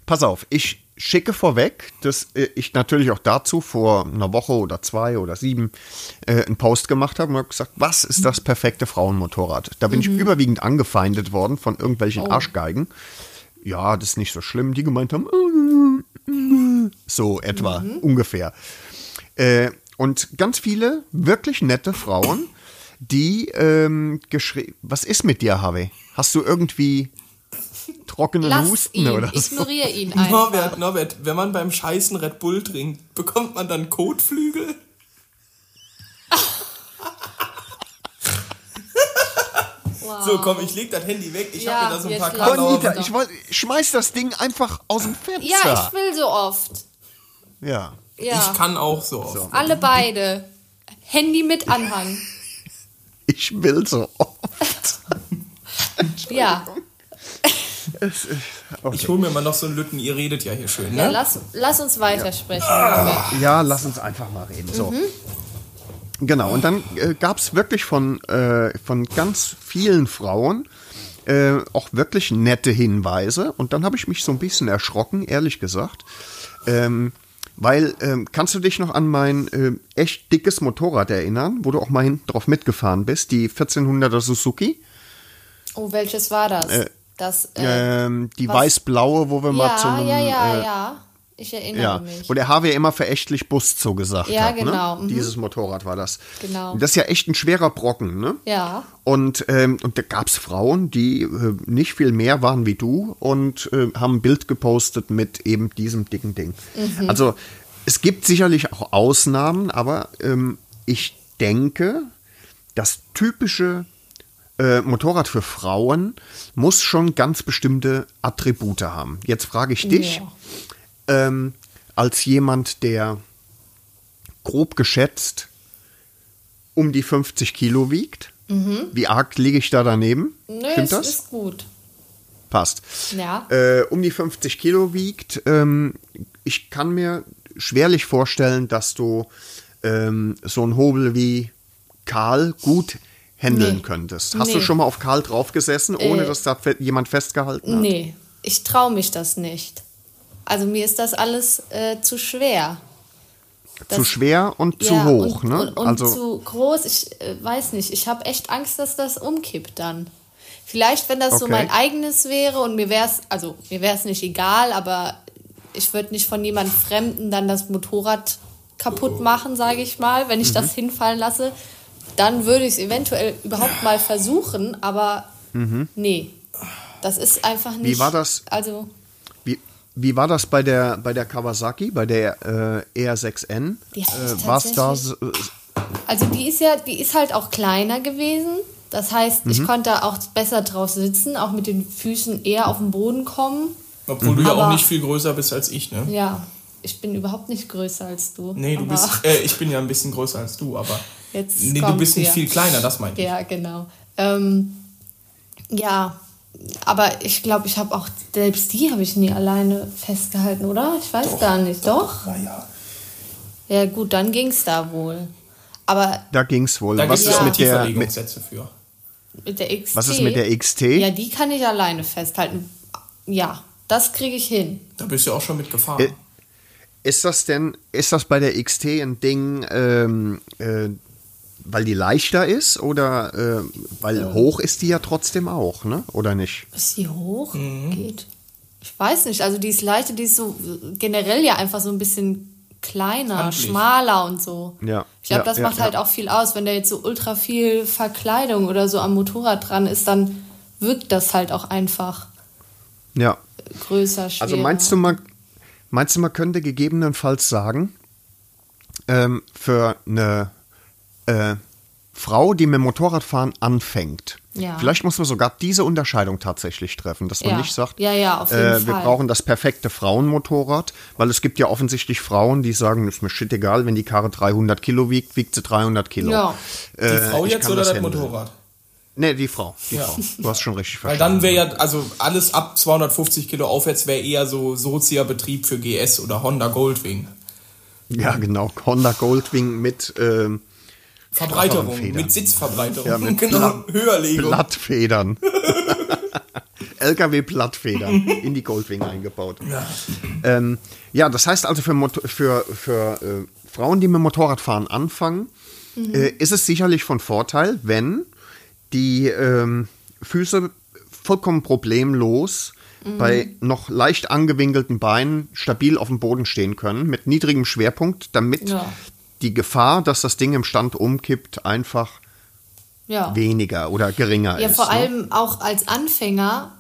pass 0.06 0.24
auf, 0.24 0.46
ich 0.50 0.84
schicke 1.02 1.34
vorweg, 1.34 1.92
dass 2.02 2.28
äh, 2.36 2.48
ich 2.56 2.74
natürlich 2.74 3.12
auch 3.12 3.20
dazu 3.20 3.60
vor 3.62 4.06
einer 4.06 4.32
Woche 4.34 4.54
oder 4.54 4.82
zwei 4.82 5.18
oder 5.18 5.36
sieben 5.36 5.72
äh, 6.28 6.46
einen 6.46 6.58
Post 6.58 6.88
gemacht 6.88 7.20
habe 7.20 7.32
und 7.32 7.38
habe 7.40 7.48
gesagt, 7.50 7.72
was 7.76 8.04
ist 8.04 8.24
das 8.24 8.40
perfekte 8.42 8.86
Frauenmotorrad? 8.86 9.72
Da 9.80 9.88
bin 9.88 10.00
Mhm. 10.00 10.06
ich 10.06 10.20
überwiegend 10.20 10.62
angefeindet 10.64 11.32
worden 11.32 11.58
von 11.58 11.76
irgendwelchen 11.78 12.24
Oh. 12.24 12.30
Arschgeigen. 12.30 12.88
Ja, 13.64 13.98
das 13.98 14.10
ist 14.12 14.18
nicht 14.18 14.32
so 14.34 14.42
schlimm. 14.42 14.74
Die 14.74 14.84
gemeint 14.84 15.14
haben, 15.14 15.28
äh, 16.28 16.92
so 17.08 17.42
etwa, 17.42 17.80
Mhm. 17.80 17.98
ungefähr. 17.98 18.54
Äh, 19.36 19.72
und 19.98 20.30
ganz 20.38 20.60
viele 20.60 21.04
wirklich 21.12 21.62
nette 21.62 21.94
Frauen, 21.94 22.48
die 23.00 23.48
ähm, 23.56 24.20
geschrieben, 24.30 24.76
was 24.84 25.04
ist 25.04 25.24
mit 25.24 25.42
dir, 25.42 25.62
Harvey? 25.62 25.92
Hast 26.14 26.36
du 26.36 26.42
irgendwie 26.44 27.10
trockenen 28.08 28.50
Lass 28.50 28.70
Husten 28.70 28.98
ihn, 29.00 29.08
oder 29.10 29.28
so? 29.34 29.36
ignoriere 29.56 29.90
ihn 29.90 30.14
einfach. 30.18 30.30
Norbert, 30.30 30.78
Norbert, 30.80 31.16
wenn 31.24 31.36
man 31.36 31.52
beim 31.52 31.72
Scheißen 31.72 32.16
Red 32.18 32.40
Bull 32.40 32.64
trinkt, 32.64 33.14
bekommt 33.16 33.56
man 33.56 33.68
dann 33.68 33.90
Kotflügel? 33.90 34.76
Wow. 40.02 40.26
So, 40.26 40.38
komm, 40.40 40.60
ich 40.62 40.74
leg 40.76 40.90
das 40.92 41.06
Handy 41.06 41.32
weg. 41.34 41.52
Ich 41.54 41.64
Ja, 41.64 41.82
hab 41.82 41.90
mir 41.90 41.96
da 41.96 42.02
so 42.02 42.10
ein 42.10 42.18
paar 42.20 42.32
Karten 42.32 43.00
ich 43.00 43.14
wollt, 43.14 43.30
schmeiß 43.50 43.92
das 43.92 44.12
Ding 44.14 44.34
einfach 44.36 44.80
aus 44.88 45.04
dem 45.04 45.16
Fenster. 45.16 45.48
Ja, 45.48 45.88
ich 45.88 45.94
will 45.94 46.16
so 46.16 46.28
oft. 46.28 46.72
Ja. 47.62 47.94
Ja, 48.18 48.50
Ich 48.52 48.58
kann 48.58 48.78
auch 48.78 49.04
so 49.04 49.24
oft. 49.24 49.54
alle 49.54 49.76
beide. 49.78 50.48
Handy 51.02 51.44
mit 51.44 51.68
Anhang. 51.68 52.18
Ich 53.28 53.52
will 53.62 53.86
so 53.88 54.10
oft. 54.18 55.00
Ja, 56.30 56.66
Ich 58.94 59.08
hol 59.08 59.20
mir 59.20 59.30
mal 59.30 59.44
noch 59.44 59.54
so 59.54 59.68
einen 59.68 59.76
Lütten, 59.76 60.00
ihr 60.00 60.16
redet 60.16 60.44
ja 60.44 60.54
hier 60.54 60.68
schön, 60.68 60.96
ja 60.96 61.06
ne? 61.06 61.12
lass, 61.12 61.40
lass 61.54 61.80
uns 61.80 62.00
weitersprechen. 62.00 62.68
Robert. 62.68 63.42
Ja, 63.42 63.62
lass 63.62 63.86
uns 63.86 64.00
einfach 64.00 64.32
mal 64.32 64.46
reden. 64.46 64.74
So. 64.74 64.94
Genau, 66.20 66.52
und 66.52 66.64
dann 66.64 66.84
äh, 66.96 67.14
gab 67.14 67.38
es 67.38 67.56
wirklich 67.56 67.84
von, 67.84 68.24
äh, 68.26 68.78
von 68.80 69.06
ganz 69.06 69.56
vielen 69.60 70.08
Frauen 70.08 70.68
äh, 71.26 71.60
auch 71.74 71.90
wirklich 71.92 72.32
nette 72.32 72.72
Hinweise. 72.72 73.52
Und 73.54 73.74
dann 73.74 73.86
habe 73.86 73.96
ich 73.96 74.08
mich 74.08 74.24
so 74.24 74.32
ein 74.32 74.40
bisschen 74.40 74.68
erschrocken, 74.68 75.24
ehrlich 75.24 75.60
gesagt. 75.60 76.04
Ähm, 76.68 77.12
weil, 77.58 77.94
ähm, 78.02 78.28
kannst 78.32 78.56
du 78.56 78.60
dich 78.60 78.80
noch 78.80 78.94
an 78.94 79.08
mein 79.08 79.48
äh, 79.50 79.74
echt 79.96 80.32
dickes 80.32 80.62
Motorrad 80.62 81.12
erinnern, 81.12 81.60
wo 81.62 81.72
du 81.72 81.80
auch 81.80 81.90
mal 81.90 82.04
hinten 82.04 82.26
drauf 82.28 82.48
mitgefahren 82.48 83.06
bist, 83.06 83.32
die 83.32 83.50
1400er 83.50 84.22
Suzuki? 84.22 84.80
Oh, 85.76 85.92
welches 85.92 86.32
war 86.32 86.50
das? 86.50 86.68
Das 87.22 87.46
äh, 87.56 88.06
Ähm, 88.06 88.30
die 88.38 88.48
weiß-blaue, 88.50 89.30
wo 89.30 89.42
wir 89.44 89.52
mal 89.52 89.68
ja, 89.68 89.78
zu 89.78 89.88
einem. 89.88 90.08
ja, 90.08 90.20
ja, 90.20 90.56
äh, 90.56 90.64
ja. 90.64 90.96
Ich 91.38 91.54
erinnere 91.56 91.82
Ja, 91.82 92.00
mich. 92.00 92.30
wo 92.30 92.36
der 92.36 92.48
HW 92.48 92.72
immer 92.72 92.92
verächtlich 92.92 93.50
Bus 93.50 93.74
so 93.80 93.96
gesagt 93.96 94.30
Ja, 94.30 94.44
hat. 94.50 94.58
genau, 94.58 94.98
Ne? 94.98 95.04
mhm. 95.04 95.08
Dieses 95.08 95.38
Motorrad 95.38 95.86
war 95.86 95.96
das. 95.96 96.20
Genau. 96.40 96.76
Das 96.78 96.92
ist 96.92 96.96
ja 96.96 97.04
echt 97.04 97.28
ein 97.28 97.34
schwerer 97.34 97.72
Brocken, 97.72 98.20
ne? 98.20 98.36
Ja. 98.46 98.84
Und, 99.04 99.46
ähm, 99.48 99.78
und 99.82 99.98
da 99.98 100.04
gab 100.04 100.28
es 100.28 100.38
Frauen, 100.38 100.92
die 100.92 101.24
äh, 101.24 101.56
nicht 101.66 101.94
viel 101.96 102.12
mehr 102.12 102.44
waren 102.44 102.68
wie 102.68 102.76
du 102.76 103.16
und 103.20 103.70
äh, 103.74 103.88
haben 103.98 104.18
ein 104.18 104.22
Bild 104.22 104.48
gepostet 104.48 105.10
mit 105.10 105.40
eben 105.48 105.72
diesem 105.72 106.06
dicken 106.08 106.36
Ding. 106.36 106.54
Mhm. 106.76 107.10
Also 107.10 107.34
es 107.88 108.02
gibt 108.02 108.26
sicherlich 108.26 108.72
auch 108.72 108.94
Ausnahmen, 108.94 109.72
aber 109.72 110.10
ähm, 110.22 110.60
ich 110.86 111.18
denke, 111.40 112.04
das 112.76 113.00
typische 113.16 113.86
äh, 114.60 114.82
Motorrad 114.82 115.28
für 115.28 115.42
Frauen 115.42 116.16
muss 116.56 116.82
schon 116.82 117.16
ganz 117.16 117.44
bestimmte 117.44 118.08
Attribute 118.22 118.82
haben. 118.84 119.20
Jetzt 119.26 119.46
frage 119.46 119.74
ich 119.74 119.88
dich, 119.88 120.18
Ja. 120.18 120.32
ähm, 121.08 121.54
als 121.96 122.24
jemand, 122.26 122.84
der 122.84 123.18
grob 124.44 124.76
geschätzt 124.76 125.48
um 126.74 126.92
die 126.92 127.04
50 127.04 127.54
Kilo 127.54 127.92
wiegt. 127.92 128.32
Wie 128.48 129.08
arg 129.08 129.38
liege 129.38 129.58
ich 129.60 129.70
da 129.70 129.82
daneben? 129.82 130.36
Nö, 130.50 130.60
Stimmt 130.74 130.92
das? 130.92 131.08
ist 131.08 131.30
gut. 131.30 131.66
Passt. 132.50 132.82
Ja. 133.18 133.48
Äh, 133.50 133.84
um 133.90 134.02
die 134.02 134.12
50 134.12 134.60
Kilo 134.60 134.94
wiegt. 134.94 135.42
Ähm, 135.46 135.94
ich 136.44 136.70
kann 136.70 136.90
mir 136.90 137.24
schwerlich 137.56 138.04
vorstellen, 138.06 138.68
dass 138.68 138.94
du 138.94 139.26
ähm, 139.84 140.36
so 140.44 140.64
einen 140.64 140.76
Hobel 140.76 141.16
wie 141.16 141.50
Karl 142.04 142.54
gut 142.62 142.98
handeln 143.42 143.78
Nee. 143.78 143.82
könntest. 143.82 144.36
Hast 144.38 144.54
du 144.54 144.58
Nee. 144.58 144.64
schon 144.64 144.78
mal 144.78 144.84
auf 144.84 145.00
Karl 145.00 145.22
draufgesessen, 145.24 145.96
ohne 145.96 146.24
Äh, 146.24 146.28
dass 146.28 146.44
da 146.44 146.56
fe- 146.56 146.76
jemand 146.80 147.08
festgehalten 147.10 147.74
hat? 147.76 147.80
Nee, 147.82 148.14
ich 148.44 148.64
traue 148.64 148.92
mich 148.92 149.12
das 149.12 149.38
nicht. 149.38 149.84
Also 150.46 150.66
mir 150.66 150.86
ist 150.86 151.00
das 151.00 151.14
alles 151.14 151.64
äh, 151.70 152.02
zu 152.02 152.18
schwer. 152.18 152.78
zu 153.90 153.98
das- 153.98 154.08
schwer 154.08 154.54
und 154.58 154.84
zu 154.84 154.94
Ja, 154.94 155.06
hoch, 155.06 155.44
und, 155.44 155.50
ne? 155.50 155.62
Und, 155.62 155.78
und 155.80 155.88
also 155.88 156.06
zu 156.14 156.40
groß, 156.46 156.86
ich 156.86 157.20
äh, 157.20 157.36
weiß 157.44 157.74
nicht. 157.74 157.92
Ich 157.92 158.08
habe 158.08 158.26
echt 158.26 158.52
Angst, 158.52 158.78
dass 158.78 158.96
das 158.96 159.18
umkippt 159.18 159.80
dann. 159.80 160.06
Vielleicht, 160.66 161.10
wenn 161.10 161.20
das 161.20 161.40
so 161.40 161.46
Okay. 161.46 161.52
mein 161.54 161.72
eigenes 161.72 162.26
wäre 162.26 162.60
und 162.60 162.76
mir 162.76 162.90
wäre 162.90 163.06
es, 163.08 163.22
also 163.30 163.56
mir 163.72 163.82
wäre 163.82 163.96
es 163.96 164.06
nicht 164.06 164.22
egal, 164.22 164.72
aber 164.72 165.16
ich 165.74 165.94
würde 165.94 166.12
nicht 166.12 166.28
von 166.30 166.46
jemand 166.46 166.72
Fremden 166.72 167.32
dann 167.32 167.48
das 167.48 167.70
Motorrad 167.70 168.38
kaputt 168.78 169.20
machen, 169.20 169.56
sage 169.56 169.82
ich 169.82 169.98
mal, 170.00 170.30
wenn 170.30 170.40
ich 170.42 170.50
Mhm. 170.50 170.54
das 170.56 170.74
hinfallen 170.74 171.18
lasse. 171.18 171.52
Dann 172.16 172.46
würde 172.46 172.66
ich 172.66 172.74
es 172.74 172.80
eventuell 172.80 173.34
überhaupt 173.44 173.84
mal 173.84 174.00
versuchen, 174.00 174.78
aber 174.82 175.26
nee. 175.96 176.32
Das 177.02 177.18
ist 177.18 177.44
einfach 177.44 177.76
nicht. 177.78 177.96
Mhm. 177.98 178.00
war 178.00 178.12
das? 178.12 178.44
Also, 178.50 178.88
Wie, 179.44 179.60
wie 179.96 180.16
war 180.16 180.28
das 180.28 180.46
bei 180.46 180.62
der, 180.62 180.98
bei 180.98 181.14
der 181.14 181.26
Kawasaki, 181.26 181.90
bei 181.92 182.06
der 182.06 182.86
äh, 182.96 183.08
ER6N? 183.08 183.76
Die 183.96 184.06
hatte 184.06 184.36
ich 184.38 184.44
äh, 184.44 184.48
war 184.48 184.58
es 184.58 184.72
da 184.74 184.96
so, 184.96 185.16
Also 186.06 186.26
die 186.28 186.48
ist 186.48 186.62
ja, 186.62 186.76
die 186.78 187.02
ist 187.02 187.16
halt 187.16 187.34
auch 187.34 187.50
kleiner 187.50 188.00
gewesen. 188.02 188.58
Das 188.92 189.12
heißt, 189.12 189.46
Mhm. 189.46 189.52
ich 189.52 189.64
konnte 189.66 190.04
auch 190.04 190.18
besser 190.36 190.62
drauf 190.62 190.92
sitzen, 190.92 191.38
auch 191.38 191.54
mit 191.54 191.66
den 191.66 191.88
Füßen 191.90 192.44
eher 192.44 192.68
auf 192.68 192.78
den 192.78 192.92
Boden 192.92 193.26
kommen. 193.26 193.70
Obwohl 194.06 194.36
du 194.36 194.42
ja 194.44 194.54
auch 194.54 194.70
nicht 194.72 194.86
viel 194.86 195.00
größer 195.02 195.34
bist 195.34 195.54
als 195.54 195.70
ich, 195.70 195.92
ne? 195.92 196.06
Ja, 196.10 196.46
ich 196.82 197.00
bin 197.02 197.16
überhaupt 197.16 197.50
nicht 197.50 197.68
größer 197.70 198.06
als 198.06 198.34
du. 198.34 198.54
Nee, 198.56 198.76
du 198.76 198.86
bist, 198.86 199.08
äh, 199.24 199.38
ich 199.38 199.58
bin 199.58 199.72
ja 199.72 199.80
ein 199.80 199.88
bisschen 199.88 200.12
größer 200.12 200.40
als 200.40 200.58
du, 200.58 200.78
aber 200.78 201.00
Jetzt 201.34 201.62
nee, 201.62 201.80
du 201.80 201.94
bist 201.96 202.18
nicht 202.18 202.28
hier. 202.28 202.34
viel 202.34 202.50
kleiner, 202.50 202.82
das 202.82 203.00
meinte 203.00 203.22
ich. 203.22 203.28
Ja, 203.28 203.42
genau. 203.44 203.88
Ähm, 204.18 204.76
ja, 205.70 206.20
aber 206.86 207.24
ich 207.24 207.42
glaube, 207.44 207.68
ich 207.68 207.78
habe 207.78 207.96
auch, 207.96 208.08
selbst 208.34 208.74
die 208.74 208.92
habe 208.92 209.02
ich 209.02 209.16
nie 209.16 209.32
alleine 209.32 209.88
festgehalten, 209.96 210.66
oder? 210.66 210.98
Ich 211.02 211.12
weiß 211.12 211.40
gar 211.40 211.58
nicht. 211.58 211.86
Doch? 211.88 212.26
Naja. 212.26 212.68
Ja, 213.70 213.86
gut, 213.86 214.12
dann 214.14 214.32
ging 214.32 214.48
es 214.48 214.64
da 214.66 214.92
wohl. 214.92 215.28
Aber 215.86 216.22
da 216.32 216.44
ging 216.44 216.66
es 216.66 216.82
wohl. 216.82 216.98
Da 216.98 217.08
Was 217.08 217.22
ist, 217.22 217.32
ja. 217.32 217.44
mit 217.44 217.58
der, 217.58 217.86
mit, 217.86 218.12
für. 218.12 218.70
mit 219.46 219.60
der 219.60 219.82
XT. 219.82 219.96
was 219.96 220.08
ist 220.10 220.22
mit 220.22 220.36
der 220.36 220.58
XT? 220.58 220.82
Ja, 220.82 221.10
die 221.10 221.30
kann 221.30 221.52
ich 221.52 221.66
alleine 221.66 222.04
festhalten. 222.04 222.70
Ja, 223.26 223.64
das 223.88 224.12
kriege 224.14 224.36
ich 224.36 224.48
hin. 224.48 224.82
Da 224.98 225.06
bist 225.06 225.26
du 225.28 225.34
auch 225.34 225.42
schon 225.42 225.58
mitgefahren. 225.58 226.06
Äh, 226.06 226.10
Ist 227.04 227.26
das 227.26 227.46
denn, 227.46 227.76
ist 227.92 228.12
das 228.12 228.26
bei 228.26 228.40
der 228.40 228.62
XT 228.62 228.86
ein 228.86 229.20
Ding, 229.20 229.66
ähm, 229.72 230.42
äh, 230.60 230.90
weil 231.66 231.84
die 231.86 231.94
leichter 231.94 232.46
ist 232.46 232.80
oder 232.80 233.34
äh, 233.34 233.64
weil 234.02 234.34
hoch 234.34 234.60
ist 234.60 234.82
die 234.82 234.88
ja 234.88 235.00
trotzdem 235.00 235.48
auch, 235.48 235.84
ne? 235.86 236.04
Oder 236.14 236.36
nicht? 236.36 236.68
Ist 236.76 236.98
die 236.98 237.08
hoch? 237.08 237.54
Geht. 237.54 238.28
Ich 238.82 238.94
weiß 238.98 239.26
nicht. 239.26 239.42
Also 239.42 239.58
die 239.58 239.70
ist 239.70 239.82
leichter, 239.82 240.14
die 240.14 240.24
ist 240.24 240.36
so 240.36 240.56
generell 240.98 241.44
ja 241.44 241.56
einfach 241.56 241.80
so 241.82 241.90
ein 241.90 241.98
bisschen 241.98 242.48
kleiner, 242.82 243.38
Handlich. 243.46 243.68
schmaler 243.68 244.26
und 244.26 244.42
so. 244.42 244.76
Ja, 244.82 245.06
Ich 245.22 245.30
glaube, 245.30 245.42
ja, 245.42 245.46
das 245.46 245.58
ja, 245.58 245.64
macht 245.64 245.80
halt 245.80 245.94
ja. 245.94 246.02
auch 246.02 246.08
viel 246.08 246.28
aus. 246.30 246.56
Wenn 246.56 246.66
da 246.66 246.72
jetzt 246.72 246.90
so 246.90 246.98
ultra 247.04 247.36
viel 247.36 247.86
Verkleidung 247.86 248.68
oder 248.68 248.90
so 248.90 249.00
am 249.00 249.14
Motorrad 249.14 249.70
dran 249.70 249.86
ist, 249.86 250.08
dann 250.08 250.44
wirkt 250.80 251.12
das 251.12 251.34
halt 251.36 251.52
auch 251.52 251.66
einfach 251.66 252.28
Ja. 253.16 253.38
größer, 253.88 254.32
schwerer. 254.32 254.44
Also 254.52 254.58
meinst 254.58 254.92
du, 254.92 254.96
man, 254.96 255.22
meinst 255.92 256.16
du, 256.16 256.20
man 256.22 256.34
könnte 256.34 256.60
gegebenenfalls 256.62 257.48
sagen, 257.50 257.94
ähm, 259.08 259.44
für 259.54 259.96
eine 260.08 260.50
äh, 261.26 261.56
Frau, 262.14 262.54
die 262.54 262.66
mit 262.66 262.76
dem 262.76 262.82
Motorradfahren 262.82 263.54
anfängt, 263.62 264.38
Ja. 264.54 264.78
vielleicht 264.78 265.04
muss 265.06 265.18
man 265.18 265.26
sogar 265.26 265.54
diese 265.62 265.86
Unterscheidung 265.86 266.40
tatsächlich 266.40 266.98
treffen, 266.98 267.30
dass 267.30 267.42
man 267.42 267.52
Ja. 267.52 267.58
nicht 267.58 267.74
sagt, 267.74 268.00
Ja, 268.02 268.12
ja, 268.12 268.42
auf 268.42 268.52
jeden 268.52 268.62
äh, 268.64 268.86
wir 268.86 268.94
Fall. 268.94 269.04
brauchen 269.04 269.28
das 269.30 269.42
perfekte 269.42 269.90
Frauenmotorrad, 269.90 270.94
weil 271.18 271.30
es 271.30 271.40
gibt 271.42 271.58
ja 271.58 271.68
offensichtlich 271.68 272.20
Frauen, 272.20 272.64
die 272.64 272.74
sagen, 272.74 273.08
ist 273.08 273.24
mir 273.24 273.30
shit 273.30 273.52
egal, 273.54 273.86
wenn 273.86 273.96
die 273.96 274.04
Karre 274.04 274.30
300 274.30 274.82
Kilo 274.82 275.10
wiegt, 275.10 275.36
wiegt 275.38 275.56
sie 275.56 275.62
300 275.62 276.10
Kilo. 276.10 276.32
Ja. 276.32 276.54
Die 276.98 277.02
Äh, 277.02 277.30
Frau 277.30 277.46
ich 277.46 277.54
jetzt 277.54 277.68
oder 277.68 277.78
das, 277.78 277.94
handeln. 277.94 278.04
Motorrad? 278.04 278.52
Nee, 279.16 279.34
die 279.34 279.48
Frau. 279.48 279.76
Die 279.90 279.96
Ja. 279.96 280.04
Frau. 280.06 280.18
Du 280.38 280.50
hast 280.50 280.60
schon 280.62 280.74
richtig 280.74 280.96
Weil 281.04 281.12
verstanden. 281.18 281.36
dann 281.38 281.42
wäre 281.44 281.54
ja, 281.70 281.74
also 281.78 282.06
alles 282.18 282.54
ab 282.54 282.78
250 282.78 283.48
Kilo 283.48 283.68
aufwärts 283.68 284.06
wäre 284.06 284.20
eher 284.20 284.46
so 284.48 284.76
Sozia-Betrieb 284.76 285.66
für 285.66 285.80
GS 285.80 286.20
oder 286.20 286.44
Honda 286.44 286.68
Goldwing. 286.68 287.28
Ja, 288.10 288.36
genau. 288.36 288.70
Honda 288.86 289.14
Goldwing 289.14 289.80
mit 289.82 290.14
ähm, 290.20 290.62
Verbreiterung, 291.32 292.00
mit 292.14 292.32
Sitzverbreiterung. 292.32 293.08
Ja, 293.10 293.18
mit 293.18 293.38
genau, 293.40 293.60
Blatt- 293.84 293.94
Höherlegung. 293.94 294.48
Blattfedern. 294.50 295.38
LKW-Plattfedern 297.00 298.28
in 298.28 298.54
die 298.54 298.64
Goldwing 298.64 299.02
eingebaut. 299.02 299.60
Ja, 299.70 299.88
ähm, 300.44 300.78
ja 301.14 301.30
das 301.30 301.48
heißt 301.48 301.66
also 301.66 301.82
für, 301.82 301.94
Mot- 301.94 302.22
für, 302.26 302.64
für 302.66 303.20
äh, 303.22 303.70
Frauen, 303.72 304.00
die 304.02 304.08
mit 304.08 304.22
Motorradfahren 304.22 304.88
anfangen, 304.88 305.50
äh, 305.98 306.30
ist 306.30 306.52
es 306.52 306.66
sicherlich 306.66 307.04
von 307.04 307.20
Vorteil, 307.20 307.80
wenn 307.84 308.26
die 308.94 309.28
ähm, 309.28 309.88
Füße 310.22 310.70
vollkommen 311.10 311.64
problemlos 311.64 312.74
bei 313.18 313.50
noch 313.62 313.90
leicht 313.90 314.30
angewinkelten 314.30 315.00
Beinen 315.00 315.48
stabil 315.54 315.98
auf 315.98 316.10
dem 316.10 316.20
Boden 316.20 316.46
stehen 316.46 316.76
können, 316.76 317.08
mit 317.08 317.26
niedrigem 317.26 317.66
Schwerpunkt, 317.66 318.36
damit 318.36 318.70
Ja. 318.70 318.94
Die 319.42 319.54
Gefahr, 319.54 320.02
dass 320.02 320.22
das 320.22 320.38
Ding 320.38 320.54
im 320.54 320.64
Stand 320.64 320.96
umkippt, 320.96 321.66
einfach 321.66 322.10
ja. 323.08 323.36
weniger 323.36 323.92
oder 323.92 324.12
geringer 324.12 324.60
Ja, 324.60 324.68
ist. 324.70 324.76
vor 324.76 324.86
ne? 324.86 324.92
allem 324.92 325.32
auch 325.32 325.62
als 325.62 325.88
Anfänger. 325.88 326.72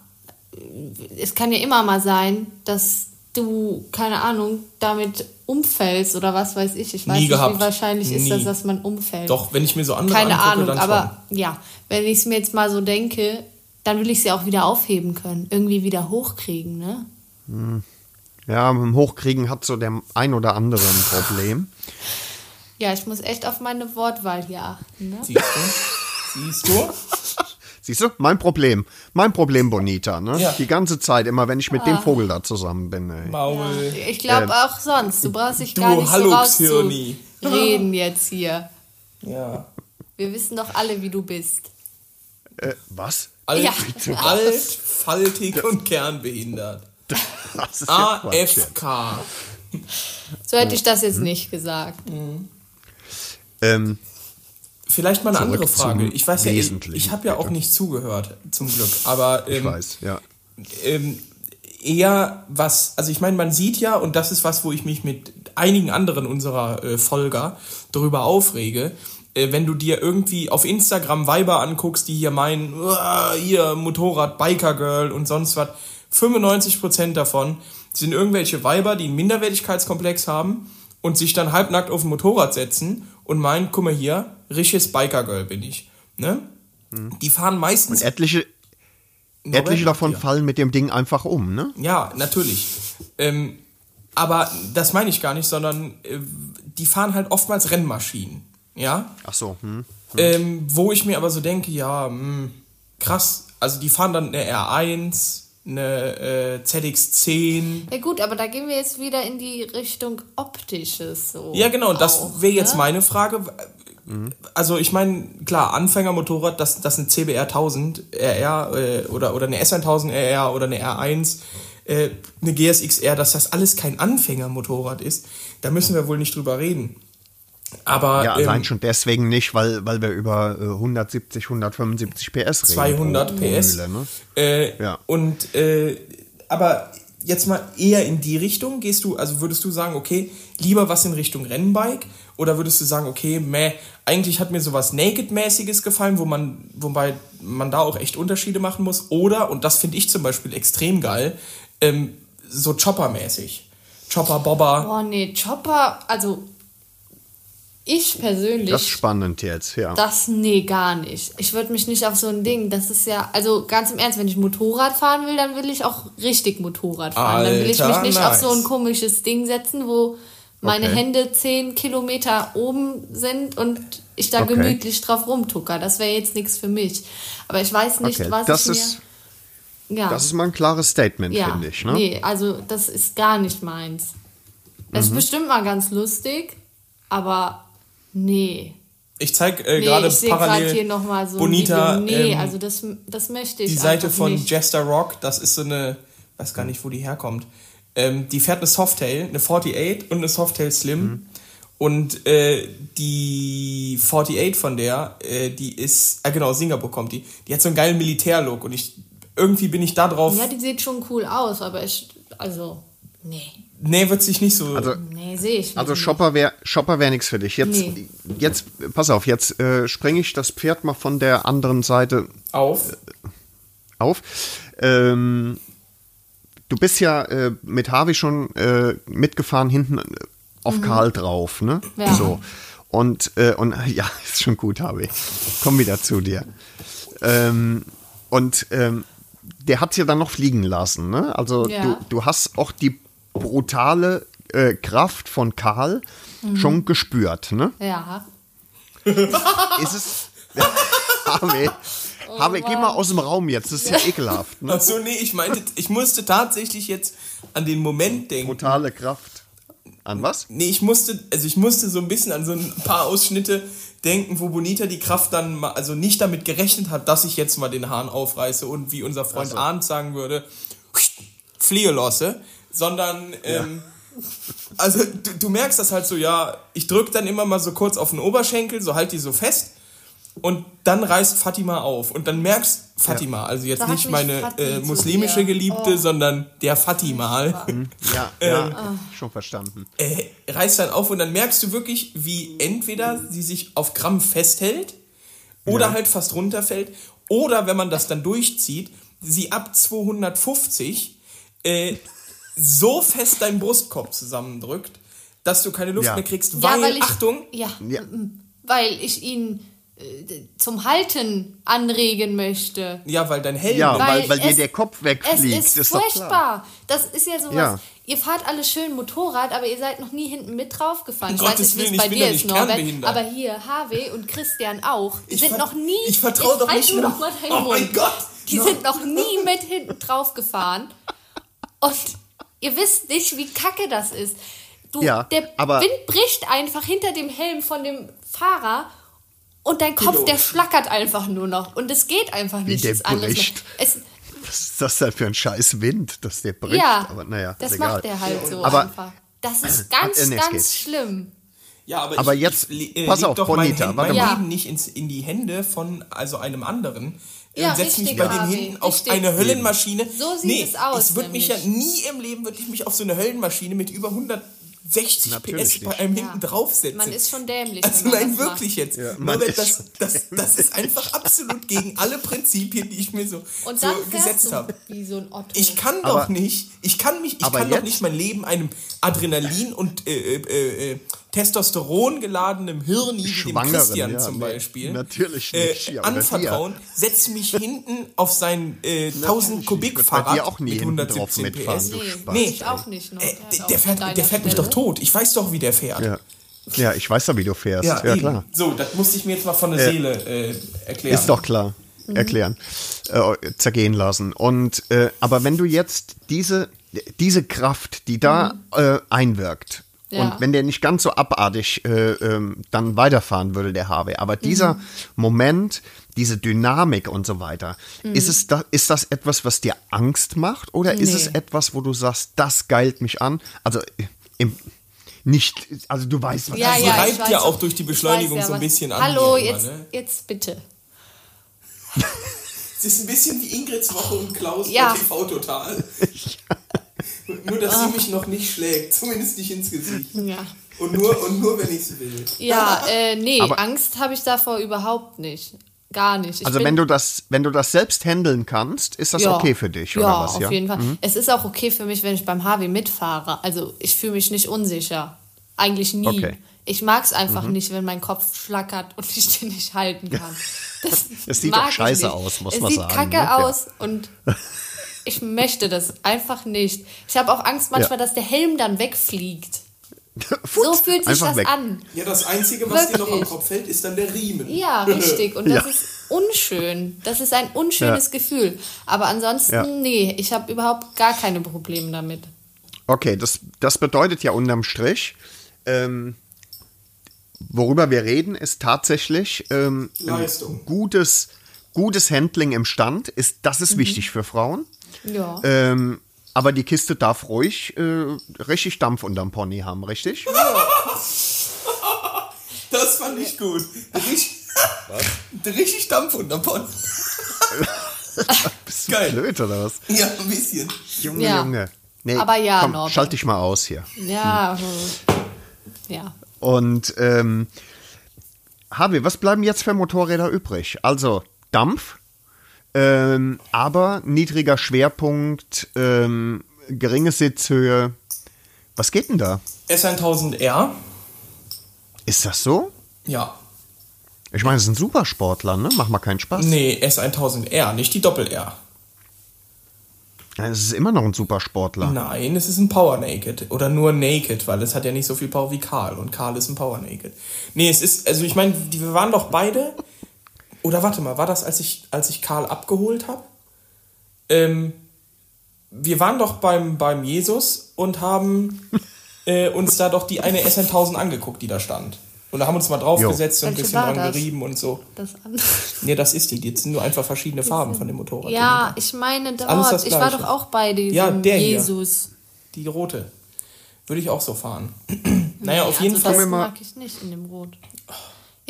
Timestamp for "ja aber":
346.82-347.26, 351.88-352.20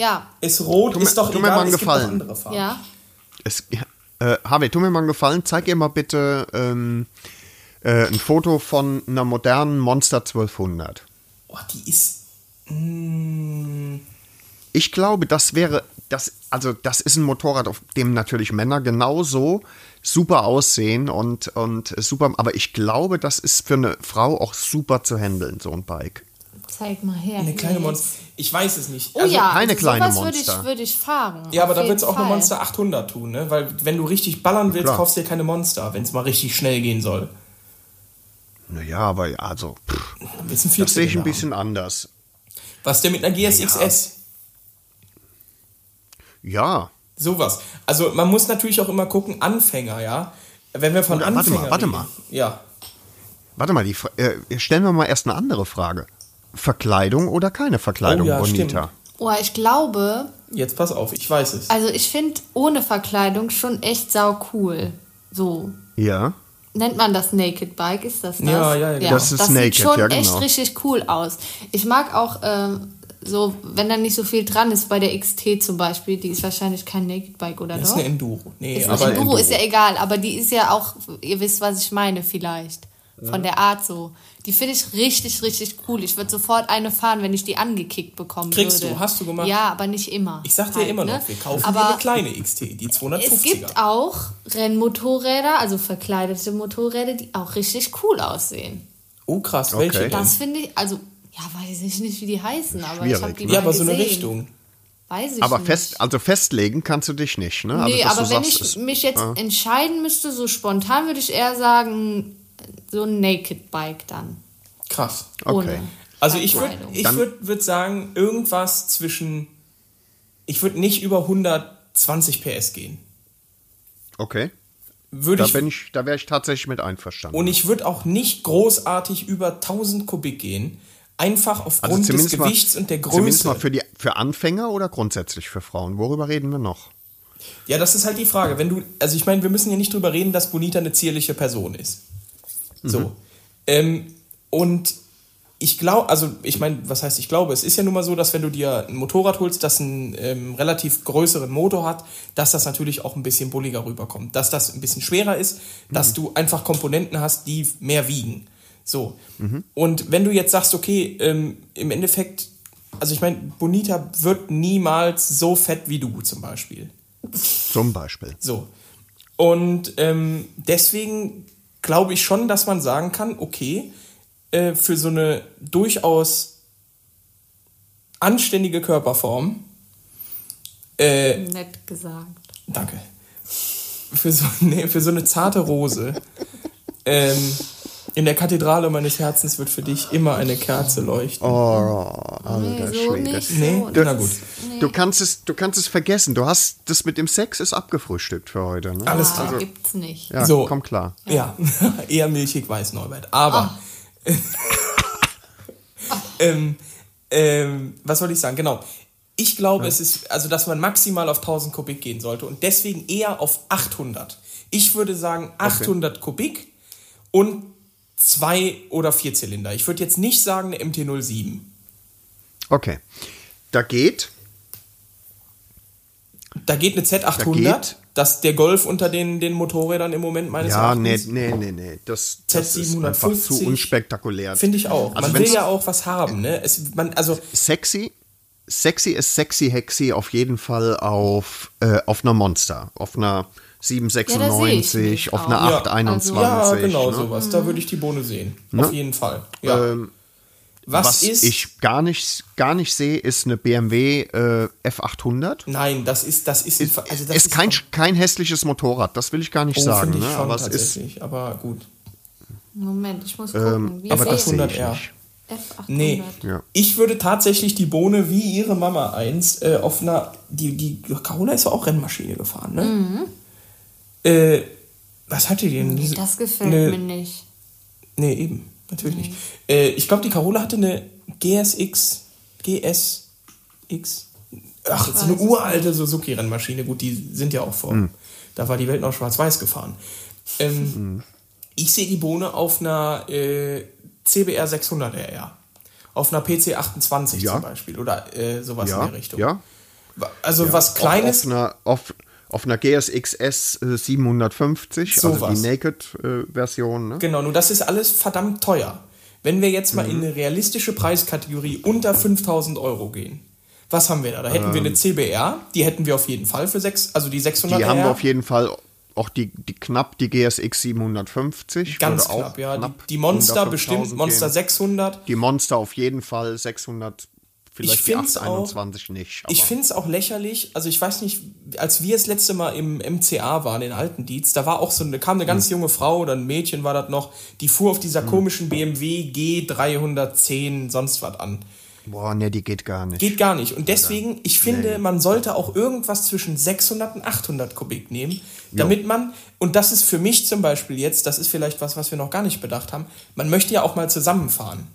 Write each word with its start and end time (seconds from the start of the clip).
Ja, 0.02 0.28
Ist 0.41 0.62
rot, 0.62 0.93
Tu 0.93 0.99
mir- 0.99 1.06
ist 1.06 1.18
doch 1.18 1.30
tu 1.32 1.38
mir 1.39 1.45
egal, 1.47 1.58
mal 1.58 1.62
einen 1.66 1.74
es 1.74 1.80
gibt 1.80 1.91
andere 1.91 2.36
Farben. 2.36 2.56
ja. 2.58 2.80
Es, 3.43 3.64
äh, 4.20 4.38
Harvey, 4.43 4.70
tu 4.70 4.80
mir 4.80 4.89
mal 4.89 4.99
einen 4.99 5.08
Gefallen. 5.08 5.45
Zeig 5.45 5.68
ihr 5.68 5.76
mal 5.76 5.89
bitte 5.89 6.47
ähm, 6.54 7.06
äh, 7.84 8.08
ein 8.08 8.20
Foto 8.20 8.58
von 8.60 9.04
einer 9.08 9.26
modernen 9.26 9.78
Monster 9.80 10.18
1200. 10.18 11.04
Oh, 11.47 11.58
die 11.74 11.89
ist. 11.89 12.20
Mm, 12.68 13.99
Ich 14.74 14.91
glaube, 14.91 15.26
das 15.26 15.54
wäre, 15.54 15.84
das, 16.10 16.32
also 16.49 16.72
das 16.74 17.02
ist 17.02 17.18
ein 17.18 17.24
Motorrad, 17.24 17.68
auf 17.68 17.82
dem 17.97 18.14
natürlich 18.14 18.52
Männer 18.54 18.80
genauso 18.82 19.62
super 20.02 20.45
aussehen 20.45 21.10
und, 21.10 21.49
und 21.49 21.93
super, 21.97 22.32
aber 22.38 22.56
ich 22.56 22.74
glaube, 22.74 23.20
das 23.20 23.38
ist 23.39 23.68
für 23.68 23.74
eine 23.76 23.97
Frau 24.02 24.39
auch 24.39 24.54
super 24.54 25.04
zu 25.04 25.18
handeln, 25.20 25.60
so 25.60 25.72
ein 25.72 25.84
Bike. 25.84 26.24
Zeig 26.78 27.03
mal 27.03 27.15
her. 27.15 27.39
eine 27.39 27.53
kleine. 27.53 27.80
Monster. 27.80 28.19
Ich 28.38 28.51
weiß 28.51 28.78
es 28.78 28.88
nicht. 28.89 29.11
Oh 29.13 29.19
Also- 29.19 29.34
ja, 29.36 29.51
keine 29.51 29.74
also 29.74 29.76
kleine 29.82 30.11
sowas 30.11 30.26
würde 30.26 30.38
ich, 30.38 30.47
Monster. 30.47 30.63
würde 30.65 30.82
ich 30.82 30.95
fahren. 30.95 31.47
Ja, 31.51 31.63
aber 31.63 31.74
da 31.76 31.84
wird 31.88 31.97
es 31.97 32.03
auch 32.03 32.15
eine. 32.15 32.26
Monster 32.26 32.61
800 32.61 33.11
tun, 33.11 33.32
ne? 33.32 33.49
Weil, 33.49 33.74
wenn 33.86 33.97
du 33.97 34.05
richtig 34.05 34.41
ballern 34.41 34.74
willst, 34.74 34.86
Klar. 34.86 34.97
kaufst 34.97 35.17
du 35.17 35.22
dir 35.22 35.28
keine 35.28 35.43
Monster, 35.43 35.93
wenn 35.93 36.03
es 36.03 36.13
mal 36.13 36.22
richtig 36.22 36.55
schnell 36.55 36.82
gehen 36.82 37.01
soll. 37.01 37.30
Naja, 38.69 38.99
aber 38.99 39.28
ja, 39.28 39.38
also, 39.38 39.76
pff, 39.89 40.15
das 40.49 40.93
sehe 40.93 41.05
ich 41.05 41.17
ein 41.17 41.24
bisschen 41.24 41.51
anders. 41.53 42.07
Was 42.84 43.01
denn 43.01 43.11
mit 43.11 43.24
einer 43.24 43.36
GSXS? 43.36 44.17
Ja, 46.43 46.89
Sowas. 47.17 47.59
Also, 47.86 48.09
man 48.15 48.28
muss 48.30 48.47
natürlich 48.47 48.82
auch 48.82 48.89
immer 48.89 49.05
gucken, 49.05 49.43
Anfänger, 49.43 50.01
ja? 50.01 50.34
Wenn 50.74 50.95
wir 50.95 51.03
von 51.03 51.17
Oder, 51.17 51.26
warte 51.28 51.38
Anfängern 51.38 51.61
mal, 51.63 51.69
warte 51.72 51.86
reden. 51.86 51.91
mal. 51.91 52.07
Ja. 52.32 52.59
warte 53.57 53.74
mal, 53.74 53.84
die, 53.84 53.93
Fra- 53.93 54.09
äh, 54.17 54.57
stellen 54.57 54.82
wir 54.84 54.91
mal 54.91 55.05
erst 55.05 55.28
eine 55.28 55.36
andere 55.36 55.67
Frage. 55.67 56.07
Verkleidung 56.54 57.28
oder 57.28 57.52
keine 57.52 57.80
Verkleidung, 57.80 58.28
Oh 58.28 58.30
ja, 58.30 58.39
Bonita? 58.39 58.64
stimmt. 58.68 58.89
Oh, 59.20 59.32
ich 59.39 59.54
glaube, 59.54 60.30
Jetzt 60.52 60.76
pass 60.76 60.91
auf, 60.91 61.14
ich 61.14 61.30
weiß 61.30 61.54
es. 61.54 61.70
also 61.70 61.88
ich 61.88 62.10
finde 62.10 62.41
ohne 62.54 62.82
Verkleidung 62.82 63.49
schon 63.49 63.82
echt 63.84 64.12
sau 64.12 64.39
cool. 64.54 64.91
So. 65.32 65.70
Ja. 65.95 66.34
Nennt 66.74 66.97
man 66.97 67.14
das 67.14 67.32
Naked 67.34 67.76
Bike? 67.76 68.04
Ist 68.06 68.24
das 68.24 68.38
das? 68.38 68.47
Ja, 68.47 68.76
ja, 68.76 68.91
ja, 68.93 68.99
genau. 68.99 69.12
Das 69.12 69.32
ist 69.32 69.39
das 69.41 69.49
Naked, 69.49 69.76
sieht 69.76 69.84
schon 69.84 69.99
ja, 69.99 70.08
genau. 70.08 70.20
echt 70.22 70.41
richtig 70.41 70.84
cool 70.86 71.04
aus. 71.04 71.38
Ich 71.72 71.86
mag 71.86 72.14
auch 72.16 72.39
ähm, 72.43 72.93
so, 73.24 73.54
wenn 73.62 73.88
da 73.89 73.97
nicht 73.97 74.16
so 74.16 74.24
viel 74.24 74.45
dran 74.45 74.72
ist, 74.72 74.89
bei 74.89 74.99
der 74.99 75.18
XT 75.20 75.62
zum 75.62 75.78
Beispiel, 75.78 76.18
die 76.18 76.30
ist 76.30 76.41
wahrscheinlich 76.43 76.86
kein 76.86 77.08
Naked 77.08 77.38
Bike, 77.38 77.62
oder 77.62 77.76
Das 77.78 77.89
ist 77.89 77.91
doch? 77.91 77.97
eine 77.99 78.08
Enduro. 78.08 78.54
Nee, 78.60 78.78
Ist 78.80 78.89
aber 78.89 79.06
eine 79.06 79.16
Enduro, 79.18 79.38
ist 79.38 79.52
ja 79.52 79.60
egal, 79.62 79.97
aber 79.97 80.18
die 80.18 80.38
ist 80.39 80.52
ja 80.52 80.72
auch, 80.72 80.95
ihr 81.22 81.39
wisst, 81.39 81.62
was 81.62 81.82
ich 81.82 81.91
meine 81.91 82.24
vielleicht. 82.24 82.88
Von 83.30 83.43
der 83.43 83.59
Art 83.59 83.86
so. 83.86 84.11
Die 84.47 84.51
finde 84.51 84.74
ich 84.74 84.93
richtig, 84.93 85.43
richtig 85.43 85.76
cool. 85.88 86.03
Ich 86.03 86.17
würde 86.17 86.32
sofort 86.32 86.69
eine 86.72 86.89
fahren, 86.89 87.22
wenn 87.22 87.34
ich 87.36 87.43
die 87.43 87.55
angekickt 87.57 88.15
bekommen 88.15 88.49
Kriegst 88.49 88.82
würde. 88.82 88.95
du, 88.95 88.99
hast 88.99 89.22
du 89.22 89.26
gemacht? 89.26 89.47
Ja, 89.47 89.69
aber 89.69 89.86
nicht 89.86 90.11
immer. 90.11 90.41
Ich 90.43 90.55
sag 90.55 90.72
dir 90.74 90.80
Halt, 90.80 90.89
immer 90.89 91.05
noch, 91.05 91.13
ne? 91.13 91.22
wir 91.28 91.36
kaufen 91.36 91.63
aber 91.63 91.80
dir 91.82 91.88
eine 91.89 91.97
kleine 91.97 92.34
XT, 92.41 92.61
die 92.82 92.89
250er. 92.89 93.17
es 93.34 93.41
gibt 93.43 93.78
auch 93.78 94.17
Rennmotorräder, 94.72 95.59
also 95.59 95.78
verkleidete 95.78 96.51
Motorräder, 96.51 97.13
die 97.13 97.30
auch 97.34 97.55
richtig 97.55 97.91
cool 98.03 98.19
aussehen. 98.19 98.88
oh 99.28 99.39
krass, 99.39 99.74
Okay. 99.74 99.84
welche 99.84 99.99
denn? 99.99 100.11
Das 100.11 100.36
finde 100.36 100.59
ich, 100.61 100.72
also, 100.76 100.99
ja, 101.34 101.43
weiß 101.61 101.82
ich 101.84 101.99
nicht, 101.99 102.22
wie 102.22 102.26
die 102.26 102.41
heißen, 102.41 102.84
aber 102.84 103.05
ich 103.05 103.22
habe 103.22 103.34
die 103.34 103.45
ne? 103.45 103.53
Ja, 103.53 103.59
aber 103.59 103.74
so 103.74 103.84
eine 103.84 103.91
gesehen. 103.91 104.07
Richtung. 104.09 104.47
Weiß 105.09 105.36
ich 105.38 105.43
Aber 105.43 105.57
nicht. 105.59 105.67
fest, 105.67 105.99
also 105.99 106.19
festlegen 106.19 106.84
kannst 106.86 107.09
du 107.09 107.13
dich 107.13 107.38
nicht, 107.38 107.65
ne? 107.65 107.84
Nee, 107.86 108.01
also, 108.03 108.22
aber 108.22 108.30
wenn 108.32 108.43
sagst, 108.45 108.61
ich 108.61 108.78
mich 108.78 109.03
jetzt 109.03 109.22
entscheiden 109.36 110.01
müsste, 110.01 110.32
so 110.32 110.47
spontan 110.47 111.05
würde 111.07 111.19
ich 111.19 111.34
eher 111.34 111.55
sagen, 111.57 112.38
so 112.91 113.03
ein 113.03 113.20
Naked 113.20 113.72
Bike 113.72 114.07
dann. 114.07 114.38
Krass. 114.89 115.32
Okay. 115.45 115.55
Ohne 115.55 115.80
Also 116.20 116.38
ich 116.38 116.55
würde 116.55 116.78
ich 116.93 117.12
würd, 117.14 117.47
würd 117.47 117.64
sagen, 117.64 118.12
irgendwas 118.16 118.88
zwischen. 118.89 119.47
Ich 120.45 120.62
würde 120.64 120.80
nicht 120.80 121.01
über 121.03 121.20
120 121.24 122.41
PS 122.43 122.74
gehen. 122.74 122.97
Okay. 124.18 124.51
Würde 125.12 125.43
Da 125.43 125.45
ich, 125.45 125.53
bin 125.53 125.68
ich, 125.68 125.91
da 125.91 126.05
wäre 126.05 126.16
ich 126.16 126.26
tatsächlich 126.26 126.68
mit 126.68 126.80
einverstanden. 126.80 127.38
und 127.38 127.47
ich 127.47 127.68
würde 127.68 127.86
auch 127.86 128.05
nicht 128.05 128.43
großartig 128.43 129.28
über 129.28 129.55
1000 129.55 130.05
Kubik 130.05 130.39
gehen. 130.39 130.80
Einfach 131.18 131.66
also 131.66 131.68
aufgrund 131.68 131.99
des 131.99 132.07
zumindest 132.07 132.38
mal, 132.38 132.45
Gewichts 132.45 132.76
und 132.76 132.89
der 132.89 133.01
Zumindest 133.01 133.45
mal 133.45 133.51
Größe. 133.51 133.62
für, 133.62 133.72
die, 133.72 133.82
für 133.97 134.16
Anfänger 134.16 134.72
oder 134.72 134.89
grundsätzlich 134.89 135.49
für 135.49 135.62
Frauen? 135.62 135.97
Worüber 135.97 136.28
reden 136.30 136.49
wir 136.49 136.57
noch? 136.59 136.89
Ja, 137.68 137.78
das 137.78 137.93
ist 137.95 138.05
halt 138.05 138.18
die 138.18 138.26
Frage. 138.26 138.57
Wenn 138.57 138.70
du, 138.70 138.84
also 138.99 139.16
ich 139.16 139.26
meine, 139.26 139.43
wir 139.43 139.49
müssen 139.49 139.70
ja 139.70 139.78
nicht 139.78 139.93
drüber 139.93 140.14
reden, 140.14 140.32
dass 140.32 140.51
Bonita 140.51 140.80
eine 140.80 140.93
zierliche 140.93 141.34
Person 141.34 141.76
ist. 141.76 142.03
So. 142.84 143.16
Ähm, 143.68 144.08
und 144.50 144.94
ich 145.60 145.78
glaube, 145.78 146.10
also 146.10 146.32
ich 146.42 146.60
meine, 146.60 146.80
was 146.90 147.04
heißt 147.04 147.20
ich 147.20 147.30
glaube? 147.30 147.54
Es 147.54 147.64
ist 147.64 147.78
ja 147.78 147.84
nun 147.84 147.94
mal 147.94 148.04
so, 148.04 148.16
dass 148.16 148.34
wenn 148.34 148.42
du 148.42 148.50
dir 148.50 148.88
ein 148.88 148.96
Motorrad 148.96 149.40
holst, 149.40 149.64
das 149.64 149.80
einen 149.80 150.16
ähm, 150.18 150.56
relativ 150.56 151.04
größeren 151.04 151.52
Motor 151.52 151.86
hat, 151.86 152.04
dass 152.34 152.52
das 152.52 152.66
natürlich 152.66 153.06
auch 153.06 153.16
ein 153.16 153.22
bisschen 153.22 153.52
bulliger 153.52 153.86
rüberkommt. 153.86 154.36
Dass 154.36 154.50
das 154.50 154.74
ein 154.74 154.82
bisschen 154.82 155.04
schwerer 155.04 155.38
ist, 155.38 155.62
dass 155.92 156.14
du 156.14 156.32
einfach 156.34 156.64
Komponenten 156.64 157.20
hast, 157.20 157.46
die 157.46 157.68
mehr 157.80 158.08
wiegen. 158.08 158.48
So. 158.84 159.20
Und 159.76 160.12
wenn 160.12 160.26
du 160.26 160.32
jetzt 160.32 160.52
sagst, 160.52 160.74
okay, 160.74 161.16
ähm, 161.20 161.58
im 161.76 161.92
Endeffekt, 161.92 162.50
also 163.00 163.14
ich 163.14 163.22
meine, 163.22 163.38
Bonita 163.60 164.10
wird 164.20 164.50
niemals 164.50 165.30
so 165.30 165.56
fett 165.56 165.84
wie 165.86 166.00
du 166.00 166.22
zum 166.22 166.42
Beispiel. 166.42 166.90
Zum 167.72 167.94
Beispiel. 167.94 168.36
So. 168.40 168.68
Und 169.38 169.94
ähm, 169.98 170.46
deswegen 170.58 171.46
glaube 171.82 172.14
ich 172.14 172.24
schon, 172.24 172.48
dass 172.48 172.68
man 172.68 172.82
sagen 172.82 173.12
kann, 173.12 173.38
okay, 173.40 173.94
äh, 174.52 174.76
für 174.76 174.98
so 174.98 175.08
eine 175.08 175.44
durchaus 175.60 176.60
anständige 178.20 178.82
Körperform, 178.82 179.64
äh, 180.98 181.38
Nett 181.38 181.88
gesagt. 181.88 182.28
danke, 182.68 183.00
für 183.44 184.32
so, 184.32 184.46
nee, 184.60 184.88
für 184.88 185.02
so 185.02 185.10
eine 185.10 185.24
zarte 185.24 185.60
Rose, 185.60 186.14
ähm, 187.06 187.58
in 188.16 188.26
der 188.26 188.36
Kathedrale 188.36 188.89
meines 188.89 189.20
Herzens 189.20 189.57
wird 189.59 189.70
für 189.70 189.82
dich 189.82 190.12
immer 190.12 190.36
eine 190.36 190.55
Kerze 190.57 191.01
leuchten. 191.01 191.47
Oh, 191.47 191.51
alter 192.43 192.59
Nee, 192.59 192.88
so 192.88 193.14
Schwede. 193.14 193.32
nicht. 193.32 193.51
Nee, 193.51 193.84
so. 193.93 194.03
na 194.03 194.14
gut. 194.14 194.30
Du 194.80 194.89
kannst, 194.91 195.22
es, 195.22 195.43
du 195.43 195.53
kannst 195.53 195.78
es 195.80 195.88
vergessen. 195.88 196.36
Du 196.36 196.45
hast 196.45 196.80
das 196.86 197.05
mit 197.05 197.18
dem 197.18 197.28
Sex 197.28 197.59
ist 197.59 197.74
abgefrühstückt 197.74 198.49
für 198.49 198.64
heute. 198.66 198.93
Ne? 198.95 199.07
Alles 199.07 199.32
Ah, 199.38 199.45
klar. 199.47 199.59
gibt's 199.59 199.93
nicht. 199.93 200.30
Ja, 200.32 200.45
So. 200.45 200.66
komm 200.66 200.84
klar. 200.84 201.16
Ja, 201.26 201.55
eher 202.07 202.28
milchig 202.28 202.68
weiß 202.68 202.93
Norbert. 202.93 203.28
Aber. 203.32 203.78
ähm, 206.39 206.76
ähm, 207.30 207.93
was 208.03 208.22
wollte 208.22 208.34
ich 208.34 208.39
sagen? 208.39 208.55
Genau. 208.55 208.80
Ich 209.38 209.55
glaube, 209.57 209.88
es 209.88 209.99
ist, 210.01 210.30
also, 210.30 210.49
dass 210.49 210.68
man 210.68 210.80
maximal 210.80 211.28
auf 211.30 211.38
1000 211.39 211.74
Kubik 211.74 212.01
gehen 212.01 212.20
sollte 212.20 212.45
und 212.45 212.62
deswegen 212.64 213.07
eher 213.07 213.39
auf 213.41 213.62
800. 213.70 214.38
Ich 214.70 214.93
würde 214.93 215.16
sagen 215.16 215.51
800 215.57 216.20
Kubik 216.22 216.72
und 217.32 217.64
zwei 218.28 218.76
oder 218.89 219.11
vier 219.11 219.34
Zylinder. 219.34 219.74
Ich 219.74 219.86
würde 219.88 220.03
jetzt 220.03 220.17
nicht 220.17 220.43
sagen 220.43 220.74
eine 220.74 220.84
MT-07. 220.84 221.59
Okay. 222.69 222.99
da 223.72 223.82
geht. 223.82 224.30
Da 226.65 226.76
geht 226.76 226.97
eine 226.97 227.05
Z800, 227.05 227.53
geht- 227.53 227.95
das 228.13 228.41
der 228.41 228.53
Golf 228.53 228.86
unter 228.86 229.07
den, 229.07 229.39
den 229.39 229.53
Motorrädern 229.53 230.11
im 230.11 230.19
Moment 230.19 230.49
meines 230.49 230.74
Ja, 230.74 230.93
nee, 230.95 231.11
Erachtens. 231.11 231.32
nee, 231.32 231.51
nee, 231.55 231.72
nee. 231.72 231.99
Das, 232.03 232.39
das 232.47 232.76
ist 232.76 232.95
Z750. 232.97 233.05
einfach 233.07 233.34
zu 233.34 233.65
unspektakulär. 233.65 234.57
Finde 234.57 234.78
ich 234.78 234.89
auch. 234.89 235.15
Also 235.15 235.30
man 235.32 235.41
will 235.41 235.51
ja 235.51 235.65
auch 235.65 235.88
was 235.88 236.05
haben, 236.05 236.41
ne? 236.41 236.61
Es, 236.61 236.93
man, 236.93 237.13
also, 237.13 237.39
Sexy. 237.53 238.11
Sexy 238.67 239.11
ist 239.11 239.34
sexy 239.36 239.69
hexy 239.69 240.11
auf 240.13 240.32
jeden 240.34 240.57
Fall 240.57 240.95
auf, 240.97 241.72
äh, 241.82 241.99
auf 242.05 242.24
einer 242.24 242.34
Monster. 242.34 242.91
Auf 242.95 243.17
einer 243.17 243.47
Ja, 243.82 243.98
da 244.00 244.52
sehe 244.52 244.80
ich 244.80 244.92
796, 244.92 245.02
mich 245.12 245.34
auf. 245.34 245.50
Ja, 245.50 245.78
821. 245.78 246.36
ja, 246.36 246.76
genau 246.76 247.12
ne? 247.12 247.18
sowas. 247.18 247.50
Da 247.50 247.66
würde 247.66 247.80
ich 247.80 247.86
die 247.88 247.96
Bohne 247.96 248.24
sehen. 248.24 248.56
Auf 248.78 248.94
jeden 248.94 249.14
Fall. 249.14 249.44
Ja. 249.62 249.92
Ähm, 249.92 250.12
was, 250.86 251.08
was 251.08 251.24
ist. 251.24 251.44
ich 251.44 251.78
gar 251.80 252.02
nicht, 252.02 252.44
gar 252.56 252.74
nicht 252.74 252.94
sehe, 252.94 253.18
ist 253.18 253.46
eine 253.46 253.56
BMW 253.56 254.22
äh, 254.22 254.68
F800. 254.84 255.64
nein, 255.68 256.04
das 256.06 256.24
ist, 256.24 256.48
das 256.48 256.64
ist, 256.64 256.82
Ist, 256.82 256.98
also 256.98 257.26
das 257.26 257.36
ist 257.36 257.52
kein, 257.52 257.70
auch- 257.70 257.92
kein 257.92 258.16
hässliches 258.16 258.66
Motorrad, 258.66 259.16
das 259.16 259.32
will 259.32 259.42
ich 259.42 259.52
gar 259.52 259.66
nicht 259.66 259.78
oh, 259.78 259.84
sagen. 259.84 260.12
Ne? 260.12 260.26
schon 260.26 260.36
Aber 260.42 260.56
es 260.56 260.68
ist, 260.68 261.22
aber 261.22 261.60
gut. 261.62 261.82
Moment, 262.74 263.24
ich 263.26 263.38
muss 263.38 263.52
gucken. 263.54 264.02
Wie 264.02 264.08
Ähm, 264.08 264.12
aber 264.12 264.26
das 264.26 264.48
ich 264.48 264.58
sehe 264.58 264.66
ich 264.66 264.80
100R. 264.82 264.90
nicht. 264.90 265.12
F800. 265.52 265.84
Nee, 265.88 266.24
Ja. 266.44 266.64
ich 266.74 266.98
würde 266.98 267.18
tatsächlich 267.18 267.76
die 267.76 267.86
Bohne 267.86 268.30
wie 268.30 268.40
ihre 268.40 268.76
Mama 268.76 269.12
einst 269.12 269.64
äh, 269.64 269.78
auf 269.82 270.02
einer. 270.02 270.32
Die, 270.50 270.76
die 270.78 271.02
Carola 271.24 271.54
ist 271.54 271.66
ja 271.66 271.72
auch 271.72 271.86
Rennmaschine 271.86 272.36
gefahren, 272.36 272.74
ne? 272.74 272.84
Mhm. 272.86 273.20
Äh, 274.24 274.61
was 275.28 275.49
hat 275.49 275.61
die 275.61 275.69
denn? 275.69 275.95
Nee, 275.95 276.11
das 276.15 276.38
gefällt 276.38 276.69
Ne- 276.69 276.89
mir 276.91 276.97
nicht. 276.97 277.45
Nee, 278.17 278.34
eben. 278.34 278.69
Natürlich 278.89 279.15
nicht. 279.17 279.34
Äh, 279.69 279.89
ich 279.89 280.07
glaube, 280.07 280.24
die 280.24 280.30
Carola 280.30 280.61
hatte 280.61 280.76
eine 280.76 281.03
GSX. 281.39 282.26
GSX. 282.61 284.28
Ach, 284.89 285.15
so 285.15 285.26
eine 285.26 285.36
uralte 285.36 285.93
Suzuki-Rennmaschine. 285.93 286.84
Gut, 286.84 287.01
die 287.01 287.30
sind 287.34 287.53
ja 287.53 287.61
auch 287.61 287.74
vor. 287.74 287.91
Hm. 287.91 288.09
Da 288.55 288.67
war 288.67 288.78
die 288.78 288.88
Welt 288.88 289.01
noch 289.01 289.13
schwarz-weiß 289.13 289.59
gefahren. 289.59 289.95
Ähm, 290.59 291.24
Ich 291.76 291.93
sehe 291.93 292.07
die 292.07 292.17
Bohne 292.17 292.53
auf 292.53 292.82
einer 292.82 293.26
äh, 293.30 293.86
CBR 294.26 294.67
600 294.67 295.13
RR. 295.15 295.57
Auf 296.13 296.34
einer 296.34 296.41
PC 296.41 296.76
28 296.76 297.41
Ja. 297.41 297.53
zum 297.53 297.61
Beispiel. 297.61 297.97
Oder 297.97 298.36
äh, 298.38 298.61
sowas 298.61 298.89
in 298.89 298.95
Ja, 298.97 299.05
der 299.05 299.13
Richtung. 299.13 299.39
ja. 299.39 299.61
Also 300.41 300.72
was 300.74 300.93
Kleines. 300.95 301.45
Auf, 301.45 301.45
auf, 301.45 301.51
einer, 301.51 301.76
auf, 301.86 302.13
auf 302.52 302.66
einer 302.66 302.78
GSX-S 302.78 303.80
äh, 303.82 303.97
750, 303.97 305.16
also 305.16 305.34
Sowas. 305.36 305.62
die 305.62 305.68
Naked-Version. 305.68 307.08
ne? 307.10 307.18
Genau, 307.20 307.41
nur 307.41 307.54
das 307.54 307.72
ist 307.72 307.82
alles 307.82 308.12
verdammt 308.12 308.64
teuer. 308.64 308.99
Wenn 309.43 309.62
wir 309.62 309.70
jetzt 309.72 309.95
mal 309.95 310.06
in 310.08 310.18
Mhm. 310.18 310.24
eine 310.24 310.36
realistische 310.36 310.93
Preiskategorie 310.93 311.78
unter 311.78 312.14
5000 312.14 312.78
Euro 312.78 313.10
gehen, 313.10 313.39
was 313.89 314.10
haben 314.10 314.24
wir 314.24 314.32
da? 314.32 314.43
Da 314.43 314.49
hätten 314.49 314.74
wir 314.74 314.82
eine 314.82 314.93
CBR, 314.93 315.60
die 315.76 315.84
hätten 315.84 316.06
wir 316.06 316.16
auf 316.16 316.30
jeden 316.30 316.45
Fall 316.45 316.68
für 316.68 316.80
sechs, 316.80 317.10
also 317.14 317.28
die 317.30 317.39
600 317.39 317.80
Ähm. 317.80 317.84
Die 317.84 317.89
haben 317.89 317.97
wir 317.99 318.12
auf 318.12 318.24
jeden 318.24 318.43
Fall 318.43 318.70
auch 319.16 319.28
die, 319.30 319.52
die 319.54 319.74
knapp 319.74 320.18
die 320.20 320.30
GSX 320.30 320.82
750. 320.84 321.99
Ganz 321.99 322.26
knapp, 322.30 322.58
ja. 322.58 322.74
Die, 322.76 322.80
knapp 322.80 323.08
die 323.08 323.18
Monster 323.18 323.54
unter 323.62 323.72
bestimmt, 323.72 323.97
5000 324.08 324.18
Monster 324.18 324.45
gehen. 324.47 324.54
600. 324.54 325.28
Die 325.28 325.36
Monster 325.36 325.78
auf 325.78 325.93
jeden 325.93 326.22
Fall 326.22 326.58
600, 326.58 327.28
vielleicht 327.74 327.99
Ich 327.99 328.05
die 328.05 328.11
find's 328.13 328.38
auch- 328.38 328.41
821 328.41 329.09
nicht. 329.09 329.43
Ich 329.49 329.63
finde 329.63 329.84
es 329.84 329.91
auch 329.91 330.07
lächerlich, 330.07 330.72
also 330.74 330.89
ich 330.89 330.99
weiß 330.99 331.22
nicht, 331.22 331.41
als 331.78 332.03
wir 332.03 332.15
das 332.15 332.28
letzte 332.28 332.53
Mal 332.53 332.72
im 332.76 332.97
MCA 332.99 333.63
waren, 333.63 333.82
in 333.82 333.91
Altendietz, 333.93 334.53
da 334.53 334.65
war 334.65 334.80
auch 334.80 334.91
so 334.91 335.03
eine, 335.03 335.19
kam 335.19 335.38
eine 335.38 335.43
Hm. 335.43 335.47
ganz 335.47 335.69
junge 335.69 335.88
Frau 335.89 336.17
oder 336.19 336.34
ein 336.34 336.45
Mädchen 336.45 336.84
war 336.84 336.93
das 336.93 337.09
noch, 337.09 337.32
die 337.61 337.67
fuhr 337.69 337.91
auf 337.91 337.99
dieser 337.99 338.22
komischen 338.24 338.67
BMW 338.69 339.32
G310 339.34 340.89
sonst 340.91 341.22
was 341.22 341.39
an. 341.39 341.59
Boah, 342.07 342.34
ne, 342.34 342.49
die 342.49 342.63
geht 342.63 342.84
gar 342.84 343.05
nicht. 343.05 343.19
Geht 343.19 343.38
gar 343.38 343.53
nicht. 343.53 343.74
Und 343.78 343.88
deswegen, 343.88 344.39
ich 344.43 344.59
finde, 344.59 344.97
man 344.97 345.22
sollte 345.22 345.53
auch 345.55 345.76
irgendwas 345.76 346.26
zwischen 346.26 346.57
600 346.57 347.15
und 347.15 347.24
800 347.26 347.76
Kubik 347.76 348.09
nehmen, 348.09 348.41
damit 348.72 349.05
man, 349.05 349.34
und 349.59 349.76
das 349.76 349.91
ist 349.91 350.03
für 350.03 350.17
mich 350.17 350.47
zum 350.47 350.63
Beispiel 350.63 350.97
jetzt, 350.97 351.28
das 351.28 351.38
ist 351.38 351.47
vielleicht 351.47 351.80
was, 351.80 351.95
was 351.97 352.09
wir 352.09 352.17
noch 352.17 352.32
gar 352.32 352.41
nicht 352.41 352.59
bedacht 352.59 352.91
haben, 352.91 353.05
man 353.36 353.51
möchte 353.51 353.74
ja 353.76 353.84
auch 353.84 353.95
mal 353.95 354.09
zusammenfahren. 354.09 354.88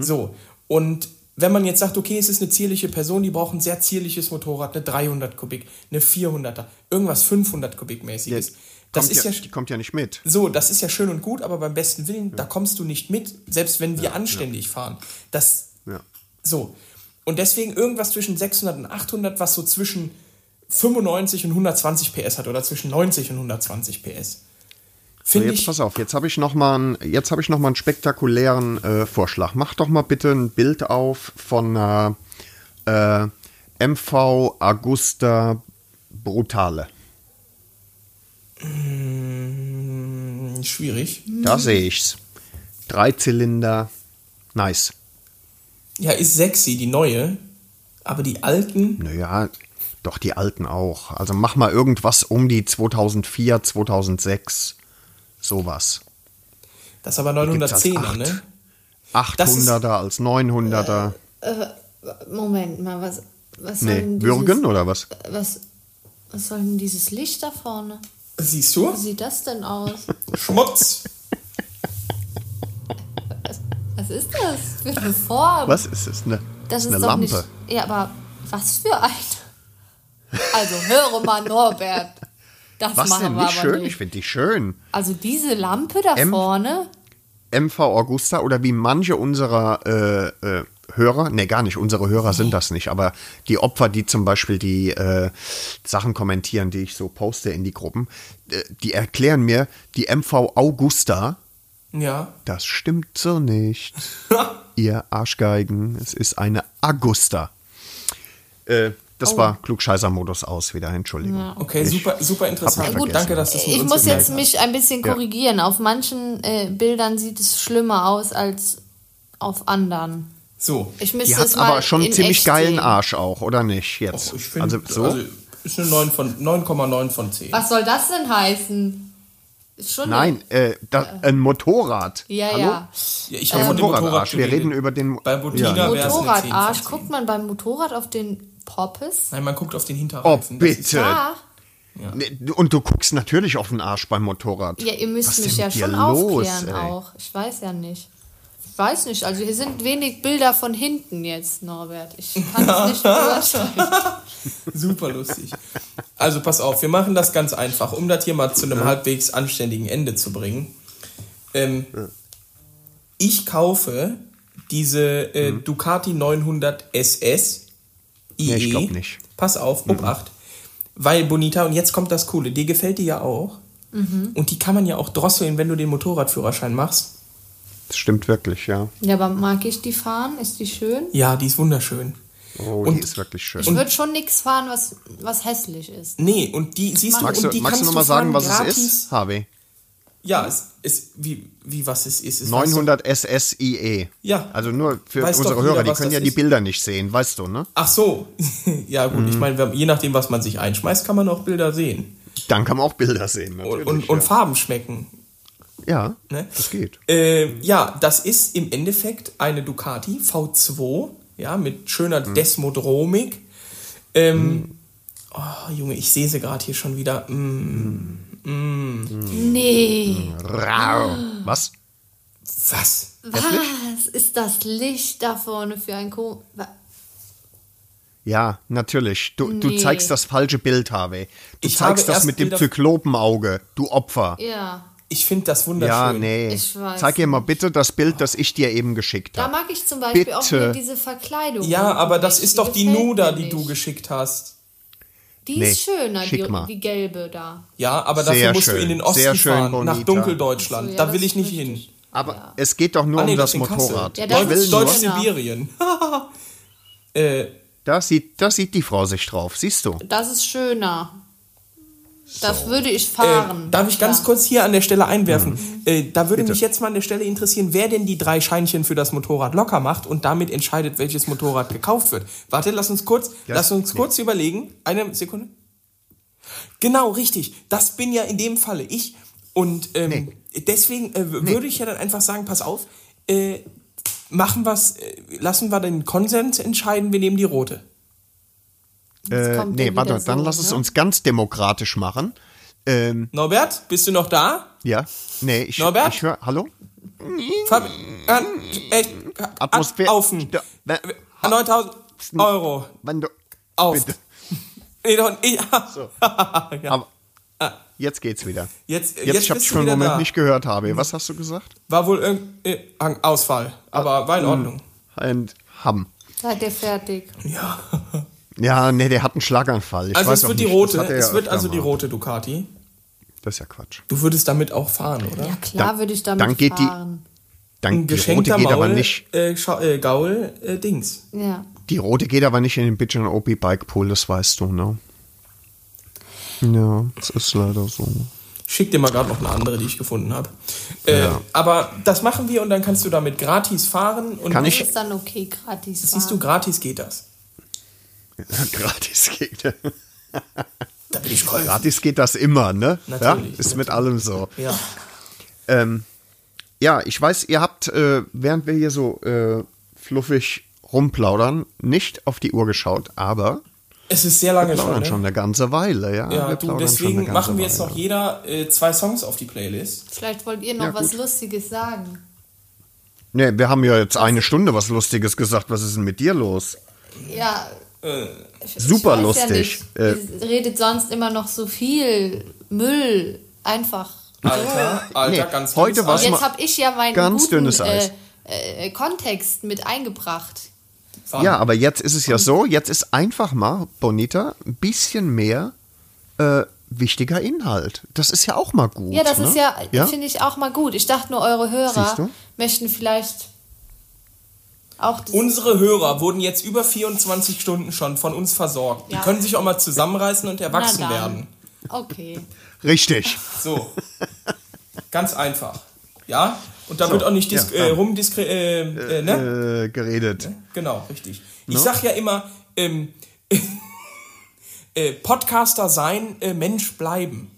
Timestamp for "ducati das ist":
322.08-323.60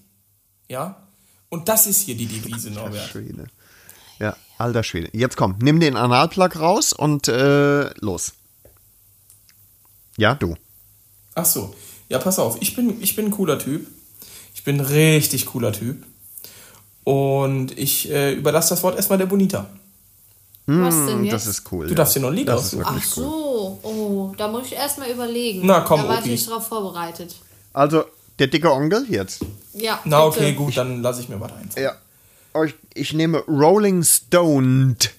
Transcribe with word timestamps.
Ja? 0.69 1.07
Und 1.49 1.69
das 1.69 1.87
ist 1.87 2.03
hier 2.03 2.17
die 2.17 2.27
Devise, 2.27 2.71
Norbert. 2.71 3.09
Schwede. 3.11 3.47
Alter 4.61 4.83
Schwede. 4.83 5.09
Jetzt 5.13 5.37
komm, 5.37 5.57
nimm 5.61 5.81
den 5.81 5.97
Analplug 5.97 6.59
raus 6.59 6.93
und 6.93 7.29
äh, 7.29 7.91
los. 8.01 8.33
Ja, 10.17 10.35
du. 10.35 10.57
Ach 11.35 11.45
so. 11.45 11.75
Ja, 12.09 12.19
pass 12.19 12.39
auf. 12.39 12.59
Ich 12.61 12.77
bin, 12.77 13.01
ich 13.03 13.17
bin 13.17 13.27
ein 13.27 13.31
cooler 13.31 13.59
Typ. 13.59 13.87
Ich 14.55 14.65
bin 14.65 14.79
ein 14.79 14.87
richtig 14.87 15.47
cooler 15.47 15.73
Typ. 15.73 16.05
Und 17.05 17.77
ich 17.79 18.11
äh, 18.11 18.35
überlasse 18.35 18.71
das 18.71 18.83
Wort 18.83 18.97
erstmal 18.97 19.19
der 19.19 19.27
Bonita. 19.27 19.67
Was 20.67 21.07
denn 21.07 21.25
jetzt? 21.25 21.33
Das 21.33 21.47
ist 21.47 21.73
cool. 21.73 21.87
Du 21.87 21.93
ja. 21.93 21.97
darfst 21.97 22.15
dir 22.15 22.21
noch 22.21 22.29
ein 22.29 22.35
Lied 22.35 22.49
Das 22.49 22.61
aussuchen. 22.61 22.85
Ach 22.87 22.95
cool. 22.95 23.25
so, 23.25 23.81
oh, 23.83 24.35
da 24.37 24.47
muss 24.49 24.67
ich 24.67 24.75
erstmal 24.75 25.11
überlegen. 25.11 25.63
Na, 25.65 25.81
komm, 25.81 26.03
Da 26.03 26.09
war 26.09 26.19
Opi. 26.19 26.35
ich 26.35 26.47
drauf 26.47 26.69
vorbereitet. 26.69 27.35
Also, 27.73 28.05
der 28.39 28.47
dicke 28.47 28.71
Onkel 28.71 29.07
jetzt. 29.09 29.45
Ja. 29.73 30.01
Na, 30.05 30.25
bitte. 30.27 30.41
okay, 30.41 30.53
gut, 30.53 30.77
dann 30.77 31.03
lasse 31.03 31.23
ich 31.23 31.29
mir 31.29 31.41
was 31.41 31.53
ein. 31.53 31.71
Ja. 31.77 31.95
Ich, 32.65 32.75
ich 32.95 33.13
nehme 33.13 33.39
Rolling 33.47 34.03
Stoned, 34.03 35.13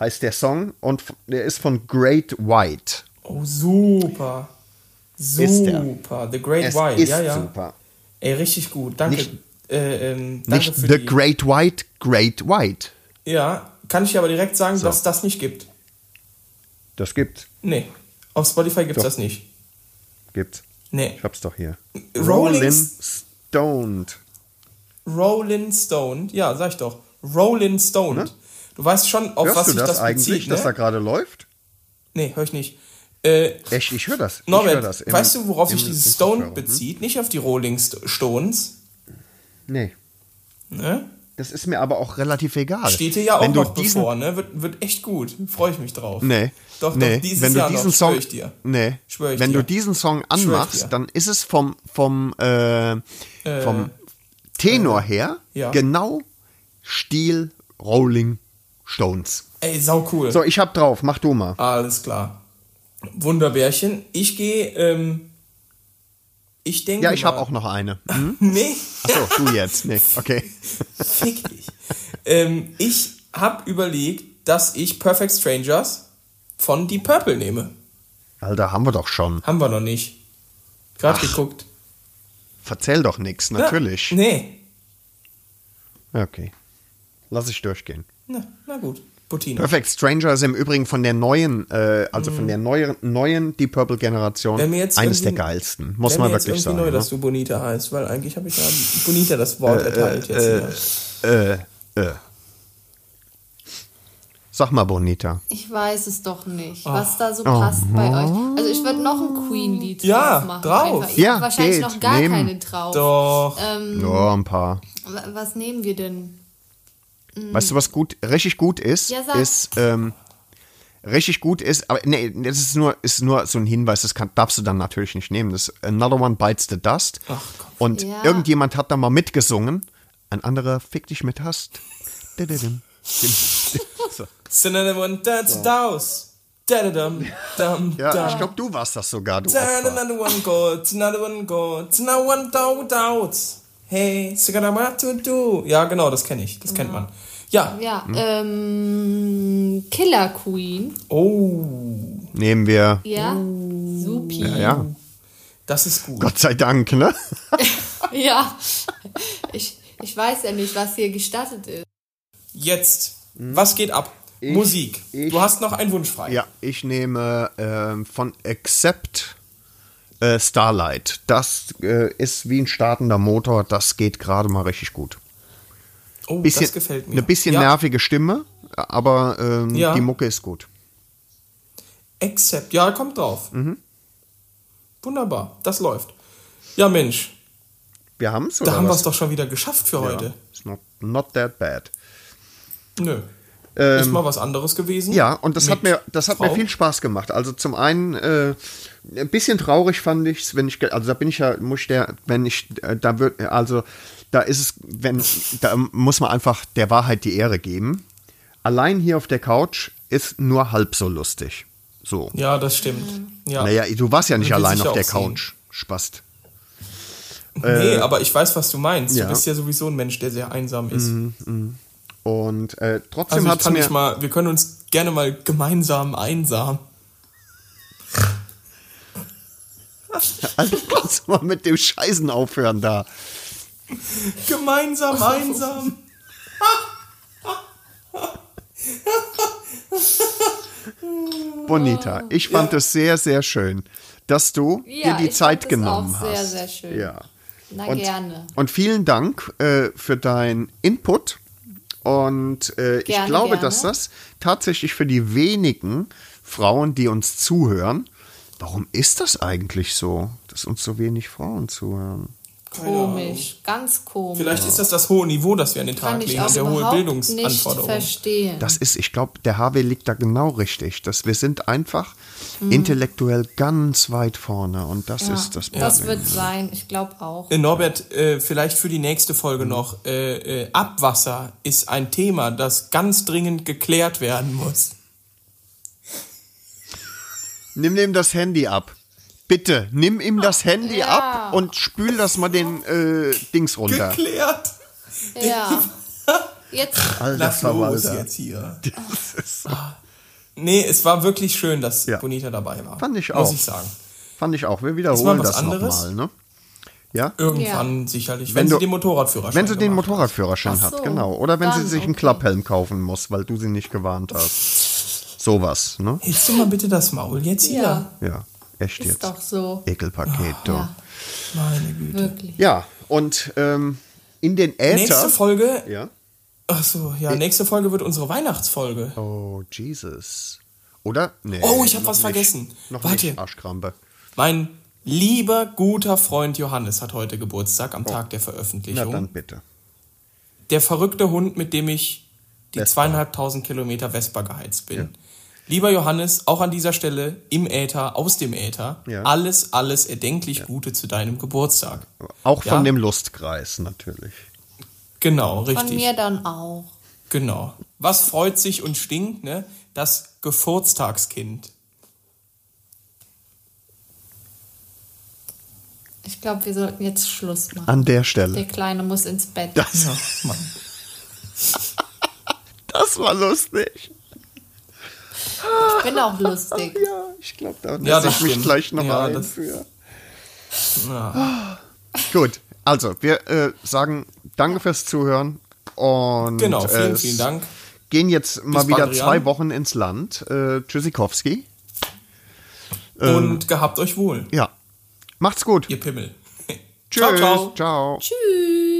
heißt 0.00 0.22
der 0.22 0.32
Song, 0.32 0.72
und 0.80 1.02
der 1.26 1.44
ist 1.44 1.58
von 1.58 1.86
Great 1.86 2.32
White. 2.38 3.02
Oh, 3.22 3.44
super. 3.44 4.48
Ist 5.18 5.38
der. 5.38 5.82
Super. 5.82 6.28
The 6.32 6.40
Great 6.42 6.64
Es 6.64 6.74
White. 6.74 7.02
ist 7.02 7.08
ja, 7.10 7.20
ja. 7.22 7.34
super. 7.34 7.74
Ey, 8.20 8.32
richtig 8.34 8.70
gut. 8.70 8.94
Danke. 8.98 9.16
Nicht- 9.16 9.30
äh, 9.68 10.12
ähm, 10.12 10.42
danke 10.46 10.66
Nicht 10.70 10.74
The 10.76 10.98
die. 10.98 11.06
Great 11.06 11.46
White, 11.46 11.84
Great 12.00 12.46
White. 12.46 12.88
Ja, 13.24 13.70
kann 13.88 14.04
ich 14.04 14.12
dir 14.12 14.18
aber 14.18 14.28
direkt 14.28 14.56
sagen, 14.56 14.80
dass 14.80 14.96
es 14.96 15.02
das 15.02 15.22
nicht 15.22 15.38
gibt. 15.40 15.66
Das 16.96 17.14
gibt's. 17.14 17.46
Nee. 17.62 17.86
Auf 18.34 18.48
Spotify 18.48 18.80
gibt's 18.84 18.96
Doch. 18.96 19.04
das 19.04 19.18
nicht. 19.18 19.48
Gibt's. 20.34 20.62
Nee. 20.90 21.14
Ich 21.16 21.24
hab's 21.24 21.40
doch 21.40 21.54
hier. 21.56 21.78
Rolling 22.16 22.26
Rolling 22.62 22.72
Stoned. 22.72 24.18
Rolling 25.06 25.72
Stone. 25.72 26.28
Ja, 26.32 26.54
sag 26.56 26.70
ich 26.72 26.76
doch. 26.76 26.98
Rolling 27.34 27.78
Stone. 27.78 28.24
Du 28.74 28.84
weißt 28.84 29.08
schon, 29.08 29.36
auf 29.36 29.46
Hörst 29.46 29.56
was 29.58 29.66
du 29.66 29.72
sich 29.72 29.80
das, 29.80 29.90
das 29.90 30.00
eigentlich, 30.00 30.26
bezieht, 30.28 30.48
ne? 30.48 30.54
dass 30.54 30.62
da 30.64 30.72
gerade 30.72 30.98
läuft? 30.98 31.46
Nee, 32.14 32.32
hör 32.34 32.42
ich 32.44 32.52
nicht. 32.52 32.78
Äh, 33.24 33.52
Echt, 33.70 33.92
ich 33.92 34.06
höre 34.08 34.16
das. 34.16 34.42
Norbert, 34.46 34.74
hör 34.74 34.80
das 34.82 35.00
im- 35.02 35.12
weißt 35.12 35.34
du, 35.36 35.46
worauf 35.48 35.70
sich 35.70 35.84
dieses 35.84 36.14
Stone 36.14 36.46
Kopfhörer. 36.46 36.54
bezieht? 36.54 37.00
Nicht 37.00 37.20
auf 37.20 37.28
die 37.28 37.38
Rolling 37.38 37.76
St- 37.76 38.06
Stones. 38.08 38.78
Nee. 39.66 39.92
Ne? 40.70 41.08
Das 41.36 41.50
ist 41.52 41.66
mir 41.66 41.80
aber 41.80 41.98
auch 41.98 42.18
relativ 42.18 42.56
egal. 42.56 42.90
Steht 42.90 43.14
dir 43.14 43.22
ja 43.22 43.36
auch 43.38 43.42
Wenn 43.42 43.52
noch 43.52 43.74
bevor, 43.74 44.14
ne? 44.14 44.36
Wird, 44.36 44.48
wird 44.60 44.82
echt 44.82 45.02
gut. 45.02 45.34
Freue 45.48 45.70
ich 45.72 45.78
mich 45.78 45.92
drauf. 45.92 46.22
Nee. 46.22 46.52
Doch, 46.80 46.94
nee. 46.96 47.14
doch, 47.16 47.22
dieses 47.22 47.42
wenn 47.42 47.52
du 47.54 47.58
Jahr 47.60 47.70
diesen 47.70 47.86
noch, 47.86 47.94
Song, 47.94 48.10
schwör 48.10 48.18
ich 48.18 48.28
dir. 48.28 48.52
Nee. 48.64 48.98
Schwör 49.08 49.32
ich 49.32 49.40
wenn 49.40 49.52
dir. 49.52 49.58
du 49.58 49.64
diesen 49.64 49.94
Song 49.94 50.24
anmachst, 50.28 50.88
dann 50.90 51.08
ist 51.12 51.28
es 51.28 51.42
vom, 51.44 51.76
vom, 51.92 52.34
äh, 52.38 52.96
vom 53.62 53.90
Tenor 54.62 55.00
her 55.00 55.38
ja. 55.54 55.70
genau 55.70 56.20
Stil 56.82 57.52
Rolling 57.80 58.38
Stones. 58.84 59.44
Ey, 59.60 59.80
sau 59.80 60.08
cool. 60.12 60.30
So, 60.32 60.42
ich 60.42 60.58
hab 60.58 60.74
drauf, 60.74 61.02
mach 61.02 61.18
du 61.18 61.34
mal. 61.34 61.54
Alles 61.56 62.02
klar. 62.02 62.40
Wunderbärchen. 63.14 64.04
Ich 64.12 64.36
gehe, 64.36 64.66
ähm, 64.76 65.30
ich 66.64 66.84
denke. 66.84 67.04
Ja, 67.04 67.12
ich 67.12 67.24
habe 67.24 67.36
mal- 67.36 67.42
auch 67.42 67.50
noch 67.50 67.64
eine. 67.64 67.98
Hm? 68.10 68.36
Nee, 68.40 68.76
Achso, 69.04 69.44
du 69.44 69.52
jetzt. 69.52 69.84
Nee, 69.84 70.00
okay. 70.16 70.42
fick 71.04 71.48
dich. 71.48 71.66
ähm, 72.24 72.74
ich 72.78 73.14
habe 73.32 73.68
überlegt, 73.70 74.48
dass 74.48 74.74
ich 74.76 75.00
Perfect 75.00 75.32
Strangers 75.32 76.08
von 76.58 76.86
Deep 76.86 77.04
Purple 77.04 77.36
nehme. 77.36 77.70
Alter, 78.40 78.72
haben 78.72 78.84
wir 78.84 78.92
doch 78.92 79.08
schon. 79.08 79.42
Haben 79.42 79.58
wir 79.60 79.68
noch 79.68 79.80
nicht. 79.80 80.16
Gerade 80.98 81.20
geguckt. 81.20 81.64
Verzähl 82.62 83.02
doch 83.02 83.18
nix, 83.18 83.50
natürlich. 83.50 84.10
Ja, 84.10 84.16
nee. 84.16 84.58
Okay. 86.12 86.52
Lass 87.30 87.48
ich 87.48 87.60
durchgehen. 87.62 88.04
Na, 88.28 88.46
na 88.66 88.76
gut. 88.76 89.02
Butina. 89.28 89.60
Perfect 89.60 89.88
Stranger 89.88 90.34
ist 90.34 90.42
im 90.42 90.54
Übrigen 90.54 90.84
von 90.84 91.02
der 91.02 91.14
neuen, 91.14 91.68
äh, 91.70 92.06
also 92.12 92.30
von 92.30 92.46
der 92.46 92.58
neuen, 92.58 92.96
neuen 93.00 93.56
Deep 93.56 93.72
Purple 93.72 93.96
Generation 93.96 94.60
eines 94.60 95.22
der 95.22 95.32
geilsten. 95.32 95.94
Muss 95.96 96.18
man 96.18 96.30
wirklich 96.30 96.60
sagen. 96.60 96.76
neu, 96.76 96.90
dass 96.90 97.06
ne? 97.06 97.16
du 97.16 97.18
Bonita 97.22 97.58
heißt, 97.58 97.92
weil 97.92 98.06
eigentlich 98.06 98.36
habe 98.36 98.48
ich 98.48 98.58
ja 98.58 98.64
Bonita 99.06 99.38
das 99.38 99.58
Wort 99.58 99.86
erteilt 99.86 100.28
jetzt 100.28 101.22
hier. 101.22 101.30
äh, 101.96 102.00
äh. 102.00 102.12
Sag 104.54 104.70
mal, 104.70 104.84
Bonita. 104.84 105.40
Ich 105.48 105.70
weiß 105.70 106.06
es 106.08 106.22
doch 106.22 106.44
nicht, 106.44 106.84
was 106.84 107.16
da 107.16 107.34
so 107.34 107.42
passt 107.42 107.90
bei 107.90 108.08
euch. 108.10 108.58
Also 108.58 108.68
ich 108.70 108.84
würde 108.84 109.02
noch 109.02 109.18
ein 109.18 109.48
Queen-Lied 109.48 110.04
Ja, 110.04 110.40
drauf 110.40 110.44
machen. 110.46 110.62
drauf. 110.62 110.82
Einfach. 111.02 111.08
Ich 111.08 111.16
Ja, 111.16 111.34
hab 111.36 111.40
wahrscheinlich 111.40 111.76
geht. 111.76 111.82
noch 111.86 112.00
gar 112.00 112.18
Nehmen. 112.20 112.34
keine 112.34 112.58
drauf. 112.58 112.94
Doch. 112.94 113.56
Ja, 113.58 114.34
ein 114.34 114.44
paar. 114.44 114.82
Wa- 115.06 115.24
Was 115.32 115.56
nehmen 115.56 115.84
wir 115.84 115.96
denn? 115.96 116.38
Weißt 117.34 117.70
du, 117.70 117.74
was 117.76 117.90
gut, 117.92 118.14
richtig 118.22 118.58
gut 118.58 118.78
ist? 118.78 119.08
Ja, 119.08 119.22
sag. 119.26 119.36
Ist, 119.36 119.70
ähm, 119.78 120.12
richtig 121.02 121.40
gut 121.40 121.62
ist, 121.62 121.88
aber 121.88 122.00
nee, 122.04 122.30
das 122.36 122.58
ist 122.58 122.76
nur, 122.76 122.94
ist 123.00 123.22
nur 123.22 123.46
so 123.46 123.58
ein 123.58 123.64
Hinweis, 123.64 124.02
das 124.02 124.14
kann, 124.14 124.28
darfst 124.34 124.58
du 124.58 124.62
dann 124.62 124.76
natürlich 124.76 125.14
nicht 125.14 125.30
nehmen. 125.30 125.50
Das 125.50 125.68
ist 125.70 125.82
Another 125.82 126.20
One 126.20 126.36
Bites 126.36 126.66
the 126.68 126.76
Dust. 126.78 127.20
Und 127.78 128.02
Ja. 128.02 128.22
irgendjemand 128.22 128.76
hat 128.76 128.90
da 128.90 128.98
mal 128.98 129.08
mitgesungen. 129.08 129.86
Ein 130.28 130.44
anderer 130.44 130.78
fick 130.78 131.06
dich 131.06 131.24
mit 131.24 131.40
Hast. 131.40 131.80
Dididim. 132.38 132.82
Dim, 133.22 133.30
dim. 133.30 133.30
So. 134.10 134.26
Cinnamon 134.50 135.22
Dance 135.22 135.62
Daus. 135.62 136.28
Dum, 136.66 137.24
Ja, 137.98 138.12
dum. 138.12 138.28
ich 138.28 138.36
glaube, 138.36 138.54
du 138.56 138.72
warst 138.72 138.96
das 138.96 139.10
sogar, 139.10 139.42
du 139.42 139.50
Opfer. 139.50 139.86
Another 139.90 140.18
one 140.18 140.40
go, 140.42 140.78
another 140.92 141.20
one 141.22 141.44
go, 141.44 141.86
another 141.98 142.26
one 142.26 142.50
do 142.50 142.84
doubt. 142.88 143.36
Hey, 143.86 144.34
what 144.74 144.98
to 145.00 145.12
do. 145.14 145.64
Ja, 145.66 145.84
genau, 145.84 146.08
das 146.08 146.24
kenne 146.24 146.44
ich. 146.44 146.58
Das 146.60 146.72
kennt 146.72 146.92
man. 146.92 147.08
Ja. 147.50 147.76
Ja, 147.80 148.06
ähm, 148.14 149.84
Killer 149.90 150.28
Queen. 150.30 150.94
Oh, 151.10 151.62
Nehmen 152.32 152.66
wir. 152.66 153.00
Ja, 153.04 153.34
supi. 153.34 154.40
Ja, 154.40 154.56
ja. 154.56 154.86
das 155.66 155.86
ist 155.86 156.06
gut. 156.06 156.20
Gott 156.20 156.38
sei 156.38 156.54
Dank, 156.54 156.92
ne? 156.92 157.14
Ja, 158.12 158.58
ich, 159.52 159.78
ich 160.02 160.14
weiß 160.14 160.42
ja 160.42 160.52
nicht, 160.52 160.74
was 160.74 160.96
hier 160.96 161.10
gestattet 161.10 161.66
ist. 161.66 161.84
Jetzt, 162.52 163.16
was 163.34 163.74
geht 163.74 163.90
ab? 163.90 164.12
Musik. 164.40 165.00
ich- 165.12 165.30
du 165.30 165.40
hast 165.40 165.60
noch 165.60 165.72
einen 165.72 165.92
Wunsch 165.92 166.10
frei. 166.10 166.32
Ja, 166.32 166.46
ich 166.60 166.82
nehme 166.84 167.50
ähm, 167.58 168.04
von 168.04 168.32
Accept 168.44 169.36
äh, 170.20 170.38
Starlight. 170.40 171.20
Das 171.26 171.74
äh, 171.82 172.12
ist 172.16 172.48
wie 172.48 172.60
ein 172.60 172.66
startender 172.66 173.18
Motor. 173.18 173.62
Das 173.64 173.96
geht 173.96 174.18
gerade 174.18 174.48
mal 174.48 174.62
richtig 174.62 174.92
gut. 174.92 175.18
Oh, 176.26 176.38
Bisschen, 176.40 176.62
das 176.62 176.72
gefällt 176.72 177.06
mir. 177.08 177.12
Eine 177.12 177.22
bisschen 177.22 177.54
ja. 177.54 177.60
nervige 177.60 177.98
Stimme, 177.98 178.44
aber 178.76 179.36
ähm, 179.40 179.74
Ja. 179.74 179.94
die 179.94 180.00
Mucke 180.00 180.24
ist 180.26 180.42
gut. 180.42 180.66
Accept. 182.22 182.72
Ja, 182.72 182.90
kommt 182.92 183.18
drauf. 183.18 183.52
Mhm. 183.52 183.78
Wunderbar, 185.02 185.56
das 185.64 185.80
läuft. 185.80 186.14
Ja, 186.76 186.88
Mensch, 186.88 187.36
Wir 188.18 188.32
haben 188.32 188.46
es, 188.46 188.58
da 188.58 188.64
oder 188.64 188.76
haben 188.76 188.86
wir 188.86 188.94
es 188.94 189.02
doch 189.02 189.14
schon 189.14 189.30
wieder 189.30 189.46
geschafft 189.46 189.88
für 189.88 190.00
heute. 190.00 190.32
It's 190.52 190.64
not, 190.64 190.78
not 191.00 191.32
that 191.34 191.58
bad. 191.58 191.90
Nö. 193.00 193.18
ist 193.74 194.10
mal 194.10 194.24
was 194.24 194.38
anderes 194.38 194.76
gewesen. 194.76 195.12
Ähm, 195.12 195.16
Ja, 195.16 195.32
und 195.34 195.56
das 195.56 195.70
hat 195.70 195.82
mir, 195.82 196.00
das 196.10 196.28
hat 196.28 196.40
mir 196.40 196.48
Frau. 196.48 196.54
viel 196.54 196.68
Spaß 196.68 197.00
gemacht. 197.00 197.30
Also 197.30 197.52
zum 197.52 197.74
einen 197.74 198.14
äh, 198.14 198.54
ein 199.16 199.28
bisschen 199.28 199.58
traurig 199.58 200.00
fand 200.00 200.26
ich 200.28 200.54
wenn 200.54 200.68
ich, 200.68 200.92
also 200.92 201.06
da 201.06 201.14
bin 201.14 201.28
ich 201.28 201.38
ja, 201.38 201.56
muss 201.58 201.80
ich 201.80 201.86
der, 201.86 202.14
wenn 202.26 202.44
ich, 202.44 202.68
äh, 202.82 202.96
da 202.96 203.18
wird, 203.18 203.40
also 203.40 203.82
da 204.30 204.40
ist 204.40 204.60
es, 204.60 204.74
wenn, 204.82 205.22
da 205.60 205.76
muss 205.76 206.20
man 206.20 206.30
einfach 206.30 206.64
der 206.76 206.90
Wahrheit 206.90 207.24
die 207.24 207.36
Ehre 207.36 207.58
geben. 207.58 208.04
Allein 208.62 209.00
hier 209.00 209.16
auf 209.16 209.26
der 209.26 209.38
Couch 209.38 209.90
ist 210.08 210.40
nur 210.40 210.72
halb 210.72 210.94
so 210.94 211.08
lustig. 211.08 211.66
So. 212.04 212.30
Ja, 212.34 212.58
das 212.58 212.76
stimmt. 212.76 213.08
Ja. 213.46 213.64
Naja, 213.64 213.84
du 213.94 214.10
warst 214.12 214.28
ja 214.28 214.38
nicht 214.38 214.52
allein 214.52 214.80
auf 214.80 214.92
der. 214.92 215.04
Couch. 215.04 215.52
Spast. 215.70 216.22
nee, 217.54 217.96
aber 217.96 218.20
ich 218.20 218.34
weiß, 218.34 218.54
was 218.56 218.70
du 218.70 218.78
meinst. 218.78 219.16
Äh, 219.16 219.20
ja. 219.20 219.24
Du 219.24 219.30
bist 219.30 219.46
ja 219.46 219.54
sowieso 219.54 219.88
ein 219.88 219.96
Mensch, 219.96 220.18
der 220.18 220.30
sehr 220.30 220.52
einsam 220.52 220.90
ist. 220.90 221.10
Und 222.24 222.78
äh, 222.78 223.00
trotzdem 223.10 223.38
Also 223.38 223.46
ich 223.46 223.50
hat 223.52 223.58
es 223.60 223.64
kann 223.64 223.72
mir. 223.72 223.78
mich 223.80 223.90
mal, 223.90 224.22
wir 224.22 224.30
können 224.30 224.48
uns 224.48 224.78
gerne 224.90 225.10
mal 225.10 225.32
gemeinsam 225.44 226.14
einsam. 226.14 226.78
Also 230.56 230.76
kannst 230.88 231.26
du 231.26 231.32
mal 231.32 231.42
mit 231.42 231.64
dem 231.66 231.76
Scheißen 231.76 232.28
aufhören 232.30 232.80
da. 232.80 233.06
Gemeinsam 234.46 235.20
einsam. 235.22 235.98
Bonita, 241.66 242.24
ich 242.28 242.48
fand 242.48 242.72
es 242.74 242.92
sehr, 242.92 243.16
sehr 243.16 243.42
schön, 243.42 243.82
dass 244.26 244.52
du 244.52 244.82
Ja, 244.86 245.12
dir 245.12 245.22
die 245.22 245.28
ich 245.30 245.34
Zeit 245.34 245.68
genommen 245.68 246.14
auch 246.14 246.20
sehr, 246.20 246.38
hast. 246.38 246.50
sehr 246.52 246.68
schön. 246.68 246.98
Ja. 246.98 247.20
Na 247.70 247.86
Und, 247.86 247.98
gerne. 247.98 248.46
und 248.54 248.70
vielen 248.70 249.04
Dank 249.04 249.52
äh, 249.58 249.90
für 249.96 250.16
deinen 250.16 250.70
Input. 250.82 251.38
Und 252.02 252.76
äh, 252.78 253.00
ich 253.00 253.06
Gerne, 253.06 253.26
glaube, 253.26 253.48
gerne. 253.50 253.62
dass 253.62 253.82
das 253.82 254.10
tatsächlich 254.40 254.94
für 254.94 255.06
die 255.06 255.34
wenigen 255.34 256.08
Frauen, 256.42 256.94
die 256.94 257.08
uns 257.08 257.36
zuhören, 257.36 258.08
warum 258.58 258.86
ist 258.92 259.20
das 259.20 259.40
eigentlich 259.40 259.94
so, 259.94 260.30
dass 260.48 260.64
uns 260.64 260.82
so 260.82 260.98
wenig 260.98 261.28
Frauen 261.28 261.68
zuhören? 261.68 262.28
Komisch, 262.80 263.60
ganz 263.64 264.04
komisch. 264.04 264.38
Vielleicht 264.38 264.66
ist 264.66 264.78
das 264.78 264.88
das 264.88 265.08
hohe 265.08 265.26
Niveau, 265.26 265.54
das 265.54 265.74
wir 265.74 265.82
an 265.82 265.86
den 265.88 265.96
Kann 265.96 266.20
Tag 266.20 266.28
legen 266.28 266.44
der 266.54 266.66
hohe 266.66 266.90
Bildungsanforderungen. 266.90 267.90
verstehen. 267.90 268.58
Das 268.58 268.76
ist, 268.76 268.96
ich 268.96 269.12
glaube, 269.12 269.32
der 269.44 269.58
HW 269.58 269.82
liegt 269.82 270.08
da 270.08 270.14
genau 270.14 270.48
richtig. 270.48 271.02
Dass 271.02 271.26
wir 271.26 271.34
sind 271.34 271.68
einfach 271.68 272.14
Mhm. 272.60 272.72
intellektuell 272.72 273.48
ganz 273.56 274.10
weit 274.10 274.36
vorne 274.36 274.86
und 274.86 275.08
das 275.10 275.22
ist 275.28 275.56
das 275.56 275.70
Problem. 275.70 275.80
das 275.80 276.06
wird 276.06 276.26
sein, 276.26 276.68
ich 276.72 276.86
glaube 276.88 277.20
auch. 277.20 277.50
Äh, 277.50 277.58
Norbert, 277.58 278.10
äh, 278.12 278.40
vielleicht 278.40 278.76
für 278.78 278.88
die 278.88 278.98
nächste 278.98 279.34
Folge 279.34 279.66
noch. 279.66 280.04
Äh, 280.04 280.62
äh, 280.64 280.68
Abwasser 280.72 281.52
ist 281.62 281.88
ein 281.88 282.10
Thema, 282.10 282.50
das 282.50 282.90
ganz 282.90 283.24
dringend 283.24 283.64
geklärt 283.64 284.20
werden 284.20 284.54
muss. 284.54 284.90
Nimm 287.74 287.96
ihm 287.96 288.12
das 288.12 288.34
Handy 288.34 288.66
ab. 288.66 288.94
Bitte, 289.52 289.88
nimm 289.92 290.18
ihm 290.20 290.40
das 290.40 290.64
Handy 290.64 291.00
Ja. 291.00 291.08
ab 291.48 291.52
und 291.54 291.76
spül 291.76 292.16
das 292.16 292.38
mal 292.38 292.48
den 292.48 292.82
äh, 292.84 293.34
Dings 293.52 293.76
runter. 293.76 294.08
Geklärt! 294.08 294.70
Ja. 295.42 295.78
Jetzt, 296.70 296.98
Alter 297.20 297.36
Lass 297.36 297.60
los 297.60 297.70
Verwalter. 297.72 298.14
jetzt 298.16 298.32
hier. 298.32 298.80
Nee, 300.56 300.82
es 300.88 301.04
war 301.04 301.22
wirklich 301.22 301.54
schön, 301.54 301.82
dass 301.82 302.06
Ja. 302.06 302.16
Bonita 302.16 302.48
dabei 302.50 302.82
war. 302.86 302.98
Fand 302.98 303.14
ich 303.18 303.28
Muss 303.28 303.48
auch. 303.48 303.52
ich 303.52 303.62
sagen. 303.62 303.86
Fand 304.38 304.54
ich 304.54 304.64
auch. 304.64 304.80
Wir 304.80 304.90
Ist 304.90 304.96
wiederholen 304.96 305.42
das 305.42 305.56
anderes? 305.56 305.96
nochmal, 306.06 306.14
ne? 306.14 306.30
Ja? 307.12 307.32
Irgendwann 307.36 308.06
sicherlich, 308.08 308.54
Wenn 308.54 308.60
wenn, 308.64 308.70
du- 308.70 308.76
sie 308.76 308.80
den 308.80 308.88
Motorradführerschein 308.88 309.54
Wenn 309.54 309.66
sie 309.66 309.76
den. 309.76 309.92
Motorradführerschein 309.92 310.80
hat, 310.80 310.96
so, 310.96 311.02
genau. 311.02 311.34
Oder 311.34 311.60
wenn 311.60 311.72
sie 311.72 311.86
sich 311.86 312.04
einen 312.04 312.12
okay. 312.12 312.20
Klapphelm 312.20 312.64
kaufen 312.64 313.02
muss, 313.02 313.30
weil 313.30 313.44
du 313.44 313.58
sie 313.58 313.68
nicht 313.68 313.90
gewarnt 313.90 314.32
hast. 314.34 315.38
Sowas, 315.42 315.98
ne? 315.98 316.18
Hältst 316.22 316.48
du 316.48 316.52
mal 316.54 316.66
bitte 316.68 316.88
das 316.88 317.12
Maul 317.12 317.44
jetzt 317.44 317.66
hier? 317.66 317.82
Ja, 317.82 318.10
Ja, 318.22 318.44
echt 318.84 319.00
ist 319.00 319.06
jetzt. 319.06 319.24
doch 319.24 319.40
so. 319.40 319.82
Ekelpaket, 319.86 320.56
du. 320.64 320.72
Ja, 320.72 320.78
Ja, 321.54 321.60
Meine 321.70 321.92
Güte. 321.94 322.18
wirklich. 322.18 322.54
und 323.08 323.52
ähm, 323.56 323.98
in 324.40 324.56
den 324.56 324.78
Äther. 324.78 324.94
Nächste 324.96 325.28
Folge. 325.28 325.82
ja. 325.88 326.08
Ach 326.68 326.82
so, 326.82 327.14
ja, 327.20 327.34
nächste 327.34 327.66
Folge 327.66 327.90
wird 327.92 328.02
unsere 328.02 328.28
Weihnachtsfolge. 328.28 329.12
Oh, 329.16 329.62
Jesus. 329.70 330.58
Oder? 331.02 331.32
Nee. 331.42 331.58
Oh, 331.62 331.84
ich 331.84 331.94
hab 331.96 332.02
noch 332.02 332.10
was 332.10 332.18
nicht. 332.18 332.22
vergessen. 332.22 332.72
Noch 332.88 333.04
Warte. 333.04 333.26
nicht, 333.26 333.38
Arschkrampe. 333.38 333.92
Mein 334.36 334.68
lieber, 335.04 335.66
guter 335.66 336.16
Freund 336.16 336.56
Johannes 336.58 337.02
hat 337.02 337.12
heute 337.12 337.38
Geburtstag 337.38 337.94
am 337.94 338.06
Tag 338.06 338.30
der 338.30 338.38
Na 338.38 338.44
Veröffentlichung. 338.44 339.12
dann 339.12 339.28
bitte. 339.28 339.60
Der 340.70 340.80
verrückte 340.80 341.30
Hund, 341.30 341.56
mit 341.56 341.72
dem 341.74 341.88
ich 341.88 342.30
die 342.74 342.78
Vespa. 342.78 342.94
zweieinhalbtausend 343.02 343.66
Kilometer 343.66 344.10
Vespa 344.10 344.40
geheizt 344.42 344.86
bin. 344.86 345.10
Lieber 345.68 345.90
Johannes, 345.90 346.46
auch 346.48 346.60
an 346.60 346.70
dieser 346.70 346.92
Stelle 346.92 347.36
im 347.48 347.66
Äther, 347.66 348.16
aus 348.16 348.36
dem 348.36 348.52
Äther, 348.52 349.02
Ja. 349.06 349.22
alles, 349.22 349.72
alles 349.72 350.06
erdenklich 350.06 350.64
Gute 350.66 350.92
zu 350.92 351.06
deinem 351.06 351.38
Geburtstag. 351.38 352.06
Auch 352.42 352.62
von 352.62 352.72
Ja. 352.72 352.82
dem 352.82 352.96
Lustkreis, 352.96 353.78
natürlich. 353.78 354.34
Genau, 355.20 355.64
Von 355.64 355.76
richtig. 355.76 355.96
mir 355.96 356.14
dann 356.14 356.44
auch. 356.44 356.84
Genau. 357.28 357.74
Was 357.98 358.22
freut 358.28 358.58
sich 358.58 358.82
und 358.82 358.98
stinkt, 358.98 359.44
ne? 359.44 359.64
Das 359.94 360.34
Geburtstagskind. 360.42 361.70
Ich 366.24 366.40
glaube, 366.40 366.64
wir 366.64 366.74
sollten 366.74 367.02
jetzt 367.04 367.28
Schluss 367.30 367.72
machen. 367.74 367.88
An 367.88 368.04
der 368.04 368.18
Der 368.18 368.24
Stelle. 368.24 368.64
Kleine 368.66 369.02
muss 369.02 369.24
ins 369.26 369.46
Bett. 369.46 369.70
Das, 369.74 370.04
Ja, 370.04 370.16
Mann. 370.44 370.56
das 372.88 373.18
war 373.18 373.34
lustig. 373.34 374.10
Ich 375.98 376.04
bin 376.04 376.18
auch 376.18 376.38
lustig. 376.40 376.94
Ja, 377.04 377.24
ich 377.38 377.56
glaube, 377.56 377.76
da 377.82 377.96
Ja, 377.96 377.98
lasse 378.16 378.26
das 378.28 378.36
ich 378.36 378.42
mich 378.42 378.50
stimmt. 378.52 378.64
gleich 378.66 378.92
noch 378.92 379.04
Ja, 379.04 379.12
mal 379.12 379.26
ein 379.28 379.34
das- 379.34 379.46
für. 379.48 379.84
Ja. 381.08 381.78
Gut, 382.32 382.60
also 382.84 383.14
wir 383.20 383.46
äh, 383.48 383.72
sagen 383.82 384.26
danke 384.56 384.80
fürs 384.80 385.04
Zuhören 385.04 385.60
und 385.96 386.58
Genau, 386.58 386.86
vielen, 386.88 387.14
äh, 387.14 387.16
vielen 387.18 387.38
Dank. 387.38 387.62
gehen 388.10 388.28
jetzt 388.28 388.64
mal 388.64 388.80
Bis 388.80 388.88
wieder 388.88 389.06
bald, 389.06 389.16
Jan. 389.16 389.26
zwei 389.26 389.44
Wochen 389.44 389.70
ins 389.70 389.94
Land. 389.94 390.44
Äh, 390.50 390.80
Tschüssikowski. 390.82 391.64
Und 393.18 393.68
gehabt 393.68 393.98
euch 393.98 394.16
wohl, 394.16 394.46
Ja, 394.52 394.70
macht's 395.38 395.64
gut. 395.64 395.88
ihr 395.88 396.00
Pimmel. 396.00 396.34
Tschüss. 397.10 397.22
Ciao, 397.22 397.36
ciao. 397.36 397.72
ciao. 397.76 398.18
Tschüss. 398.18 398.91